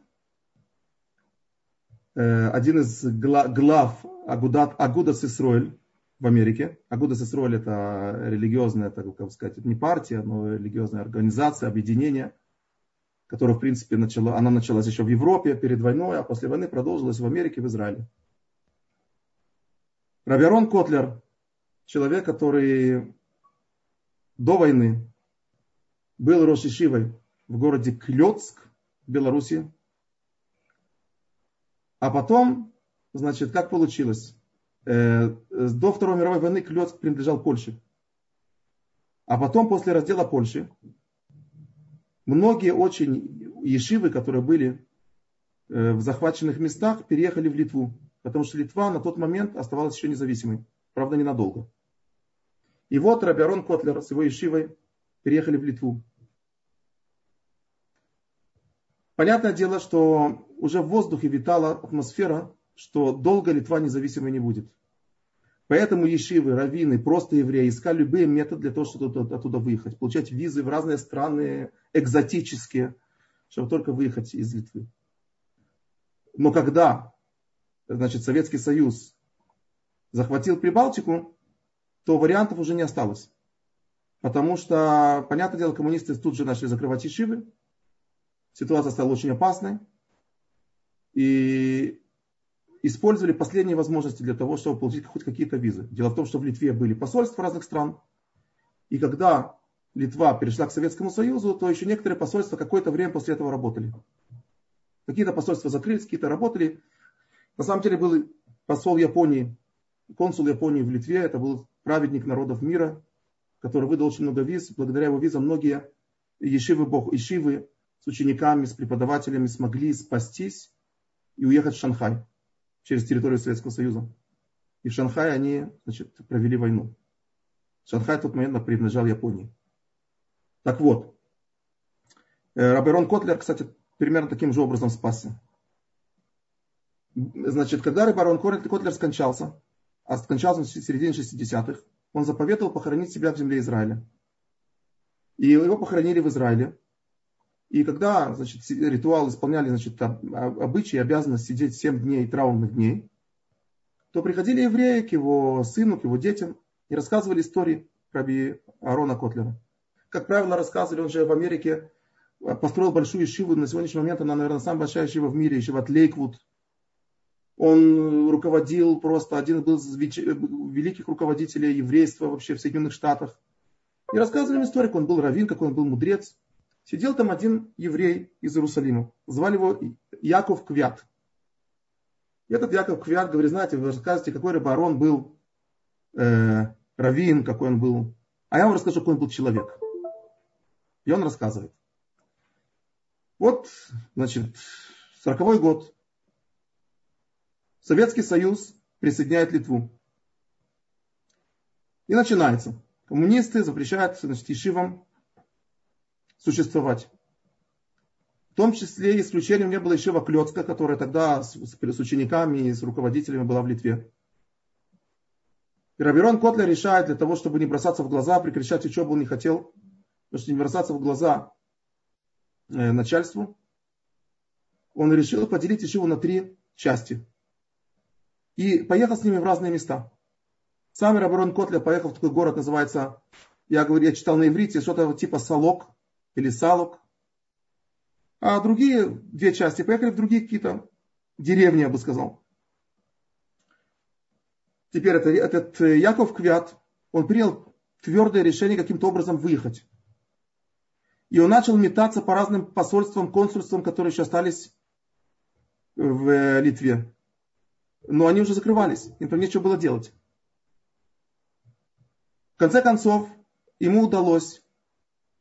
Один 2.14 2.80
из 2.80 3.04
глав 3.04 4.04
Агудат, 4.26 4.74
Агуда 4.78 5.14
Сисроэль, 5.14 5.78
в 6.20 6.26
Америке. 6.26 6.78
Агуда 6.88 7.14
Сесроль 7.16 7.56
это 7.56 8.14
религиозная, 8.26 8.90
так 8.90 9.16
как 9.16 9.32
сказать, 9.32 9.56
не 9.64 9.74
партия, 9.74 10.22
но 10.22 10.52
религиозная 10.54 11.00
организация, 11.00 11.68
объединение, 11.68 12.34
которая, 13.26 13.56
в 13.56 13.60
принципе, 13.60 13.96
начала, 13.96 14.36
она 14.36 14.50
началась 14.50 14.86
еще 14.86 15.02
в 15.02 15.08
Европе 15.08 15.56
перед 15.56 15.80
войной, 15.80 16.18
а 16.18 16.22
после 16.22 16.48
войны 16.48 16.68
продолжилась 16.68 17.20
в 17.20 17.26
Америке, 17.26 17.62
в 17.62 17.66
Израиле. 17.66 18.06
Раверон 20.26 20.68
Котлер, 20.68 21.22
человек, 21.86 22.26
который 22.26 23.14
до 24.36 24.58
войны 24.58 25.10
был 26.18 26.44
Рошишивой 26.44 27.14
в 27.48 27.58
городе 27.58 27.92
Клёцк 27.92 28.68
в 29.06 29.10
Беларуси, 29.10 29.72
а 32.00 32.10
потом, 32.10 32.72
значит, 33.12 33.52
как 33.52 33.70
получилось? 33.70 34.34
Э, 34.86 35.36
до 35.50 35.92
Второй 35.92 36.16
мировой 36.16 36.40
войны 36.40 36.62
Клёцк 36.62 36.98
принадлежал 36.98 37.40
Польше. 37.40 37.80
А 39.26 39.38
потом, 39.38 39.68
после 39.68 39.92
раздела 39.92 40.24
Польши, 40.24 40.68
многие 42.26 42.72
очень 42.72 43.54
ешивы, 43.62 44.10
которые 44.10 44.42
были 44.42 44.84
э, 45.68 45.92
в 45.92 46.00
захваченных 46.00 46.58
местах 46.58 47.06
переехали 47.06 47.48
в 47.48 47.54
Литву, 47.54 47.92
потому 48.22 48.44
что 48.44 48.58
Литва 48.58 48.90
на 48.90 49.00
тот 49.00 49.18
момент 49.18 49.54
оставалась 49.54 49.96
еще 49.96 50.08
независимой, 50.08 50.64
правда 50.94 51.16
ненадолго. 51.16 51.70
И 52.88 52.98
вот 52.98 53.22
Рабиарон 53.22 53.64
Котлер 53.64 54.02
с 54.02 54.10
его 54.10 54.26
Ишивой 54.26 54.74
переехали 55.22 55.58
в 55.58 55.64
Литву. 55.64 56.02
Понятное 59.20 59.52
дело, 59.52 59.80
что 59.80 60.48
уже 60.56 60.80
в 60.80 60.88
воздухе 60.88 61.28
витала 61.28 61.72
атмосфера, 61.72 62.56
что 62.74 63.12
долго 63.12 63.52
Литва 63.52 63.78
независимой 63.78 64.32
не 64.32 64.38
будет. 64.38 64.72
Поэтому 65.66 66.06
ешивы, 66.06 66.56
раввины, 66.56 66.98
просто 66.98 67.36
евреи 67.36 67.68
искали 67.68 67.98
любые 67.98 68.24
методы 68.24 68.62
для 68.62 68.70
того, 68.70 68.86
чтобы 68.86 69.20
оттуда 69.36 69.58
выехать. 69.58 69.98
Получать 69.98 70.30
визы 70.30 70.62
в 70.62 70.70
разные 70.70 70.96
страны 70.96 71.70
экзотические, 71.92 72.94
чтобы 73.50 73.68
только 73.68 73.92
выехать 73.92 74.32
из 74.32 74.54
Литвы. 74.54 74.86
Но 76.34 76.50
когда 76.50 77.12
значит, 77.88 78.22
Советский 78.22 78.56
Союз 78.56 79.14
захватил 80.12 80.56
Прибалтику, 80.56 81.36
то 82.04 82.16
вариантов 82.16 82.58
уже 82.58 82.72
не 82.72 82.80
осталось. 82.80 83.30
Потому 84.22 84.56
что, 84.56 85.26
понятное 85.28 85.58
дело, 85.58 85.74
коммунисты 85.74 86.14
тут 86.14 86.36
же 86.36 86.46
начали 86.46 86.68
закрывать 86.68 87.04
ешивы, 87.04 87.44
ситуация 88.52 88.90
стала 88.90 89.10
очень 89.12 89.30
опасной. 89.30 89.78
И 91.12 92.00
использовали 92.82 93.32
последние 93.32 93.76
возможности 93.76 94.22
для 94.22 94.34
того, 94.34 94.56
чтобы 94.56 94.80
получить 94.80 95.04
хоть 95.04 95.24
какие-то 95.24 95.56
визы. 95.56 95.86
Дело 95.90 96.08
в 96.08 96.14
том, 96.14 96.26
что 96.26 96.38
в 96.38 96.44
Литве 96.44 96.72
были 96.72 96.94
посольства 96.94 97.44
разных 97.44 97.64
стран. 97.64 97.98
И 98.88 98.98
когда 98.98 99.56
Литва 99.94 100.34
перешла 100.34 100.66
к 100.66 100.72
Советскому 100.72 101.10
Союзу, 101.10 101.54
то 101.54 101.68
еще 101.68 101.86
некоторые 101.86 102.18
посольства 102.18 102.56
какое-то 102.56 102.90
время 102.90 103.12
после 103.12 103.34
этого 103.34 103.50
работали. 103.50 103.92
Какие-то 105.06 105.32
посольства 105.32 105.68
закрылись, 105.68 106.04
какие-то 106.04 106.28
работали. 106.28 106.80
На 107.56 107.64
самом 107.64 107.82
деле 107.82 107.96
был 107.96 108.28
посол 108.66 108.96
Японии, 108.96 109.56
консул 110.16 110.46
Японии 110.46 110.82
в 110.82 110.90
Литве, 110.90 111.18
это 111.18 111.38
был 111.38 111.68
праведник 111.82 112.26
народов 112.26 112.62
мира, 112.62 113.04
который 113.60 113.88
выдал 113.88 114.06
очень 114.06 114.24
много 114.24 114.42
виз. 114.42 114.70
Благодаря 114.70 115.06
его 115.06 115.18
визам 115.18 115.44
многие 115.44 115.90
ешивы, 116.38 116.86
бог, 116.86 117.12
ешивы 117.12 117.68
с 118.00 118.06
учениками, 118.06 118.64
с 118.64 118.72
преподавателями 118.72 119.46
смогли 119.46 119.92
спастись 119.92 120.72
и 121.36 121.44
уехать 121.44 121.74
в 121.74 121.78
Шанхай 121.78 122.24
через 122.82 123.06
территорию 123.06 123.38
Советского 123.38 123.70
Союза. 123.70 124.08
И 124.82 124.88
в 124.88 124.92
Шанхае 124.92 125.32
они 125.32 125.66
значит, 125.84 126.14
провели 126.26 126.56
войну. 126.56 126.94
Шанхай 127.84 128.18
в 128.18 128.22
тот 128.22 128.34
момент 128.34 128.64
принадлежал 128.64 129.06
Японии. 129.06 129.52
Так 130.62 130.80
вот, 130.80 131.16
э, 132.54 132.72
рав 132.72 132.88
Арон 132.88 133.08
Котлер, 133.08 133.38
кстати, 133.38 133.68
примерно 133.98 134.28
таким 134.28 134.52
же 134.52 134.60
образом 134.60 134.90
спасся. 134.90 135.40
Значит, 137.14 137.82
когда 137.82 138.06
рав 138.06 138.20
Арон 138.20 138.38
Котлер 138.38 138.92
скончался, 138.92 139.60
а 140.04 140.16
скончался 140.18 140.62
в 140.62 140.66
середине 140.66 141.12
60-х, 141.12 141.80
он 142.12 142.24
заповедовал 142.24 142.72
похоронить 142.72 143.12
себя 143.12 143.32
в 143.32 143.38
земле 143.38 143.58
Израиля. 143.58 144.04
И 145.36 145.48
его 145.48 145.78
похоронили 145.78 146.20
в 146.20 146.28
Израиле. 146.28 146.78
И 147.70 147.84
когда 147.84 148.34
значит, 148.34 148.68
ритуал 148.68 149.28
исполняли 149.28 149.68
значит, 149.68 150.00
обычаи, 150.02 150.96
обязанность 150.98 151.46
сидеть 151.46 151.76
7 151.76 152.00
дней 152.00 152.26
траурных 152.26 152.74
дней, 152.74 153.08
то 154.10 154.22
приходили 154.22 154.62
евреи 154.62 155.02
к 155.02 155.12
его 155.12 155.62
сыну, 155.62 155.98
к 155.98 156.04
его 156.04 156.16
детям 156.16 156.56
и 156.88 156.96
рассказывали 156.96 157.40
истории 157.40 157.88
про 158.10 158.26
Аарона 158.80 159.16
Котлера. 159.16 159.56
Как 160.08 160.26
правило, 160.26 160.56
рассказывали, 160.56 161.02
он 161.02 161.08
же 161.08 161.24
в 161.24 161.30
Америке 161.30 161.92
построил 162.60 162.90
большую 162.90 163.24
ишиву, 163.24 163.54
на 163.54 163.68
сегодняшний 163.68 164.00
момент 164.00 164.20
она, 164.20 164.34
наверное, 164.34 164.58
самая 164.58 164.80
большая 164.80 165.06
ишива 165.06 165.28
в 165.28 165.36
мире, 165.36 165.60
ишива 165.60 165.78
от 165.78 165.88
Лейквуд. 165.88 166.40
Он 167.56 168.30
руководил 168.30 168.98
просто, 168.98 169.38
один 169.38 169.62
был 169.62 169.76
из 169.76 169.94
великих 169.94 171.06
руководителей 171.06 171.74
еврейства 171.74 172.26
вообще 172.26 172.54
в 172.54 172.60
Соединенных 172.60 172.92
Штатах. 172.92 173.38
И 174.12 174.16
рассказывали 174.16 174.58
им 174.58 174.64
историю, 174.64 174.90
он 174.94 175.06
был 175.06 175.20
раввин, 175.20 175.46
какой 175.46 175.68
он 175.68 175.74
был 175.74 175.84
мудрец. 175.84 176.36
Сидел 176.90 177.14
там 177.14 177.30
один 177.30 177.72
еврей 177.76 178.32
из 178.40 178.56
Иерусалима. 178.56 179.12
Звали 179.28 179.54
его 179.54 179.80
Яков 180.20 180.64
Квят. 180.64 181.06
И 182.48 182.54
этот 182.54 182.72
Яков 182.72 183.04
Квят 183.04 183.30
говорит, 183.30 183.52
знаете, 183.52 183.76
вы 183.76 183.86
рассказываете, 183.86 184.32
какой 184.32 184.54
рыбарон 184.54 184.98
был 184.98 185.38
э, 186.18 186.66
раввин, 186.96 187.44
какой 187.44 187.68
он 187.68 187.78
был. 187.78 188.12
А 188.48 188.58
я 188.58 188.64
вам 188.64 188.74
расскажу, 188.74 188.98
какой 188.98 189.14
он 189.14 189.20
был 189.20 189.28
человек. 189.28 189.78
И 191.04 191.12
он 191.12 191.22
рассказывает. 191.22 191.72
Вот, 193.38 193.68
значит, 194.16 194.56
сороковой 195.22 195.60
год. 195.60 195.94
Советский 197.82 198.22
Союз 198.22 198.74
присоединяет 198.98 199.52
Литву. 199.52 199.96
И 202.08 202.16
начинается. 202.16 202.74
Коммунисты 203.04 203.62
запрещают 203.62 204.18
значит, 204.18 204.48
ешивам 204.48 205.06
существовать. 206.40 207.08
В 208.50 208.54
том 208.54 208.72
числе 208.72 209.20
исключением 209.20 209.70
не 209.70 209.78
было 209.78 209.92
еще 209.92 210.12
Клёцка, 210.24 210.64
которая 210.64 210.98
тогда 210.98 211.42
с, 211.42 211.54
с 211.54 211.98
учениками 211.98 212.58
и 212.58 212.72
с 212.72 212.82
руководителями 212.82 213.44
была 213.44 213.62
в 213.62 213.68
Литве. 213.68 214.10
И 215.98 216.02
Раберон 216.02 216.40
Котлер 216.40 216.66
решает 216.66 217.06
для 217.06 217.14
того, 217.14 217.36
чтобы 217.36 217.58
не 217.58 217.66
бросаться 217.66 218.02
в 218.02 218.08
глаза, 218.08 218.40
прекращать 218.40 218.84
учебу 218.84 219.12
он 219.12 219.20
не 219.20 219.26
хотел, 219.26 219.72
потому 220.28 220.42
что 220.42 220.50
не 220.50 220.58
бросаться 220.58 220.94
в 220.94 221.00
глаза 221.00 221.52
э, 222.70 222.92
начальству, 222.92 223.56
он 224.94 225.12
решил 225.12 225.46
поделить 225.46 225.84
Ишиву 225.84 226.06
на 226.06 226.16
три 226.16 226.58
части. 226.74 227.26
И 228.56 228.78
поехал 228.78 229.16
с 229.16 229.24
ними 229.24 229.36
в 229.36 229.44
разные 229.44 229.70
места. 229.70 230.10
Сам 230.92 231.18
Раберон 231.18 231.54
Котлер 231.54 231.80
поехал 231.80 232.10
в 232.10 232.14
такой 232.14 232.30
город, 232.30 232.56
называется, 232.56 233.22
я 233.68 233.84
говорю, 233.84 234.06
я 234.06 234.12
читал 234.12 234.36
на 234.36 234.48
иврите, 234.48 234.80
что-то 234.80 235.12
типа 235.12 235.38
Салок, 235.38 235.86
или 236.34 236.50
Салок. 236.50 236.98
А 238.40 238.60
другие 238.60 239.06
две 239.06 239.52
части 239.52 239.82
поехали 239.82 240.10
в 240.10 240.16
другие 240.16 240.42
какие-то 240.42 240.88
деревни, 241.38 241.80
я 241.80 241.88
бы 241.88 241.98
сказал. 241.98 242.42
Теперь 244.92 245.16
это, 245.16 245.30
этот 245.30 245.80
э, 245.80 245.98
Яков 245.98 246.34
Квят, 246.34 246.76
он 247.12 247.26
принял 247.26 247.74
твердое 248.02 248.42
решение 248.42 248.76
каким-то 248.76 249.08
образом 249.08 249.36
выехать. 249.36 249.86
И 251.28 251.38
он 251.38 251.50
начал 251.50 251.76
метаться 251.76 252.22
по 252.22 252.34
разным 252.34 252.66
посольствам, 252.66 253.30
консульствам, 253.30 253.82
которые 253.82 254.10
еще 254.10 254.22
остались 254.22 254.74
в 255.94 256.28
э, 256.28 256.60
Литве. 256.60 257.14
Но 258.08 258.26
они 258.26 258.40
уже 258.40 258.54
закрывались, 258.54 259.10
им 259.20 259.28
там 259.28 259.38
нечего 259.38 259.62
было 259.62 259.76
делать. 259.76 260.12
В 262.54 262.58
конце 262.58 262.82
концов, 262.82 263.28
ему 263.78 264.02
удалось 264.04 264.62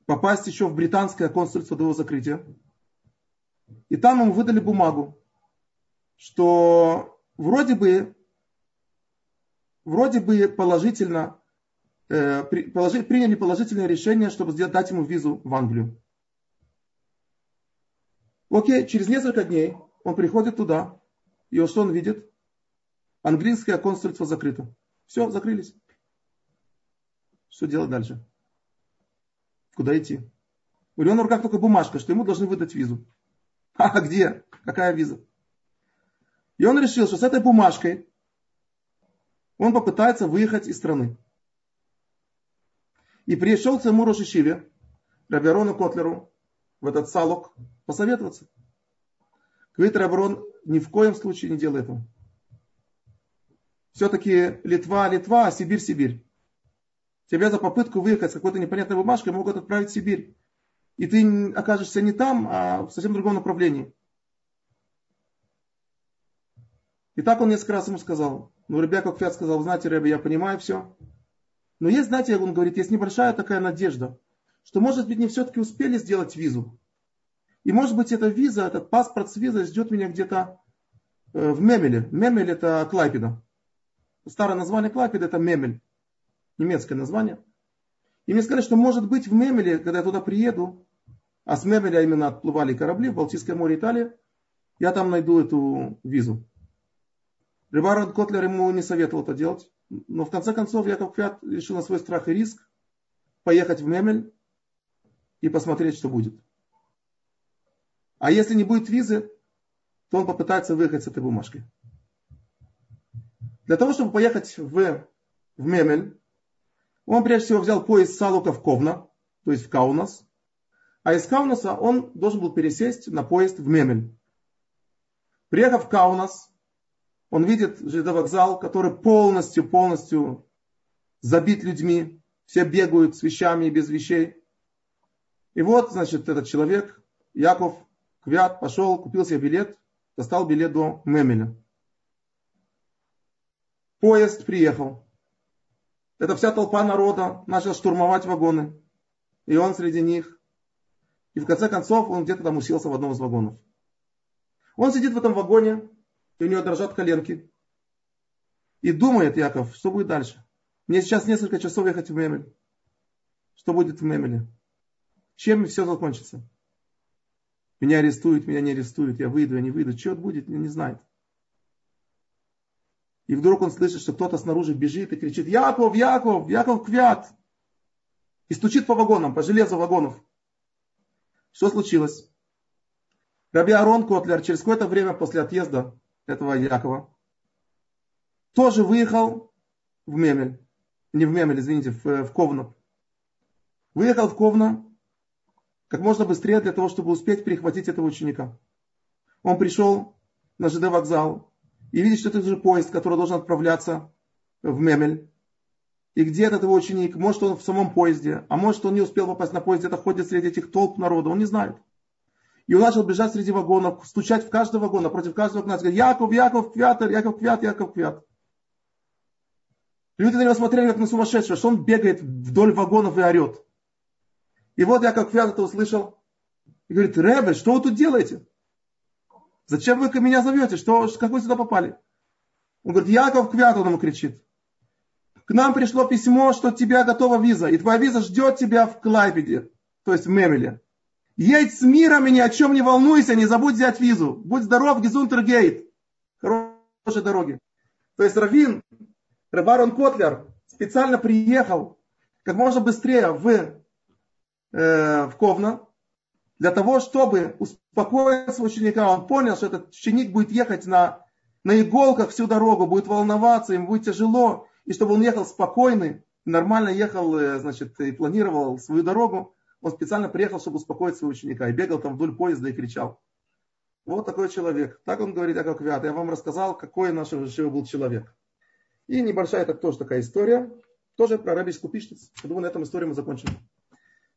попасть 0.09 0.47
еще 0.47 0.67
в 0.67 0.73
британское 0.73 1.29
консульство 1.29 1.77
до 1.77 1.83
его 1.83 1.93
закрытия. 1.93 2.43
И 3.89 3.95
там 3.95 4.21
ему 4.21 4.33
выдали 4.33 4.59
бумагу, 4.59 5.21
что 6.15 7.21
вроде 7.37 7.75
бы, 7.75 8.15
вроде 9.85 10.19
бы 10.19 10.47
положительно, 10.47 11.39
э, 12.07 12.43
положи, 12.73 13.03
приняли 13.03 13.35
положительное 13.35 13.85
решение, 13.85 14.31
чтобы 14.31 14.53
сделать, 14.53 14.73
дать 14.73 14.89
ему 14.89 15.03
визу 15.03 15.41
в 15.43 15.53
Англию. 15.53 16.01
Окей, 18.49 18.87
через 18.87 19.09
несколько 19.09 19.43
дней 19.43 19.77
он 20.03 20.15
приходит 20.15 20.57
туда, 20.57 20.99
и 21.51 21.63
что 21.67 21.81
он 21.81 21.91
видит? 21.91 22.27
Английское 23.21 23.77
консульство 23.77 24.25
закрыто. 24.25 24.73
Все, 25.05 25.29
закрылись. 25.29 25.75
Что 27.49 27.67
делать 27.67 27.91
дальше? 27.91 28.25
Куда 29.79 29.97
идти? 29.97 30.19
У 30.97 31.03
него 31.03 31.15
на 31.15 31.23
руках 31.23 31.41
только 31.41 31.57
бумажка, 31.57 31.99
что 31.99 32.11
ему 32.11 32.25
должны 32.25 32.47
выдать 32.47 32.75
визу. 32.75 33.05
А 33.75 34.01
где? 34.01 34.43
Какая 34.65 34.91
виза? 34.91 35.21
И 36.57 36.65
он 36.65 36.77
решил, 36.81 37.07
что 37.07 37.15
с 37.15 37.23
этой 37.23 37.39
бумажкой 37.39 38.05
он 39.57 39.71
попытается 39.71 40.27
выехать 40.27 40.67
из 40.67 40.75
страны. 40.75 41.15
И 43.25 43.37
пришел 43.37 43.79
к 43.79 43.83
своему 43.83 44.03
Рошишиве, 44.03 44.69
Рабиарону 45.29 45.73
Котлеру, 45.77 46.29
в 46.81 46.87
этот 46.87 47.07
салок, 47.07 47.53
посоветоваться. 47.85 48.49
Говорит 49.77 49.95
Раброн, 49.95 50.45
ни 50.65 50.79
в 50.79 50.89
коем 50.89 51.15
случае 51.15 51.51
не 51.51 51.57
делай 51.57 51.83
этого. 51.83 52.05
Все-таки 53.93 54.59
Литва, 54.65 55.07
Литва, 55.07 55.49
Сибирь, 55.51 55.79
Сибирь. 55.79 56.21
Тебя 57.29 57.51
за 57.51 57.59
попытку 57.59 58.01
выехать 58.01 58.31
с 58.31 58.33
какой-то 58.33 58.57
непонятной 58.57 58.95
бумажкой 58.95 59.33
могут 59.33 59.55
отправить 59.55 59.89
в 59.89 59.93
Сибирь. 59.93 60.35
И 60.97 61.05
ты 61.05 61.51
окажешься 61.53 62.01
не 62.01 62.11
там, 62.11 62.47
а 62.49 62.81
в 62.83 62.91
совсем 62.91 63.13
другом 63.13 63.35
направлении. 63.35 63.93
И 67.15 67.21
так 67.21 67.39
он 67.39 67.49
несколько 67.49 67.73
раз 67.73 67.87
ему 67.87 67.99
сказал. 67.99 68.51
Ну, 68.67 68.81
Ребя 68.81 69.01
как 69.01 69.19
Фиат 69.19 69.33
сказал, 69.33 69.61
знаете, 69.61 69.89
Ребя, 69.89 70.07
я 70.09 70.19
понимаю 70.19 70.57
все. 70.57 70.95
Но 71.79 71.87
есть, 71.87 72.07
знаете, 72.07 72.35
он 72.37 72.53
говорит, 72.53 72.77
есть 72.77 72.91
небольшая 72.91 73.33
такая 73.33 73.59
надежда, 73.59 74.19
что, 74.63 74.81
может 74.81 75.07
быть, 75.07 75.19
не 75.19 75.27
все-таки 75.27 75.59
успели 75.59 75.97
сделать 75.97 76.35
визу. 76.35 76.79
И 77.63 77.71
может 77.71 77.95
быть 77.95 78.11
эта 78.11 78.27
виза, 78.27 78.65
этот 78.65 78.89
паспорт 78.89 79.31
с 79.31 79.35
визой 79.35 79.65
ждет 79.65 79.91
меня 79.91 80.09
где-то 80.09 80.59
э, 81.33 81.51
в 81.51 81.61
Мемеле. 81.61 82.07
Мемель 82.11 82.49
это 82.49 82.87
Клайпеда. 82.89 83.39
Старое 84.27 84.57
название 84.57 84.89
Клайпеда 84.89 85.25
это 85.25 85.37
Мемель. 85.37 85.81
Немецкое 86.59 86.97
название. 86.97 87.39
И 88.27 88.33
мне 88.33 88.43
сказали, 88.43 88.61
что 88.61 88.75
может 88.75 89.09
быть 89.09 89.27
в 89.27 89.33
Мемеле, 89.33 89.79
когда 89.79 89.99
я 89.99 90.03
туда 90.03 90.21
приеду, 90.21 90.85
а 91.45 91.57
с 91.57 91.65
Мемеля 91.65 92.03
именно 92.03 92.27
отплывали 92.27 92.75
корабли 92.75 93.09
в 93.09 93.15
Балтийское 93.15 93.55
море 93.55 93.75
Италия, 93.75 94.15
я 94.77 94.91
там 94.91 95.09
найду 95.09 95.39
эту 95.39 95.99
визу. 96.03 96.45
Рибард 97.71 98.13
Котлер 98.13 98.43
ему 98.43 98.69
не 98.71 98.81
советовал 98.81 99.23
это 99.23 99.33
делать. 99.33 99.71
Но 99.89 100.25
в 100.25 100.29
конце 100.29 100.53
концов 100.53 100.85
Яков 100.85 101.13
Квят 101.13 101.39
решил 101.43 101.75
на 101.75 101.81
свой 101.81 101.99
страх 101.99 102.27
и 102.27 102.33
риск 102.33 102.61
поехать 103.43 103.81
в 103.81 103.87
Мемель 103.87 104.31
и 105.41 105.49
посмотреть, 105.49 105.97
что 105.97 106.09
будет. 106.09 106.39
А 108.19 108.31
если 108.31 108.53
не 108.53 108.63
будет 108.63 108.89
визы, 108.89 109.31
то 110.09 110.17
он 110.17 110.27
попытается 110.27 110.75
выехать 110.75 111.03
с 111.03 111.07
этой 111.07 111.23
бумажкой. 111.23 111.63
Для 113.65 113.77
того, 113.77 113.93
чтобы 113.93 114.11
поехать 114.11 114.57
в, 114.57 115.07
в 115.57 115.65
Мемель, 115.65 116.19
он 117.09 117.23
прежде 117.23 117.45
всего 117.47 117.61
взял 117.61 117.83
поезд 117.83 118.19
Салука 118.19 118.53
в 118.53 118.61
Ковна, 118.61 119.07
то 119.43 119.51
есть 119.51 119.65
в 119.65 119.69
Каунас. 119.69 120.23
А 121.01 121.15
из 121.15 121.25
Каунаса 121.25 121.73
он 121.73 122.11
должен 122.13 122.39
был 122.39 122.53
пересесть 122.53 123.07
на 123.07 123.23
поезд 123.23 123.57
в 123.57 123.67
Мемель. 123.67 124.15
Приехав 125.49 125.85
в 125.85 125.89
Каунас, 125.89 126.53
он 127.31 127.45
видит 127.45 127.81
вокзал, 127.81 128.59
который 128.59 128.95
полностью, 128.95 129.67
полностью 129.67 130.47
забит 131.21 131.63
людьми. 131.63 132.21
Все 132.45 132.63
бегают 132.63 133.15
с 133.15 133.23
вещами 133.23 133.65
и 133.65 133.71
без 133.71 133.89
вещей. 133.89 134.43
И 135.55 135.63
вот, 135.63 135.91
значит, 135.91 136.29
этот 136.29 136.45
человек, 136.45 137.01
Яков 137.33 137.75
Квят, 138.19 138.59
пошел, 138.59 138.99
купил 138.99 139.25
себе 139.25 139.39
билет, 139.39 139.79
достал 140.15 140.45
билет 140.45 140.73
до 140.73 141.01
Мемеля. 141.05 141.55
Поезд 143.99 144.45
приехал. 144.45 145.08
Эта 146.19 146.35
вся 146.35 146.51
толпа 146.51 146.83
народа 146.83 147.43
начала 147.47 147.73
штурмовать 147.73 148.25
вагоны. 148.25 148.79
И 149.45 149.55
он 149.55 149.73
среди 149.73 150.01
них. 150.01 150.39
И 151.33 151.39
в 151.39 151.45
конце 151.45 151.69
концов 151.69 152.09
он 152.09 152.25
где-то 152.25 152.43
там 152.43 152.57
уселся 152.57 152.89
в 152.89 152.93
одном 152.93 153.13
из 153.13 153.19
вагонов. 153.19 153.57
Он 154.75 154.91
сидит 154.91 155.13
в 155.13 155.17
этом 155.17 155.33
вагоне, 155.33 155.89
и 156.37 156.43
у 156.43 156.47
него 156.47 156.61
дрожат 156.61 156.93
коленки. 156.93 157.49
И 158.81 158.91
думает 158.91 159.37
Яков, 159.37 159.73
что 159.75 159.91
будет 159.91 160.07
дальше. 160.07 160.45
Мне 160.87 161.01
сейчас 161.01 161.25
несколько 161.25 161.59
часов 161.59 161.87
ехать 161.87 162.09
в 162.09 162.13
Мемель. 162.13 162.53
Что 163.55 163.73
будет 163.73 164.01
в 164.01 164.03
Мемеле? 164.03 164.47
Чем 165.35 165.65
все 165.65 165.85
закончится? 165.85 166.47
Меня 167.79 167.99
арестуют, 167.99 168.45
меня 168.45 168.61
не 168.61 168.71
арестуют, 168.71 169.19
я 169.19 169.29
выйду, 169.29 169.55
я 169.55 169.61
не 169.61 169.71
выйду. 169.71 169.97
Что 169.97 170.15
будет, 170.15 170.49
не 170.49 170.67
знает. 170.67 170.99
И 173.29 173.35
вдруг 173.35 173.61
он 173.61 173.69
слышит, 173.69 174.01
что 174.01 174.11
кто-то 174.11 174.39
снаружи 174.39 174.73
бежит 174.73 175.13
и 175.13 175.15
кричит, 175.15 175.45
Яков, 175.45 175.95
Яков, 175.95 176.49
Яков 176.49 176.83
Квят. 176.83 177.31
И 178.47 178.55
стучит 178.55 178.87
по 178.87 178.95
вагонам, 178.95 179.35
по 179.35 179.43
железу 179.43 179.77
вагонов. 179.77 180.19
Что 181.51 181.69
случилось? 181.69 182.27
Раби 183.51 183.71
Арон 183.71 184.07
Котлер 184.07 184.41
через 184.41 184.61
какое-то 184.61 184.87
время 184.87 185.13
после 185.13 185.41
отъезда 185.41 185.95
этого 186.25 186.53
Якова 186.53 187.15
тоже 188.53 188.83
выехал 188.83 189.53
в 190.07 190.15
Мемель. 190.15 190.59
Не 191.13 191.27
в 191.27 191.29
Мемель, 191.29 191.59
извините, 191.59 191.91
в, 191.91 192.23
в 192.23 192.33
Ковно. 192.33 192.73
Выехал 193.93 194.27
в 194.27 194.35
Ковно 194.35 194.91
как 195.87 195.99
можно 195.99 196.25
быстрее 196.25 196.61
для 196.61 196.73
того, 196.73 196.89
чтобы 196.89 197.11
успеть 197.11 197.43
перехватить 197.43 197.89
этого 197.89 198.07
ученика. 198.07 198.57
Он 199.43 199.59
пришел 199.59 200.15
на 200.57 200.69
ЖД 200.69 200.85
вокзал, 200.85 201.48
и 201.91 202.01
видит, 202.01 202.19
что 202.19 202.29
это 202.29 202.41
же 202.41 202.57
поезд, 202.57 202.91
который 202.91 203.15
должен 203.15 203.37
отправляться 203.37 204.11
в 204.61 204.79
Мемель. 204.79 205.29
И 206.15 206.23
где 206.23 206.45
этот 206.45 206.63
его 206.63 206.73
ученик? 206.73 207.15
Может, 207.15 207.43
он 207.43 207.57
в 207.57 207.61
самом 207.61 207.93
поезде, 207.93 208.45
а 208.49 208.57
может, 208.57 208.85
он 208.85 208.95
не 208.95 209.01
успел 209.01 209.27
попасть 209.27 209.53
на 209.53 209.61
поезд, 209.61 209.83
где-то 209.83 209.97
ходит 209.97 210.27
среди 210.27 210.47
этих 210.47 210.71
толп 210.71 210.97
народа, 210.97 211.29
он 211.29 211.39
не 211.39 211.45
знает. 211.45 211.77
И 212.67 212.73
он 212.75 212.81
начал 212.81 213.03
бежать 213.03 213.33
среди 213.33 213.51
вагонов, 213.51 214.05
стучать 214.05 214.45
в 214.45 214.49
каждый 214.49 214.79
вагон, 214.79 215.03
напротив 215.03 215.33
каждого 215.33 215.61
окна, 215.61 215.77
говорит, 215.77 215.95
Яков, 215.95 216.31
Яков, 216.33 216.73
Квятер, 216.73 217.09
Яков, 217.09 217.39
Квят, 217.39 217.63
Яков, 217.63 217.93
Квят. 217.93 218.23
Люди 220.17 220.35
на 220.35 220.43
него 220.43 220.53
смотрели, 220.53 220.87
как 220.87 220.97
на 220.97 221.07
сумасшедшего, 221.07 221.55
что 221.55 221.69
он 221.69 221.85
бегает 221.85 222.21
вдоль 222.21 222.73
вагонов 222.73 223.17
и 223.17 223.21
орет. 223.21 223.63
И 224.75 224.83
вот 224.83 225.01
Яков 225.01 225.31
Квят 225.31 225.53
это 225.53 225.63
услышал 225.63 226.19
и 226.89 226.93
говорит, 226.93 227.17
Ребе, 227.17 227.53
что 227.53 227.73
вы 227.73 227.81
тут 227.81 227.95
делаете? 227.95 228.45
Зачем 229.69 229.99
вы 229.99 230.09
меня 230.19 230.41
зовете? 230.41 230.77
Что, 230.77 231.07
как 231.19 231.29
вы 231.29 231.41
сюда 231.41 231.55
попали? 231.55 231.95
Он 232.83 232.93
говорит, 232.93 233.13
Яков 233.13 233.51
Квят, 233.51 233.77
он 233.77 233.87
ему 233.87 233.99
кричит. 233.99 234.43
К 235.45 235.51
нам 235.51 235.75
пришло 235.75 236.05
письмо, 236.05 236.53
что 236.53 236.71
тебя 236.71 237.03
готова 237.03 237.39
виза, 237.39 237.67
и 237.67 237.77
твоя 237.77 237.99
виза 237.99 238.21
ждет 238.21 238.57
тебя 238.57 238.87
в 238.87 238.99
Клайпеде, 238.99 239.69
то 240.05 240.13
есть 240.13 240.25
в 240.25 240.29
Мемеле. 240.29 240.81
Едь 241.37 241.77
с 241.77 241.83
миром 241.83 242.25
и 242.25 242.31
ни 242.31 242.39
о 242.39 242.49
чем 242.49 242.73
не 242.73 242.81
волнуйся, 242.81 243.35
не 243.35 243.45
забудь 243.45 243.75
взять 243.75 243.99
визу. 243.99 244.33
Будь 244.33 244.63
здоров, 244.63 245.01
Гизунтергейт. 245.01 245.87
Хорошей 246.39 247.21
дороги. 247.21 247.59
То 248.17 248.23
есть 248.23 248.37
Равин, 248.37 248.81
Рабарон 249.51 249.95
Котлер, 249.95 250.47
специально 250.65 251.19
приехал 251.19 251.99
как 252.41 252.55
можно 252.55 252.81
быстрее 252.81 253.31
в, 253.31 253.47
э, 253.47 255.25
в 255.27 255.35
Ковна, 255.37 255.81
для 256.59 256.71
того, 256.71 256.99
чтобы 256.99 257.55
успокоить 257.59 258.53
своего 258.53 258.65
ученика. 258.65 259.09
Он 259.09 259.27
понял, 259.27 259.55
что 259.55 259.67
этот 259.67 259.89
ученик 259.89 260.31
будет 260.31 260.51
ехать 260.51 260.85
на, 260.85 261.25
на 261.63 261.79
иголках 261.81 262.29
всю 262.29 262.47
дорогу, 262.47 262.85
будет 262.85 263.07
волноваться, 263.07 263.73
ему 263.73 263.87
будет 263.87 264.05
тяжело. 264.05 264.67
И 264.85 264.93
чтобы 264.93 265.13
он 265.13 265.21
ехал 265.21 265.45
спокойный, 265.45 266.23
нормально 266.45 266.89
ехал, 266.89 267.37
э, 267.37 267.59
значит, 267.59 267.99
и 267.99 268.11
планировал 268.11 268.77
свою 268.77 269.03
дорогу, 269.03 269.55
он 269.81 269.91
специально 269.91 270.27
приехал, 270.27 270.59
чтобы 270.59 270.77
успокоить 270.77 271.15
своего 271.15 271.31
ученика. 271.31 271.69
И 271.69 271.73
бегал 271.73 271.99
там 271.99 272.15
вдоль 272.15 272.35
поезда 272.35 272.69
и 272.69 272.73
кричал. 272.73 273.21
Вот 274.05 274.25
такой 274.25 274.49
человек. 274.49 274.99
Так 275.05 275.21
он 275.21 275.33
говорит, 275.33 275.55
Яков 275.55 275.77
Квят. 275.77 276.03
Я 276.03 276.11
вам 276.11 276.29
рассказал, 276.29 276.77
какой 276.77 277.13
наш 277.13 277.31
был 277.31 277.85
человек. 277.85 278.35
И 279.07 279.21
небольшая 279.21 279.61
это 279.61 279.73
тоже 279.73 279.99
такая 279.99 280.19
история. 280.19 280.69
Тоже 281.15 281.37
про 281.37 281.55
Раби 281.55 281.71
Скупичниц. 281.71 282.31
Я 282.43 282.49
думаю, 282.49 282.63
на 282.63 282.67
этом 282.67 282.83
историю 282.83 283.09
мы 283.09 283.15
закончим. 283.15 283.49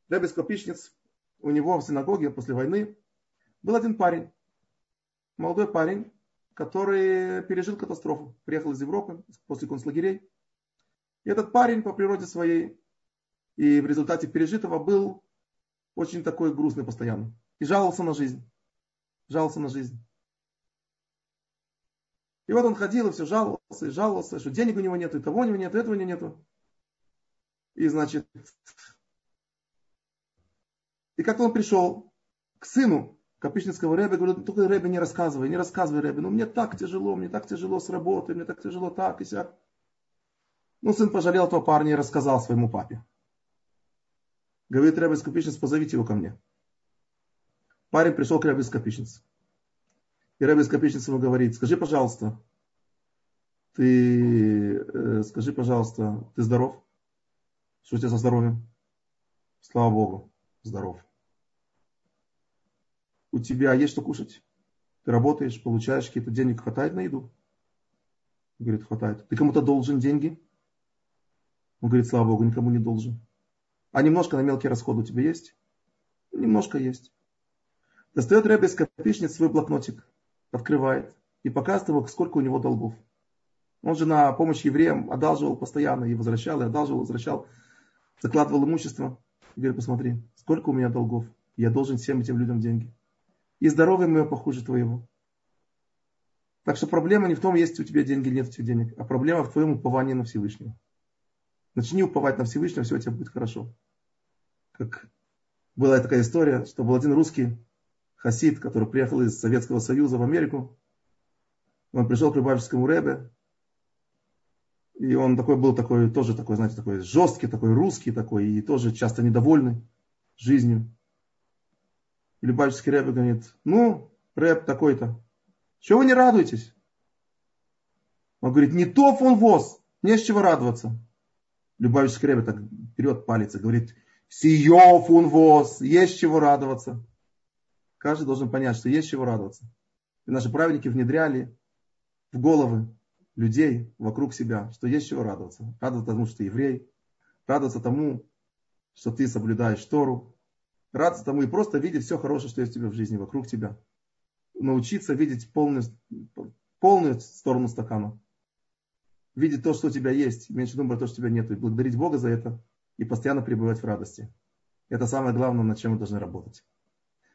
Раби 0.09 0.29
Скупичниц 0.29 0.93
у 1.43 1.51
него 1.51 1.79
в 1.79 1.83
синагоге 1.83 2.31
после 2.31 2.55
войны 2.55 2.97
был 3.63 3.77
один 3.77 3.97
парень, 3.97 4.31
молодой 5.37 5.71
парень, 5.71 6.11
который 6.55 7.43
пережил 7.43 7.77
катастрофу, 7.77 8.37
приехал 8.45 8.73
из 8.73 8.81
Европы 8.81 9.25
после 9.47 9.69
концлагерей. 9.69 10.29
И 11.25 11.31
этот 11.31 11.53
парень 11.53 11.83
по 11.83 11.93
природе 11.93 12.27
своей 12.27 12.79
и 13.57 13.81
в 13.81 13.87
результате 13.87 14.27
пережитого 14.27 14.79
был 14.79 15.23
очень 15.95 16.25
такой 16.25 16.55
грустный 16.55 16.85
постоянно. 16.85 17.33
И 17.59 17.65
жаловался 17.65 18.03
на 18.03 18.15
жизнь. 18.15 18.43
Жаловался 19.29 19.61
на 19.61 19.69
жизнь. 19.69 19.99
И 22.47 22.53
вот 22.53 22.65
он 22.65 22.75
ходил 22.75 23.09
и 23.09 23.13
все 23.13 23.25
жаловался, 23.25 23.87
и 23.87 23.91
жаловался, 23.91 24.39
что 24.39 24.51
денег 24.51 24.77
у 24.77 24.81
него 24.81 24.97
нет, 24.97 25.15
и 25.15 25.21
того 25.21 25.41
у 25.41 25.45
него 25.45 25.57
нет, 25.57 25.75
и 25.75 25.79
этого 25.79 25.93
у 25.93 25.95
него 25.95 26.09
нету. 26.09 26.45
И 27.75 27.89
значит, 27.89 28.27
и 31.23 31.25
как 31.25 31.39
он 31.39 31.53
пришел 31.53 32.13
к 32.59 32.67
сыну 32.67 33.17
Капичницкого 33.39 33.97
Рэбе, 33.97 34.17
говорит, 34.17 34.45
только 34.45 34.67
Рэбе 34.67 34.89
не 34.89 34.99
рассказывай, 34.99 35.49
не 35.49 35.57
рассказывай 35.57 36.01
Рэбе, 36.01 36.21
ну 36.21 36.31
мне 36.31 36.47
так 36.47 36.77
тяжело, 36.77 37.15
мне 37.15 37.29
так 37.29 37.47
тяжело 37.47 37.79
с 37.79 37.89
работой, 37.91 38.35
мне 38.35 38.45
так 38.45 38.61
тяжело 38.61 38.91
так 38.91 39.21
и 39.21 39.25
сяк. 39.25 39.57
Ну, 40.81 40.93
сын 40.93 41.11
пожалел 41.11 41.47
этого 41.47 41.61
парня 41.61 41.93
и 41.93 41.95
рассказал 41.95 42.41
своему 42.41 42.69
папе. 42.69 43.05
Говорит 44.69 44.99
Рэбе 44.99 45.15
Скопичниц, 45.15 45.57
позовите 45.57 45.97
его 45.97 46.05
ко 46.05 46.15
мне. 46.15 46.37
Парень 47.91 48.15
пришел 48.15 48.41
к 48.41 48.45
Рэбе 48.45 48.65
Скопичниц. 48.65 49.23
И 50.41 50.45
Рэбе 50.45 50.65
Скопичниц 50.65 51.07
ему 51.07 51.21
говорит, 51.21 51.55
скажи, 51.55 51.77
пожалуйста, 51.77 52.37
ты, 53.75 54.75
э, 54.75 55.23
скажи, 55.23 55.53
пожалуйста, 55.53 56.29
ты 56.35 56.43
здоров? 56.43 56.83
Что 57.83 57.95
у 57.95 57.99
тебя 58.01 58.09
со 58.09 58.17
здоровьем? 58.17 58.67
Слава 59.61 59.91
Богу, 59.91 60.33
здоров 60.65 60.99
у 63.33 63.41
тебя 63.41 63.73
есть 63.73 63.93
что 63.93 64.03
кушать? 64.03 64.43
Ты 65.05 65.11
работаешь, 65.11 65.61
получаешь 65.63 66.07
какие-то 66.07 66.31
денег, 66.31 66.63
хватает 66.63 66.95
на 66.95 67.01
еду? 67.01 67.33
Он 68.61 68.67
говорит, 68.67 68.87
хватает. 68.87 69.27
Ты 69.29 69.37
кому-то 69.37 69.63
должен 69.63 69.99
деньги? 69.99 70.41
Он 71.81 71.89
говорит, 71.89 72.07
слава 72.07 72.29
Богу, 72.29 72.45
никому 72.45 72.71
не 72.71 72.79
должен. 72.79 73.21
А 73.91 74.03
немножко 74.03 74.37
на 74.37 74.43
мелкие 74.43 74.71
расходы 74.71 75.01
у 75.01 75.05
тебя 75.05 75.23
есть? 75.23 75.57
Немножко 76.31 76.79
есть. 76.79 77.13
Достает 78.15 78.47
Рэбби 78.47 78.67
из 78.67 78.75
копичниц 78.75 79.35
свой 79.35 79.49
блокнотик, 79.49 80.07
открывает 80.53 81.17
и 81.43 81.51
показывает 81.51 81.89
ему, 81.89 82.07
сколько 82.07 82.39
у 82.39 82.43
него 82.43 82.59
долгов. 82.59 82.95
Он 83.83 83.97
же 83.97 84.07
на 84.07 84.33
помощь 84.33 84.65
евреям 84.65 85.11
одалживал 85.11 85.57
постоянно 85.57 86.05
и 86.05 86.15
возвращал, 86.15 86.61
и 86.61 86.65
одалживал, 86.65 87.01
возвращал, 87.01 87.47
закладывал 88.21 88.65
имущество. 88.65 89.19
И 89.57 89.61
говорит, 89.61 89.77
посмотри, 89.77 90.23
сколько 90.37 90.71
у 90.71 90.73
меня 90.73 90.89
долгов. 90.89 91.27
Я 91.57 91.71
должен 91.71 91.97
всем 91.97 92.21
этим 92.21 92.39
людям 92.39 92.61
деньги. 92.61 92.95
И 93.63 93.69
здоровье 93.69 94.09
мое 94.09 94.25
похуже 94.25 94.65
твоего. 94.65 95.07
Так 96.65 96.77
что 96.77 96.89
проблема 96.89 97.29
не 97.29 97.37
в 97.37 97.41
том, 97.41 97.55
есть 97.55 97.79
у 97.79 97.85
тебя 97.85 98.03
деньги 98.03 98.27
или 98.27 98.35
нет 98.35 98.49
у 98.49 98.51
тебя 98.51 98.67
денег, 98.67 98.93
а 98.99 99.05
проблема 99.05 99.45
в 99.45 99.53
твоем 99.53 99.75
уповании 99.75 100.15
на 100.15 100.25
Всевышнего. 100.25 100.77
Начни 101.77 102.03
уповать 102.03 102.39
на 102.39 102.45
Всевышнего, 102.45 102.83
все 102.83 102.97
у 102.97 102.99
тебя 102.99 103.13
будет 103.13 103.29
хорошо. 103.29 103.73
Как 104.73 105.09
была 105.77 106.01
такая 106.01 106.23
история, 106.23 106.65
что 106.65 106.83
был 106.83 106.97
один 106.97 107.13
русский 107.13 107.57
хасид, 108.17 108.59
который 108.59 108.89
приехал 108.89 109.23
из 109.23 109.39
Советского 109.39 109.79
Союза 109.79 110.19
в 110.19 110.25
Америку. 110.25 110.77
Он 111.93 112.09
пришел 112.09 112.33
к 112.33 112.37
Любавическому 112.37 112.89
Ребе, 112.89 113.31
и 114.99 115.15
он 115.15 115.37
такой 115.37 115.55
был 115.55 115.73
такой, 115.73 116.11
тоже 116.11 116.35
такой, 116.35 116.57
знаете, 116.57 116.75
такой 116.75 116.99
жесткий, 116.99 117.47
такой 117.47 117.73
русский 117.75 118.11
такой, 118.11 118.49
и 118.49 118.61
тоже 118.61 118.91
часто 118.91 119.23
недовольный 119.23 119.87
жизнью. 120.37 120.93
И 122.43 122.47
Любавический 122.47 122.93
Ребе 122.93 123.13
говорит, 123.13 123.55
ну, 123.65 124.13
Рэб 124.35 124.67
такой-то, 124.67 125.23
чего 125.79 126.01
вы 126.01 126.07
не 126.07 126.15
радуетесь? 126.15 126.75
Он 128.41 128.51
говорит, 128.51 128.75
не 128.75 128.85
то 128.85 129.15
фон 129.17 129.37
ВОЗ, 129.37 129.81
не 130.03 130.19
с 130.19 130.23
чего 130.23 130.43
радоваться. 130.43 130.99
Любавический 131.79 132.29
Ребе 132.29 132.43
так 132.43 132.57
вперед 132.93 133.27
палец 133.27 133.55
и 133.55 133.59
говорит, 133.59 133.95
сие 134.29 135.05
фон 135.07 135.29
ВОЗ, 135.29 135.81
есть 135.81 136.19
чего 136.19 136.41
радоваться. 136.41 137.05
Каждый 137.99 138.27
должен 138.27 138.51
понять, 138.51 138.77
что 138.77 138.89
есть 138.89 139.09
чего 139.09 139.25
радоваться. 139.25 139.65
И 140.27 140.33
наши 140.33 140.51
праведники 140.51 140.89
внедряли 140.89 141.57
в 142.33 142.41
головы 142.41 142.93
людей 143.37 143.95
вокруг 143.99 144.35
себя, 144.35 144.73
что 144.73 144.89
есть 144.89 145.09
чего 145.09 145.23
радоваться. 145.23 145.77
Радоваться 145.81 146.11
тому, 146.11 146.27
что 146.27 146.39
ты 146.39 146.45
еврей, 146.45 146.91
радоваться 147.47 147.79
тому, 147.79 148.27
что 148.95 149.13
ты 149.13 149.29
соблюдаешь 149.29 149.85
Тору, 149.85 150.32
радоваться 150.93 151.25
тому 151.25 151.43
и 151.43 151.47
просто 151.47 151.79
видеть 151.79 152.05
все 152.05 152.19
хорошее, 152.19 152.51
что 152.51 152.61
есть 152.61 152.77
у 152.77 152.81
тебя 152.81 152.89
в 152.89 152.95
жизни, 152.95 153.17
вокруг 153.17 153.47
тебя. 153.47 153.79
Научиться 154.55 155.15
видеть 155.15 155.53
полную, 155.53 155.85
полную 156.79 157.21
сторону 157.21 157.69
стакана. 157.69 158.19
Видеть 159.35 159.63
то, 159.63 159.73
что 159.73 159.89
у 159.89 159.91
тебя 159.91 160.11
есть, 160.11 160.51
меньше 160.51 160.77
думать 160.77 160.99
про 160.99 161.07
то, 161.07 161.07
что 161.07 161.21
у 161.21 161.25
тебя 161.25 161.31
нет, 161.31 161.51
и 161.51 161.55
благодарить 161.55 161.97
Бога 161.97 162.19
за 162.19 162.29
это, 162.29 162.63
и 162.99 163.05
постоянно 163.05 163.43
пребывать 163.43 163.81
в 163.81 163.85
радости. 163.85 164.33
Это 164.91 165.07
самое 165.07 165.35
главное, 165.35 165.65
над 165.65 165.79
чем 165.79 165.93
мы 165.93 165.99
должны 165.99 166.19
работать. 166.19 166.63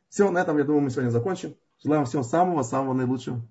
Все, 0.09 0.29
на 0.29 0.39
этом, 0.39 0.57
я 0.57 0.63
думаю, 0.63 0.83
мы 0.83 0.89
сегодня 0.91 1.09
закончим. 1.09 1.55
Желаю 1.83 2.01
вам 2.01 2.05
всего 2.05 2.23
самого-самого 2.23 2.93
наилучшего. 2.93 3.47